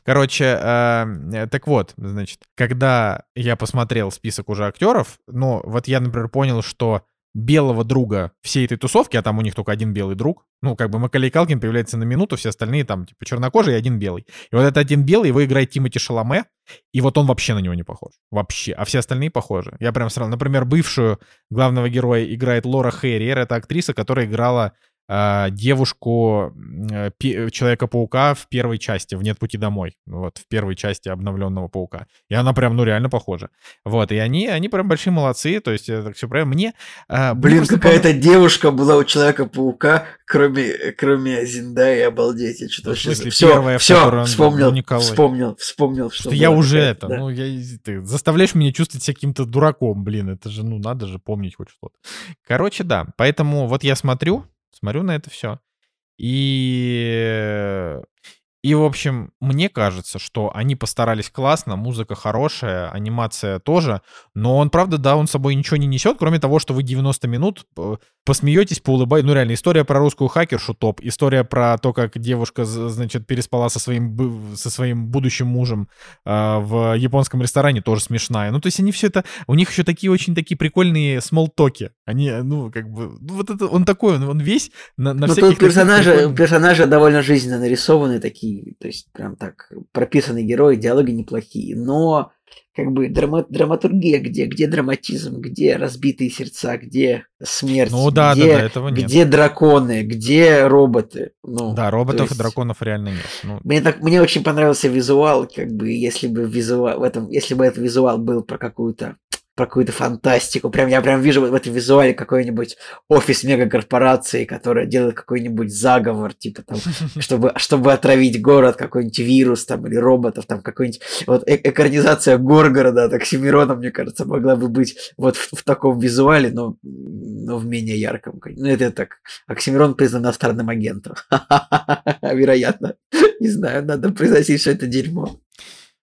[0.04, 6.28] Короче, э, так вот, значит, когда я посмотрел список уже актеров, ну, вот я, например,
[6.28, 7.02] понял, что
[7.34, 10.90] белого друга всей этой тусовки, а там у них только один белый друг, ну, как
[10.90, 14.26] бы Макалей Калкин появляется на минуту, все остальные там, типа, чернокожий и один белый.
[14.50, 16.44] И вот этот один белый, его играет Тимоти Шаломе,
[16.92, 18.12] и вот он вообще на него не похож.
[18.30, 18.72] Вообще.
[18.72, 19.76] А все остальные похожи.
[19.80, 20.30] Я прям сразу...
[20.30, 21.18] Например, бывшую
[21.50, 23.38] главного героя играет Лора Хэрриер.
[23.38, 24.72] Это актриса, которая играла
[25.50, 26.54] девушку
[26.90, 29.96] э, Человека-паука в первой части, в «Нет пути домой».
[30.06, 32.06] Вот, в первой части обновленного Паука.
[32.28, 33.50] И она прям, ну, реально похожа.
[33.84, 35.58] Вот, и они, они прям большие молодцы.
[35.60, 36.54] То есть, это все правильно.
[36.54, 36.74] Мне...
[37.08, 42.60] мне Блин, какая-то девушка была у Человека-паука, кроме, кроме Зиндаи, обалдеть.
[42.60, 45.02] Я что-то В смысле, все, первая, все, вспомнил, ну, Николай.
[45.02, 47.18] вспомнил, вспомнил, что Что я уже это, да.
[47.18, 47.44] ну, я,
[47.82, 51.70] ты заставляешь меня чувствовать себя каким-то дураком, блин, это же, ну, надо же помнить хоть
[51.70, 51.94] что-то.
[52.46, 54.44] Короче, да, поэтому вот я смотрю,
[54.80, 55.60] смотрю на это все,
[56.18, 57.98] и...
[58.62, 64.02] И, в общем, мне кажется, что они постарались классно, музыка хорошая, анимация тоже,
[64.34, 67.66] но он, правда, да, он собой ничего не несет, кроме того, что вы 90 минут
[67.78, 69.26] э, посмеетесь, поулыбаетесь.
[69.26, 73.78] Ну, реально, история про русскую хакершу топ, история про то, как девушка, значит, переспала со
[73.78, 75.88] своим, со своим будущим мужем
[76.24, 78.50] э, в японском ресторане, тоже смешная.
[78.50, 79.24] Ну, то есть они все это...
[79.46, 81.90] У них еще такие очень такие прикольные смолтоки.
[82.04, 83.16] Они, ну, как бы...
[83.20, 83.66] Ну, вот это...
[83.66, 87.58] Он такой, он, он весь на, на Ну, всяких тут персонажи, прикольных- персонажи довольно жизненно
[87.58, 92.32] нарисованы такие, то есть прям так прописанные герои, диалоги неплохие, но
[92.74, 98.40] как бы драма- драматургия где, где драматизм, где разбитые сердца, где смерть, Ну, да, да,
[98.40, 99.04] где, да, этого нет.
[99.06, 101.32] где драконы, где роботы.
[101.42, 103.26] Ну, Да, то роботов и есть- драконов реально нет.
[103.42, 107.54] Ну, Мне, так, мне очень понравился визуал, как бы, если бы визуал, в этом, если
[107.54, 109.16] бы этот визуал был про какую-то
[109.60, 110.70] про какую-то фантастику.
[110.70, 112.78] Прям я прям вижу в этом визуале какой-нибудь
[113.08, 116.78] офис мегакорпорации, которая делает какой-нибудь заговор, типа там,
[117.18, 121.02] чтобы, чтобы отравить город, какой-нибудь вирус там или роботов, там какой-нибудь...
[121.26, 125.98] Вот э- экранизация Горгорода, так Оксимирона, мне кажется, могла бы быть вот в, в таком
[125.98, 128.40] визуале, но, но в менее ярком.
[128.56, 129.18] Ну, это так.
[129.46, 131.16] Оксимирон признан иностранным агентом.
[132.22, 132.94] Вероятно.
[133.40, 135.38] Не знаю, надо произносить, что это дерьмо.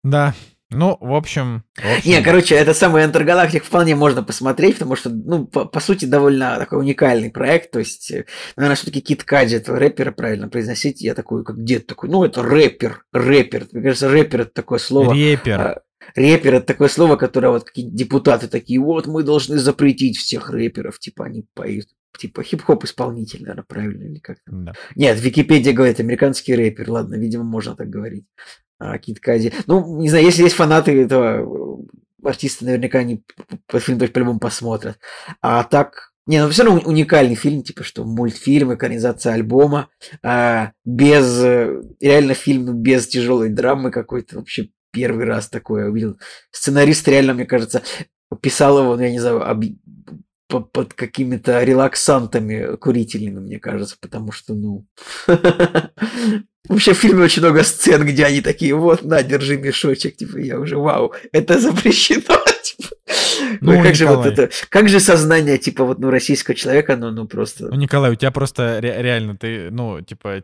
[0.04, 0.36] да.
[0.70, 1.64] Ну, в общем...
[1.78, 5.80] в общем, Не, короче, это самый Интергалактик вполне можно посмотреть, потому что, ну, по, по
[5.80, 7.72] сути, довольно такой уникальный проект.
[7.72, 8.26] То есть, э,
[8.58, 11.02] наверное, все-таки Кит этого рэпера правильно произносить.
[11.02, 13.68] Я такой, как дед такой, ну, это рэпер, рэпер.
[13.72, 15.14] Мне кажется, рэпер это такое слово.
[15.14, 15.60] Репер.
[15.60, 15.82] а,
[16.16, 21.00] Рэпер это такое слово, которое вот какие депутаты такие, вот мы должны запретить всех рэперов,
[21.00, 21.88] типа они поют,
[22.18, 24.74] типа хип-хоп исполнитель, наверное, правильно или как то Да.
[24.96, 28.26] Нет, Википедия говорит американский рэпер, ладно, видимо, можно так говорить.
[28.80, 29.52] А, Кит Кади.
[29.66, 31.82] Ну, не знаю, если есть фанаты этого
[32.24, 35.00] э, артиста, наверняка они п- п- фильм по-любому посмотрят.
[35.42, 39.90] А так, не, ну все равно уникальный фильм, типа что мультфильм, экранизация альбома,
[40.24, 46.18] а, без, э, реально фильм без тяжелой драмы какой-то, вообще первый раз такое увидел.
[46.52, 47.82] Сценарист реально, мне кажется,
[48.42, 49.64] писал его, ну, я не знаю, об-
[50.06, 50.18] по-
[50.48, 54.86] под какими-то релаксантами курительными, мне кажется, потому что, ну...
[56.70, 60.60] Вообще в фильме очень много сцен, где они такие, вот, на, держи мешочек, типа, я
[60.60, 62.96] уже, вау, это запрещено, типа.
[63.62, 67.26] Ну, как же вот это, как же сознание, типа, вот, ну, российского человека, оно, ну,
[67.26, 67.68] просто...
[67.68, 70.44] Ну, Николай, у тебя просто ре- реально, ты, ну, типа,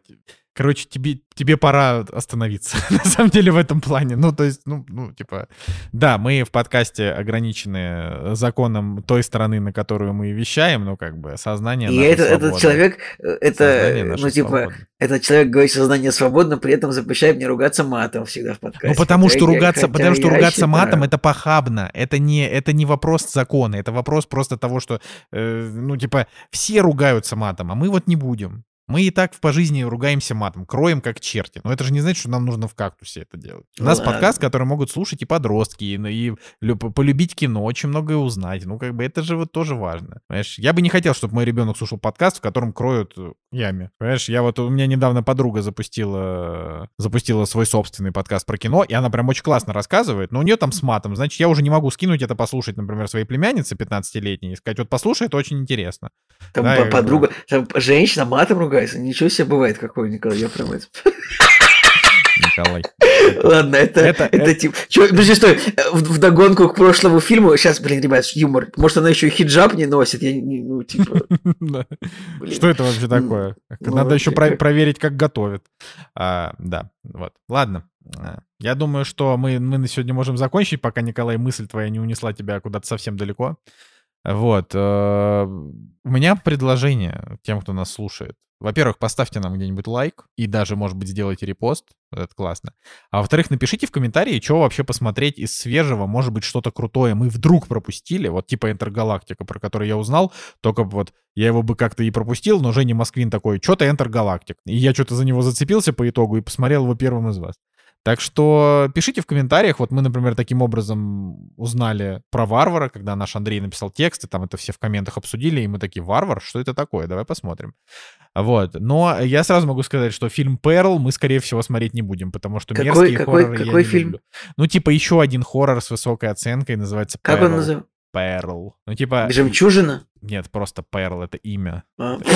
[0.53, 4.15] короче, тебе, тебе пора остановиться, на самом деле, в этом плане.
[4.15, 5.47] Ну, то есть, ну, ну, типа,
[5.91, 11.35] да, мы в подкасте ограничены законом той страны, на которую мы вещаем, ну, как бы,
[11.37, 14.75] сознание И это, этот человек, э, это, ну, типа, свободно.
[14.99, 18.87] этот человек говорит, сознание свободно, при этом запрещает мне ругаться матом всегда в подкасте.
[18.89, 21.89] Ну, потому Хотя что я- ругаться, хотя потому что я ругаться считаю- матом это похабно.
[21.93, 25.01] Это не, это не вопрос закона, это вопрос просто того, что,
[25.31, 28.63] э, ну, типа, все ругаются матом, а мы вот не будем.
[28.87, 31.61] Мы и так по жизни ругаемся матом, кроем как черти.
[31.63, 33.65] Но это же не значит, что нам нужно в кактусе это делать.
[33.79, 34.11] У Ну нас ладно.
[34.13, 38.65] подкаст, который могут слушать и подростки, и, и лю- полюбить кино, очень многое узнать.
[38.65, 40.19] Ну, как бы это же вот тоже важно.
[40.27, 43.91] Понимаешь, я бы не хотел, чтобы мой ребенок слушал подкаст, в котором кроют э, яме.
[43.97, 48.93] Понимаешь, я вот, у меня недавно подруга запустила, запустила свой собственный подкаст про кино, и
[48.93, 51.15] она прям очень классно рассказывает, но у нее там с матом.
[51.15, 54.89] Значит, я уже не могу скинуть это послушать, например, своей племяннице 15-летней и сказать, вот
[54.89, 56.09] послушай, это очень интересно.
[56.53, 60.85] Там Да, подруга, там женщина матом ругается, ничего себе бывает какой, Николай, я прям это...
[62.39, 62.83] Николай.
[63.43, 64.75] Ладно, это, Это- это, это- типа...
[64.89, 65.59] Чё, подожди, стой,
[65.93, 69.85] в, догонку к прошлому фильму, сейчас, блин, ребят, юмор, может, она еще и хиджаб не
[69.85, 71.25] носит, я не, ну, типа.
[72.51, 73.55] Что это вообще такое?
[73.79, 75.63] ну, Надо еще проверить, как готовят.
[76.15, 77.33] А, да, вот.
[77.47, 77.87] Ладно.
[78.17, 81.99] А, Я думаю, что мы, мы на сегодня можем закончить, пока, Николай, мысль твоя не
[81.99, 83.57] унесла тебя куда-то совсем далеко.
[84.25, 84.71] Вот.
[84.73, 88.35] э, У меня предложение тем, кто нас слушает.
[88.63, 91.83] Во-первых, поставьте нам где-нибудь лайк и даже, может быть, сделайте репост.
[92.13, 92.73] Это классно.
[93.11, 96.05] А во-вторых, напишите в комментарии, что вообще посмотреть из свежего.
[96.05, 98.29] Может быть, что-то крутое мы вдруг пропустили.
[98.29, 100.31] Вот типа Интергалактика, про который я узнал.
[100.61, 104.55] Только вот я его бы как-то и пропустил, но Женя Москвин такой, что-то Интергалактик.
[104.65, 107.55] И я что-то за него зацепился по итогу и посмотрел его первым из вас.
[108.03, 109.79] Так что пишите в комментариях.
[109.79, 114.43] Вот мы, например, таким образом узнали про варвара, когда наш Андрей написал текст, и там
[114.43, 117.07] это все в комментах обсудили, и мы такие, варвар, что это такое?
[117.07, 117.73] Давай посмотрим.
[118.35, 118.73] Вот.
[118.79, 122.59] Но я сразу могу сказать, что фильм «Перл» мы, скорее всего, смотреть не будем, потому
[122.59, 124.03] что Какой- мерзкие какой- хорроры я какой не фильм?
[124.07, 124.19] люблю.
[124.57, 127.45] Ну, типа еще один хоррор с высокой оценкой называется Как «Перл».
[127.51, 127.89] он называется?
[128.11, 128.75] «Перл».
[128.85, 129.27] Ну, типа...
[129.29, 130.05] Жемчужина?
[130.21, 131.83] Нет, просто «Перл»— это имя.
[131.97, 132.17] А.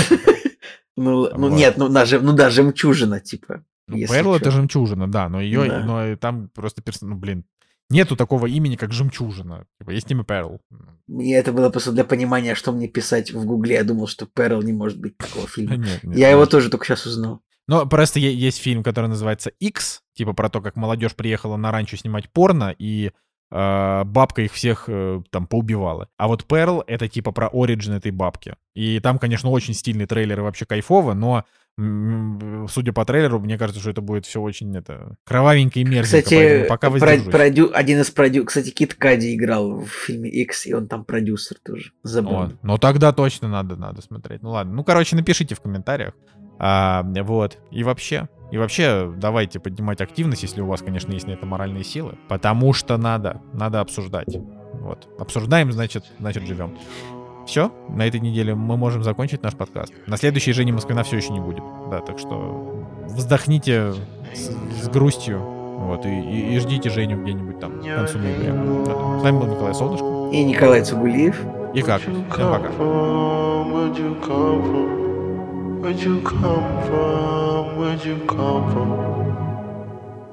[1.00, 3.64] Ну, ну нет, ну, даже, ну да, жемчужина, типа.
[3.88, 5.80] Ну, Перл— это жемчужина, да, но ее, Да.
[5.84, 7.02] но там просто перс...
[7.02, 7.46] ну, блин,
[7.90, 9.66] нету такого имени, как жемчужина.
[9.80, 10.60] Типа, есть имя Перл.
[11.08, 13.76] Мне это было просто для понимания, что мне писать в гугле.
[13.76, 15.78] Я думал, что Перл не может быть такого фильма.
[15.78, 16.50] Нет, нет, Я его нет.
[16.50, 17.42] тоже только сейчас узнал.
[17.70, 21.98] Но просто есть фильм, который называется X, типа про то, как молодежь приехала на ранчо
[21.98, 23.12] снимать порно, и
[23.52, 26.08] э, бабка их всех э, там поубивала.
[26.18, 28.56] А вот Перл— это типа про оригин этой бабки.
[28.78, 31.46] И там, конечно, очень стильный трейлер и вообще кайфово, но
[32.70, 36.68] судя по трейлеру, мне кажется, что это будет все очень это кровавенько и мерзенько, Кстати,
[36.68, 38.46] пока про- продю- один из продю...
[38.46, 41.92] Кстати, Кит Кади играл в фильме X, и он там продюсер тоже.
[42.04, 42.32] Забыл.
[42.32, 42.56] Вот.
[42.62, 44.44] Ну тогда точно надо, надо смотреть.
[44.44, 44.74] Ну ладно.
[44.74, 46.14] Ну, короче, напишите в комментариях.
[46.60, 47.58] А, вот.
[47.72, 48.30] И вообще.
[48.52, 52.16] И вообще, давайте поднимать активность, если у вас, конечно, есть на это моральные силы.
[52.28, 53.42] Потому что надо.
[53.54, 54.38] Надо обсуждать.
[54.74, 55.08] Вот.
[55.20, 56.78] Обсуждаем, значит, значит, живем.
[57.48, 59.94] Все, на этой неделе мы можем закончить наш подкаст.
[60.06, 61.64] На следующей Жени Москвина все еще не будет.
[61.90, 63.94] Да, так что вздохните
[64.34, 64.52] с,
[64.84, 65.40] с грустью.
[65.40, 68.54] Вот, и, и- и ждите Женю где-нибудь там к концу ноября.
[68.54, 68.88] Вот.
[69.20, 70.06] С вами был Николай Солнышко.
[70.36, 71.40] И Николай Цугулиев.
[71.74, 72.02] И как?
[72.02, 72.68] Всем пока.
[72.70, 75.82] Where'd you come from?
[75.82, 77.78] Where'd you come from?
[77.78, 78.90] Where'd you come from?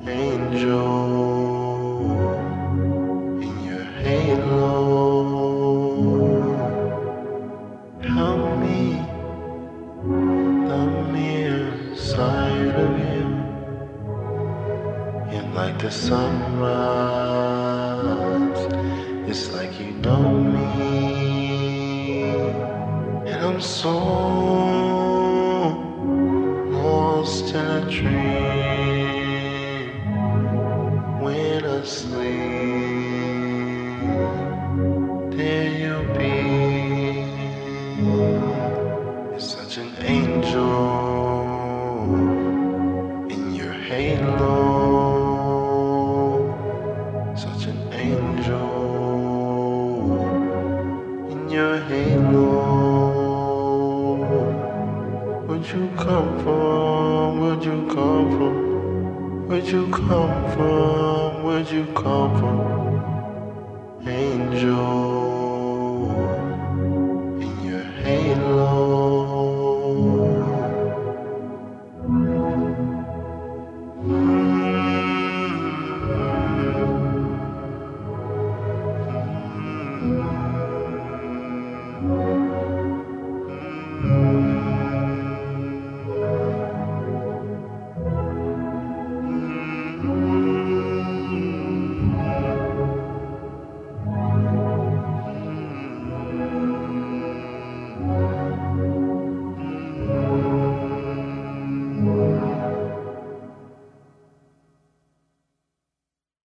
[0.08, 1.54] Angel
[3.40, 4.53] in your halo.
[15.54, 16.34] Like the sunrise.
[19.28, 22.22] It's like you know me.
[23.30, 23.96] And I'm so
[26.82, 28.34] lost in a dream.
[31.22, 32.23] When I sleep,
[57.94, 59.48] come from?
[59.48, 61.44] Where'd you come from?
[61.44, 64.08] Where'd you come from?
[64.08, 65.13] Angel